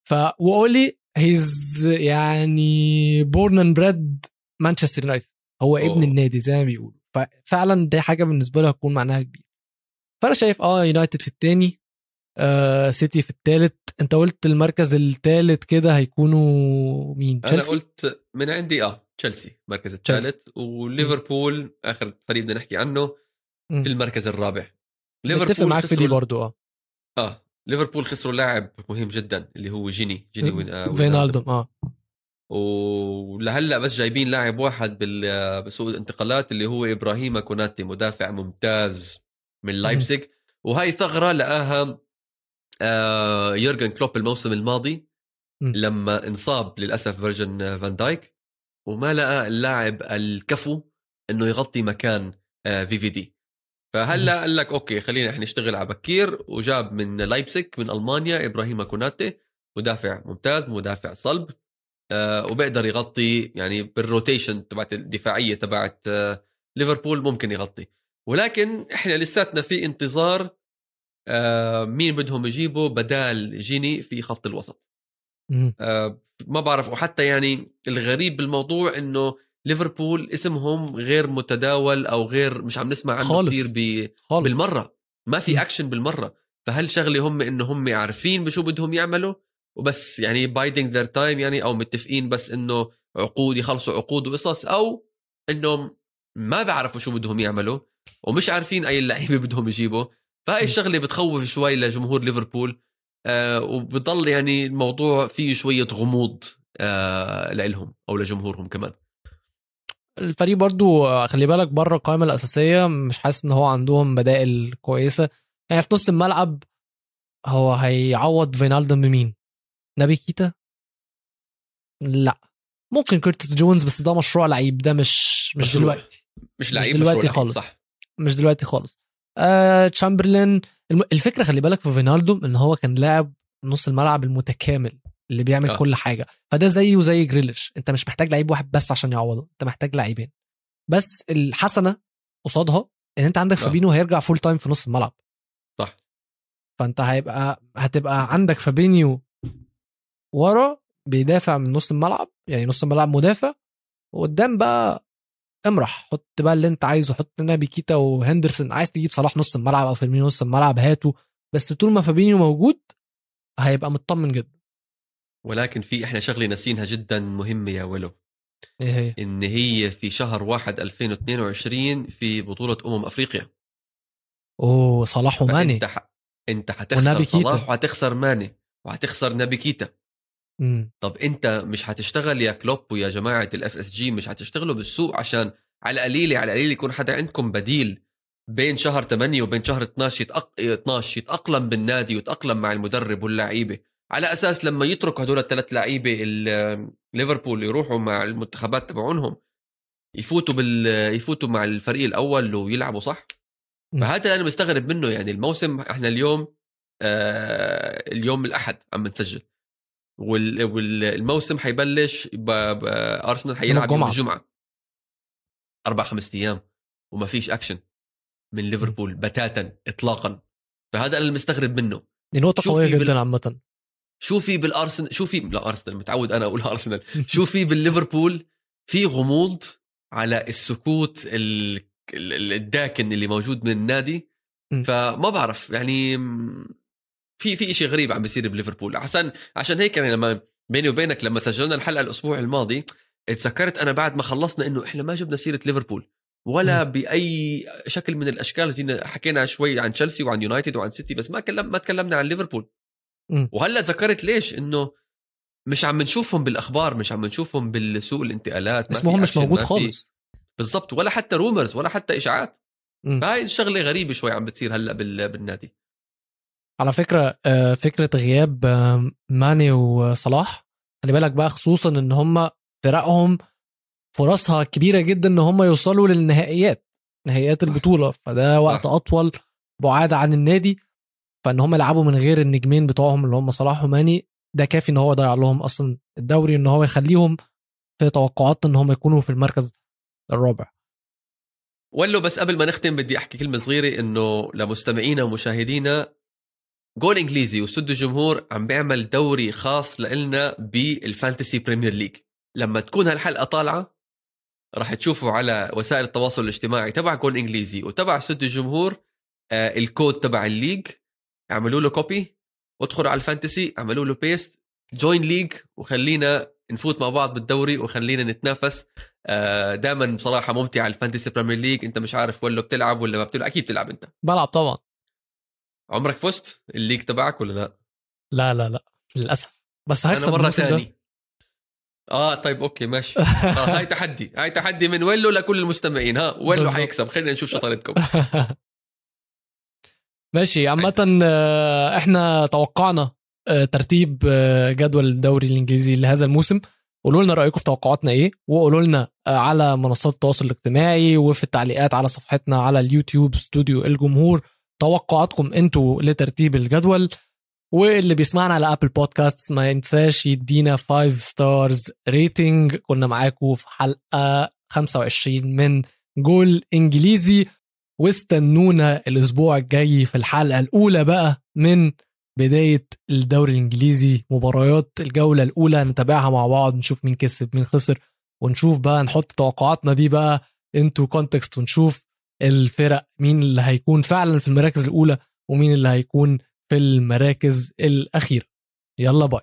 ف 0.08 0.14
وأولي 0.38 0.98
هيز 1.16 1.86
يعني 1.86 3.24
born 3.24 3.58
and 3.58 3.76
bred 3.76 4.26
مانشستر 4.62 5.02
يونايتد 5.02 5.26
هو 5.62 5.76
ابن 5.76 5.88
أوه. 5.88 6.02
النادي 6.02 6.40
زي 6.40 6.56
ما 6.56 6.64
بيقولوا. 6.64 6.98
ففعلا 7.14 7.88
دي 7.88 8.00
حاجة 8.00 8.24
بالنسبة 8.24 8.62
له 8.62 8.68
هتكون 8.68 8.94
معناها 8.94 9.22
كبير 9.22 9.42
فأنا 10.22 10.34
شايف 10.34 10.62
آه 10.62 10.84
يونايتد 10.84 11.22
في 11.22 11.28
الثاني 11.28 11.80
آه 12.38 12.90
سيتي 12.90 13.22
في 13.22 13.30
الثالث 13.30 13.72
أنت 14.00 14.14
قلت 14.14 14.46
المركز 14.46 14.94
الثالث 14.94 15.64
كده 15.64 15.96
هيكونوا 15.96 17.14
مين؟ 17.14 17.36
أنا 17.36 17.46
تشيلسي 17.46 17.70
قلت 17.70 18.24
من 18.34 18.50
عندي 18.50 18.84
آه. 18.84 19.01
تشيلسي 19.18 19.58
المركز 19.68 19.94
الثالث 19.94 20.48
وليفربول 20.56 21.78
آخر 21.84 22.14
فريق 22.28 22.44
بدنا 22.44 22.54
نحكي 22.54 22.76
عنه. 22.76 23.16
في 23.72 23.88
المركز 23.88 24.28
الرابع. 24.28 24.70
متفق 25.26 25.64
معاك 25.64 25.86
في 25.86 25.96
دي 25.96 26.06
برضو 26.06 26.42
آه. 26.42 26.54
آه 27.18 27.46
ليفربول 27.66 28.04
خسروا 28.04 28.34
لاعب 28.34 28.70
مهم 28.88 29.08
جدا 29.08 29.50
اللي 29.56 29.70
هو 29.70 29.90
جيني 29.90 30.30
جيني 30.34 30.50
وين 30.50 30.68
آه 30.70 30.92
فينالدوم 30.92 31.44
آه. 31.48 31.68
ولهلأ 32.50 33.78
بس 33.78 33.96
جايبين 33.96 34.28
لاعب 34.28 34.58
واحد 34.58 34.98
بسوق 35.66 35.88
الانتقالات 35.88 36.52
اللي 36.52 36.66
هو 36.66 36.84
إبراهيم 36.84 37.38
كوناتي 37.38 37.84
مدافع 37.84 38.30
ممتاز 38.30 39.18
من 39.64 39.74
لايبزيج 39.74 40.24
وهي 40.64 40.92
ثغرة 40.92 41.32
لقاها 41.32 41.98
آه 42.82 43.56
يورجن 43.56 43.90
كلوب 43.90 44.16
الموسم 44.16 44.52
الماضي. 44.52 45.06
لما 45.62 46.26
انصاب 46.26 46.80
للأسف 46.80 47.20
فيرجن 47.20 47.78
فان 47.78 47.96
دايك. 47.96 48.34
وما 48.88 49.14
لقى 49.14 49.46
اللاعب 49.46 50.02
الكفو 50.02 50.82
إنه 51.30 51.46
يغطي 51.46 51.82
مكان 51.82 52.32
في 52.64 52.98
في 52.98 53.08
دي 53.08 53.36
فهلأ 53.94 54.40
قال 54.40 54.56
لك 54.56 54.66
okay 54.66 55.00
خلينا 55.00 55.30
إحنا 55.30 55.42
نشتغل 55.42 55.76
على 55.76 55.88
بكير 55.88 56.44
وجاب 56.48 56.92
من 56.92 57.16
لايبسك 57.16 57.78
من 57.78 57.90
ألمانيا 57.90 58.46
إبراهيم 58.46 58.82
كوناتي 58.82 59.38
مدافع 59.78 60.22
ممتاز 60.24 60.68
مدافع 60.68 61.12
صلب 61.12 61.50
آه 62.12 62.46
وبيقدر 62.46 62.86
يغطي 62.86 63.52
يعني 63.54 63.82
بال 63.82 63.99
rotation 63.99 64.68
تبعت 64.68 64.92
الدفاعية 64.92 65.54
تبعت 65.54 66.00
آه 66.08 66.44
ليفربول 66.76 67.22
ممكن 67.22 67.52
يغطي. 67.52 67.86
ولكن 68.28 68.86
إحنا 68.94 69.12
لساتنا 69.16 69.60
في 69.60 69.84
انتظار 69.84 70.50
آه 71.28 71.84
مين 71.84 72.16
بدهم 72.16 72.46
يجيبوا 72.46 72.88
بدال 72.88 73.58
جيني 73.58 74.02
في 74.02 74.22
خط 74.22 74.46
الوسط. 74.46 74.82
ما 76.46 76.60
بعرف 76.60 76.88
وحتى 76.88 77.26
يعني 77.26 77.72
الغريب 77.88 78.36
بالموضوع 78.36 78.98
إنه 78.98 79.34
ليفربول 79.66 80.30
اسمهم 80.32 80.96
غير 80.96 81.26
متداول 81.26 82.06
أو 82.06 82.24
غير 82.24 82.62
مش 82.62 82.78
عم 82.78 82.90
نسمع 82.90 83.14
عنه 83.14 83.24
خالص. 83.24 83.48
كثير 83.50 83.66
ب... 83.74 84.08
خالص 84.22 84.44
بالمرة 84.44 84.94
ما. 85.26 85.38
في 85.38 85.62
اكشن 85.62 85.88
بالمرة 85.90 86.34
فهل 86.66 86.90
شغلة 86.90 87.20
هم 87.20 87.42
انه 87.42 87.64
هم 87.64 87.94
عارفين 87.94 88.44
بشو 88.44 88.62
بدهم 88.62 88.92
يعملوا 88.92 89.34
وبس 89.76 90.18
يعني 90.18 90.46
biding 90.46 90.92
their 90.92 91.04
time 91.04 91.38
يعني 91.38 91.62
أو 91.62 91.74
متفقين 91.74 92.28
بس 92.28 92.50
إنه 92.50 92.90
عقود 93.16 93.56
يخلصوا 93.56 93.94
عقود 93.94 94.26
وقصص 94.26 94.66
أو 94.66 95.06
إنهم 95.50 95.96
ما 96.36 96.62
بيعرفوا 96.62 97.00
شو 97.00 97.10
بدهم 97.10 97.38
يعملوا 97.38 97.80
ومش 98.22 98.50
عارفين 98.50 98.86
أي 98.86 98.98
اللعيبة 98.98 99.36
بدهم 99.46 99.68
يجيبوا 99.68 100.04
فهاي 100.46 100.60
م. 100.60 100.64
الشغلة 100.64 100.98
بتخوف 100.98 101.44
شوي 101.44 101.76
لجمهور 101.76 102.22
ليفربول 102.22 102.82
آه 103.26 103.60
وبضل 103.60 104.28
يعني 104.28 104.66
الموضوع 104.66 105.26
فيه 105.26 105.54
شوية 105.54 105.84
غموض 105.92 106.44
آه 106.80 107.52
لهم 107.52 107.94
أو 108.08 108.16
لجمهورهم 108.16 108.68
كمان. 108.68 108.92
الفريق 110.18 110.56
برضو 110.56 111.06
آه، 111.06 111.26
خلي 111.26 111.46
بالك 111.46 111.68
بره 111.68 111.96
القائمة 111.96 112.24
الأساسية 112.24 112.86
مش 112.86 113.18
حاسس 113.18 113.44
إن 113.44 113.52
هو 113.52 113.64
عندهم 113.64 114.14
بدائل 114.14 114.74
كويسة. 114.80 115.28
يعني 115.70 115.82
في 115.82 115.88
نص 115.92 116.08
الملعب 116.08 116.62
هو 117.46 117.72
هيعوض 117.72 118.56
فينالدوم 118.56 119.00
بمين 119.00 119.34
نبي 119.98 120.16
كيتا؟ 120.16 120.52
لأ. 122.02 122.38
ممكن 122.94 123.20
كيرتس 123.20 123.54
جونز 123.54 123.84
بس 123.84 124.02
ده 124.02 124.18
مشروع 124.18 124.46
لعيب 124.46 124.78
ده 124.78 124.92
مش 124.92 125.56
مش 125.56 125.64
مشروع. 125.68 125.94
دلوقتي. 125.94 126.24
مش 126.60 126.72
لعيب 126.72 126.92
دلوقتي 126.96 127.18
مشروع 127.18 127.24
لعيب، 127.24 127.36
خالص. 127.36 127.54
صح. 127.58 127.80
مش 128.20 128.34
دلوقتي 128.36 128.66
خالص. 128.66 128.98
آه 129.38 129.88
تشامبرلين. 129.88 130.60
الفكرة 131.12 131.44
خلي 131.44 131.60
بالك 131.60 131.80
في 131.80 131.92
فينالدوم 131.92 132.44
إن 132.44 132.56
هو 132.56 132.76
كان 132.76 132.94
لاعب 132.94 133.32
نص 133.64 133.88
الملعب 133.88 134.24
المتكامل 134.24 134.98
اللي 135.30 135.44
بيعمل. 135.44 135.70
آه. 135.70 135.76
كل 135.76 135.94
حاجة. 135.94 136.26
فده 136.50 136.66
زيه 136.66 137.00
زي 137.00 137.24
جريليش. 137.24 137.72
أنت 137.76 137.90
مش 137.90 138.08
محتاج 138.08 138.30
لعيب 138.30 138.50
واحد 138.50 138.70
بس 138.70 138.92
عشان 138.92 139.12
يعوضه. 139.12 139.48
أنت 139.52 139.64
محتاج 139.64 139.96
لاعبين. 139.96 140.30
بس 140.90 141.24
الحسنة 141.30 141.96
قصادها 142.46 142.88
إن 143.18 143.24
أنت 143.24 143.38
عندك 143.38 143.58
آه. 143.58 143.60
فابينيو 143.60 143.90
هيرجع 143.90 144.20
full 144.20 144.38
time 144.38 144.58
في 144.58 144.68
نص 144.68 144.86
الملعب. 144.86 145.14
صح. 145.80 145.96
فأنت 146.80 147.00
هيبقى 147.00 147.62
هتبقى 147.76 148.32
عندك 148.32 148.58
فابينيو 148.58 149.20
ورا 150.34 150.78
بيدافع 151.08 151.58
من 151.58 151.72
نص 151.72 151.90
الملعب 151.90 152.28
يعني 152.48 152.66
نص 152.66 152.82
الملعب 152.82 153.08
مدافع. 153.08 153.54
وقدام 154.14 154.56
بقى 154.56 155.04
امرح 155.66 156.08
حط 156.10 156.28
بقى 156.40 156.52
اللي 156.52 156.68
انت 156.68 156.84
عايزه 156.84 157.14
حط 157.14 157.40
نبي 157.40 157.66
كيتا 157.66 157.94
وهندرسون. 157.94 158.72
عايز 158.72 158.90
تجيب 158.90 159.10
صلاح 159.10 159.36
نص 159.36 159.56
الملعب 159.56 159.86
أو 159.86 159.94
فيرمينو 159.94 160.26
نص 160.26 160.42
الملعب 160.42 160.78
هاته. 160.78 161.14
بس 161.54 161.72
طول 161.72 161.92
ما 161.92 162.00
فابينيو 162.00 162.38
موجود 162.38 162.80
هيبقى 163.60 163.90
مطمن 163.90 164.32
جدا. 164.32 164.60
ولكن 165.46 165.80
في 165.80 166.04
إحنا 166.04 166.20
شغلة 166.20 166.46
ناسينها 166.46 166.84
جدا 166.84 167.20
مهمة 167.20 167.70
يا 167.70 167.84
ويلو 167.84 168.10
إيه 168.80 168.92
هي؟ 168.92 169.14
إن 169.18 169.42
هي 169.42 169.90
في 169.90 170.10
شهر 170.10 170.42
واحد 170.42 170.80
2022 170.80 172.06
في 172.06 172.42
بطولة 172.42 172.76
أمم 172.86 173.04
أفريقيا. 173.04 173.50
أوه 174.60 175.04
صلاح 175.04 175.42
وماني. 175.42 175.80
فأنت 175.80 175.84
ح... 175.84 176.10
أنت 176.48 176.72
كيتا. 176.72 177.24
صلاح 177.24 177.68
وحتخسر 177.68 178.14
ماني 178.14 178.56
وحتخسر 178.86 179.36
نبي 179.36 179.56
كيتا. 179.56 179.88
طب 181.00 181.16
انت 181.16 181.46
مش 181.66 181.90
هتشتغل 181.90 182.42
يا 182.42 182.52
كلوب 182.52 182.86
ويا 182.92 183.08
جماعة 183.08 183.50
ال 183.54 183.76
FSG 183.76 184.10
مش 184.10 184.28
هتشتغلوا 184.28 184.74
بالسوق 184.74 185.16
عشان 185.16 185.52
على 185.82 186.00
القليله 186.00 186.38
على 186.38 186.52
القليله 186.52 186.72
يكون 186.72 186.92
حدا 186.92 187.16
عندكم 187.16 187.52
بديل 187.52 188.02
بين 188.50 188.76
شهر 188.76 189.02
8 189.02 189.42
وبين 189.42 189.64
شهر 189.64 189.82
12 189.82 190.22
يتأق... 190.22 190.52
12 190.60 191.18
يتأقلم 191.18 191.68
بالنادي 191.68 192.14
ويتأقلم 192.16 192.56
مع 192.56 192.72
المدرب 192.72 193.22
واللعيبه 193.22 193.78
على 194.10 194.32
أساس 194.32 194.64
لما 194.64 194.84
يتركوا 194.86 195.24
هدول 195.24 195.38
الثلاث 195.38 195.72
لعيبة 195.72 196.10
ليفربول 197.14 197.62
يروحوا 197.62 197.98
مع 197.98 198.22
المنتخبات 198.24 198.90
تبعونهم 198.90 199.36
يفوتوا 200.16 200.54
بال 200.54 200.86
يفوتوا 201.14 201.48
مع 201.48 201.64
الفريق 201.64 202.04
الأول 202.04 202.54
ويلعبوا 202.54 203.00
صح. 203.00 203.26
فهذا 204.00 204.22
اللي 204.24 204.34
أنا 204.34 204.44
مستغرب 204.44 204.88
منه 204.88 205.08
يعني 205.08 205.30
الموسم 205.30 205.80
إحنا 205.80 206.08
اليوم 206.08 206.54
آه 207.02 208.12
اليوم 208.12 208.44
الأحد 208.44 208.76
عم 208.92 209.06
نسجل. 209.06 209.42
والموسم 210.18 211.58
حيبلش 211.58 212.28
ارسنال 212.48 213.56
حيلعب 213.56 213.90
يوم 213.90 214.04
الجمعة. 214.04 214.08
الجمعة. 214.10 214.48
أربع 215.86 216.04
خمس 216.04 216.34
أيام 216.34 216.60
وما 217.12 217.26
فيش 217.26 217.50
اكشن 217.50 217.78
من 218.54 218.70
ليفربول 218.70 219.14
بتاتا 219.14 219.76
اطلاقا. 219.88 220.42
فهذا 220.92 221.18
أنا 221.18 221.26
المستغرب 221.26 221.80
منه. 221.80 222.02
دي 222.34 222.40
نقطة 222.40 222.70
قوية 222.70 222.86
في 222.86 222.92
بال- 222.92 223.04
جدا 223.04 223.18
عامة. 223.18 223.58
شو 224.22 224.40
في 224.40 224.56
بالارسنال 224.58 225.14
شو 225.14 225.26
في 225.26 225.40
لا 225.40 225.68
ارسنال 225.68 225.96
متعود 225.96 226.32
أنا 226.32 226.44
أقول 226.44 226.60
ارسنال 226.62 227.02
شو 227.34 227.44
في 227.44 227.64
بالليفربول؟ 227.64 228.46
في 228.90 229.04
غموض 229.06 229.62
على 230.12 230.44
السكوت 230.48 231.26
ال... 231.26 231.76
ال- 232.14 232.52
الداكن 232.52 233.12
اللي 233.12 233.26
موجود 233.26 233.64
من 233.64 233.70
النادي. 233.70 234.28
فما 234.84 235.30
بعرف 235.30 235.70
يعني 235.70 236.16
في 237.42 237.56
في 237.56 237.74
شيء 237.74 237.88
غريب 237.88 238.12
عم 238.12 238.22
بيصير 238.22 238.48
بليفربول. 238.48 238.96
عشان 238.96 239.32
عشان 239.56 239.80
هيك 239.80 239.96
يعني 239.96 240.10
لما 240.10 240.40
بيني 240.68 240.88
وبينك 240.88 241.24
لما 241.24 241.40
سجلنا 241.40 241.74
الحلقة 241.74 242.00
الأسبوع 242.00 242.38
الماضي 242.38 242.84
اتذكرت 243.28 243.78
أنا 243.78 243.92
بعد 243.92 244.16
ما 244.16 244.22
خلصنا 244.22 244.66
إنه 244.66 244.84
إحنا 244.84 245.02
ما 245.02 245.14
جبنا 245.14 245.36
سيرة 245.36 245.60
ليفربول 245.66 246.08
ولا 246.46 246.82
بأي 246.82 247.64
شكل 247.86 248.14
من 248.14 248.28
الأشكال 248.28 248.72
زينا 248.72 249.06
حكينا 249.06 249.46
شوي 249.46 249.80
عن 249.80 249.92
تشيلسي 249.92 250.22
وعن 250.22 250.42
يونايتد 250.42 250.76
وعن 250.76 250.90
سيتي 250.90 251.14
بس 251.14 251.30
ما 251.30 251.40
كلم 251.40 251.70
ما 251.70 251.78
تكلمنا 251.78 252.16
عن 252.16 252.26
ليفربول. 252.26 252.70
م. 253.30 253.46
وهلأ 253.52 253.80
تذكرت 253.80 254.24
ليش؟ 254.24 254.54
إنه 254.54 254.92
مش 255.68 255.84
عم 255.84 256.02
نشوفهم 256.02 256.44
بالأخبار 256.44 256.94
مش 256.96 257.12
عم 257.12 257.24
نشوفهم 257.26 257.70
بالسوق 257.70 258.20
الانتقالات 258.20 258.90
اسمهم 258.90 259.22
مش 259.22 259.36
موجود 259.36 259.58
خالص. 259.60 260.12
بالضبط 260.58 260.92
ولا 260.92 261.10
حتى 261.10 261.36
رومرز 261.36 261.76
ولا 261.76 261.88
حتى 261.88 262.16
إشاعات. 262.16 262.58
م. 263.04 263.20
فهاي 263.20 263.42
الشغلة 263.42 263.80
غريبة 263.80 264.12
شوي 264.12 264.32
عم 264.32 264.44
بتصير 264.44 264.76
هلأ 264.76 264.92
بال- 264.92 265.28
بالنادي. 265.28 265.74
على 266.82 266.92
فكرة 266.92 267.38
آه، 267.46 267.74
فكرة 267.74 268.10
غياب 268.14 268.64
آه، 268.64 269.10
ماني 269.30 269.70
وصلاح 269.72 270.66
خلي 271.04 271.12
بالك 271.12 271.32
بقى 271.32 271.48
خصوصا 271.50 271.88
إن 271.88 272.12
هم 272.12 272.48
فرقهم 272.84 273.38
فرصها 274.16 274.64
كبيرة 274.64 275.00
جدا 275.00 275.28
إن 275.28 275.38
هم 275.38 275.62
يوصلوا 275.62 276.08
للنهائيات 276.08 276.86
نهائيات 277.26 277.62
البطولة. 277.62 278.10
فده 278.10 278.60
وقت. 278.60 278.86
أطول 278.86 279.32
بعاد 279.82 280.12
عن 280.12 280.32
النادي. 280.32 280.78
فإن 281.44 281.60
هم 281.60 281.74
يلعبوا 281.74 282.04
من 282.04 282.14
غير 282.14 282.40
النجمين 282.40 282.86
بتوعهم 282.86 283.24
اللي 283.24 283.36
هم 283.36 283.50
صلاح 283.50 283.84
وماني 283.84 284.28
ده 284.56 284.64
كافي 284.64 284.92
إن 284.92 284.96
هو 284.96 285.12
يضيع 285.12 285.34
لهم 285.34 285.62
أصلا 285.62 285.98
الدوري 286.18 286.56
إن 286.56 286.66
هو 286.66 286.84
يخليهم 286.84 287.36
في 288.00 288.10
توقعاتنا 288.10 288.70
إن 288.70 288.76
هم 288.76 288.92
يكونوا 288.92 289.20
في 289.20 289.30
المركز 289.30 289.72
الرابع. 290.32 290.72
ويلو 291.94 292.20
بس 292.20 292.38
قبل 292.38 292.58
ما 292.58 292.64
نختم 292.64 292.96
بدي 292.96 293.18
أحكي 293.18 293.38
كلمة 293.38 293.58
صغيرة 293.58 294.00
إنه 294.00 294.50
لمستمعينا 294.54 295.22
ومشاهدينا 295.22 296.14
جول 296.98 297.18
انجليزي 297.18 297.60
واستوديو 297.60 297.96
جمهور 297.96 298.46
عم 298.50 298.66
بيعمل 298.66 299.08
دوري 299.08 299.52
خاص 299.52 300.00
لنا 300.00 300.56
بال 300.58 300.80
Fantasy 300.80 301.58
Premier 301.58 301.94
League. 301.94 302.16
لما 302.56 302.80
تكون 302.80 303.08
هالحلقة 303.08 303.44
طالعة 303.44 303.94
راح 304.74 304.94
تشوفوا 304.94 305.30
على 305.30 305.70
وسائل 305.76 306.04
التواصل 306.04 306.42
الاجتماعي 306.42 306.92
تبع 306.92 307.14
جول 307.14 307.36
انجليزي 307.36 307.82
وتبع 307.82 308.16
استوديو 308.16 308.48
جمهور 308.48 308.96
آه 309.52 309.78
الكود 309.78 310.14
تبع 310.14 310.46
ال 310.46 310.51
league. 310.51 310.86
اعملوا 311.50 311.80
له 311.80 311.90
copy 311.90 312.36
ادخلوا 312.82 313.10
على 313.10 313.18
ال 313.18 313.25
Fantasy 313.25 313.74
اعملوا 313.78 314.04
له 314.04 314.14
paste 314.14 314.62
join 314.94 315.22
league 315.22 315.52
وخلينا 315.76 316.50
نفوت 316.72 317.00
مع 317.00 317.08
بعض 317.08 317.34
بالدوري 317.34 317.78
وخلينا 317.78 318.22
نتنافس. 318.24 318.86
آه 319.26 319.74
دائما 319.74 320.06
بصراحة 320.06 320.52
ممتعة 320.52 320.86
ال 320.86 320.92
Fantasy 320.92 321.30
Premier 321.30 321.58
League. 321.58 321.84
انت 321.84 321.98
مش 321.98 322.14
عارف 322.14 322.44
ولا 322.44 322.60
بتلعب 322.60 323.00
ولا 323.00 323.18
ما 323.18 323.24
بتلعب. 323.24 323.46
أكيد 323.46 323.62
بتلعب 323.64 323.90
أنت. 323.90 324.04
بلعب 324.22 324.48
طبعا. 324.48 324.76
عمرك 325.92 326.16
فزت؟ 326.16 326.62
ال 326.74 326.78
league 326.78 327.02
تبعك 327.02 327.40
ولا 327.40 327.52
لا؟ 327.52 327.76
لا 328.32 328.54
لا 328.54 328.68
لا 328.68 328.84
للأسف. 329.16 329.62
بس 329.88 330.06
هكسب 330.06 330.22
أنا 330.22 330.32
مرة 330.32 330.40
الموسم 330.40 330.62
ده. 330.62 330.68
ثاني 330.68 330.98
آه 332.10 332.34
طيب 332.34 332.62
okay 332.62 332.86
ماشي. 332.86 333.20
آه 333.20 333.76
هاي 333.76 333.86
تحدي. 333.86 334.32
هاي 334.36 334.50
تحدي 334.50 334.88
من 334.88 335.02
ويلو 335.02 335.30
لكل 335.30 335.58
المستمعين. 335.58 336.16
ها 336.16 336.36
ويلو. 336.36 336.70
حيكسب 336.70 337.06
خلينا 337.06 337.32
نشوف 337.32 337.50
شطارتكم 337.50 337.94
ماشي 340.34 340.68
عامة 340.68 341.20
آه، 341.22 341.96
إحنا 341.96 342.46
توقعنا 342.46 343.10
آه، 343.48 343.64
ترتيب 343.64 344.18
جدول 344.70 345.06
الدوري 345.06 345.46
الإنجليزي 345.46 345.96
لهذا 345.96 346.24
الموسم. 346.24 346.60
قولوا 347.04 347.22
لنا 347.22 347.34
رأيكم 347.34 347.58
في 347.58 347.64
توقعاتنا 347.64 348.10
إيه 348.10 348.30
وقولوا 348.48 348.80
لنا 348.80 349.08
على 349.26 349.76
منصات 349.76 350.14
التواصل 350.14 350.44
الاجتماعي 350.44 351.16
وفي 351.16 351.44
التعليقات 351.44 351.94
على 351.94 352.08
صفحتنا 352.08 352.62
على 352.62 352.80
اليوتيوب 352.80 353.34
استوديو 353.34 353.84
الجمهور. 353.84 354.40
توقعاتكم 354.82 355.52
أنتوا 355.52 356.02
لترتيب 356.02 356.56
الجدول 356.56 357.10
واللي 357.74 358.14
بيسمعنا 358.14 358.54
على 358.54 358.72
Apple 358.72 358.88
Podcast 358.88 359.52
ما 359.52 359.70
ينساش 359.70 360.26
يدينا 360.26 360.76
5 360.76 361.10
stars 361.10 361.90
rating 362.08 362.76
كنا 362.76 363.06
معاكم 363.06 363.54
في 363.54 363.64
حلقة 363.68 364.50
25 364.72 365.56
من 365.56 365.82
جول 366.18 366.62
إنجليزي. 366.74 367.46
واستنونا 368.00 369.02
الأسبوع 369.06 369.56
الجاي 369.56 370.04
في 370.04 370.14
الحلقة 370.14 370.58
الأولى 370.60 371.04
بقى 371.04 371.42
من 371.56 371.92
بداية 372.38 372.86
الدوري 373.10 373.52
الإنجليزي. 373.52 374.24
مباريات 374.30 374.92
الجولة 375.00 375.42
الأولى 375.42 375.84
نتابعها 375.84 376.30
مع 376.30 376.46
بعض 376.46 376.76
نشوف 376.76 377.04
مين 377.04 377.14
كسب 377.14 377.48
مين 377.54 377.64
خسر 377.64 377.98
ونشوف 378.42 378.78
بقى 378.78 379.02
نحط 379.02 379.32
توقعاتنا 379.32 379.92
دي 379.92 380.08
بقى 380.08 380.40
into 380.74 381.06
context 381.06 381.58
ونشوف 381.58 382.02
الفرق 382.42 383.08
مين 383.20 383.42
اللي 383.42 383.62
هيكون 383.62 384.02
فعلا 384.02 384.38
في 384.38 384.48
المراكز 384.48 384.84
الأولى 384.84 385.18
ومين 385.50 385.72
اللي 385.72 385.88
هيكون 385.88 386.38
في 386.68 386.76
المراكز 386.76 387.72
الأخيرة. 387.80 388.44
يلا 388.98 389.26
باي. 389.26 389.40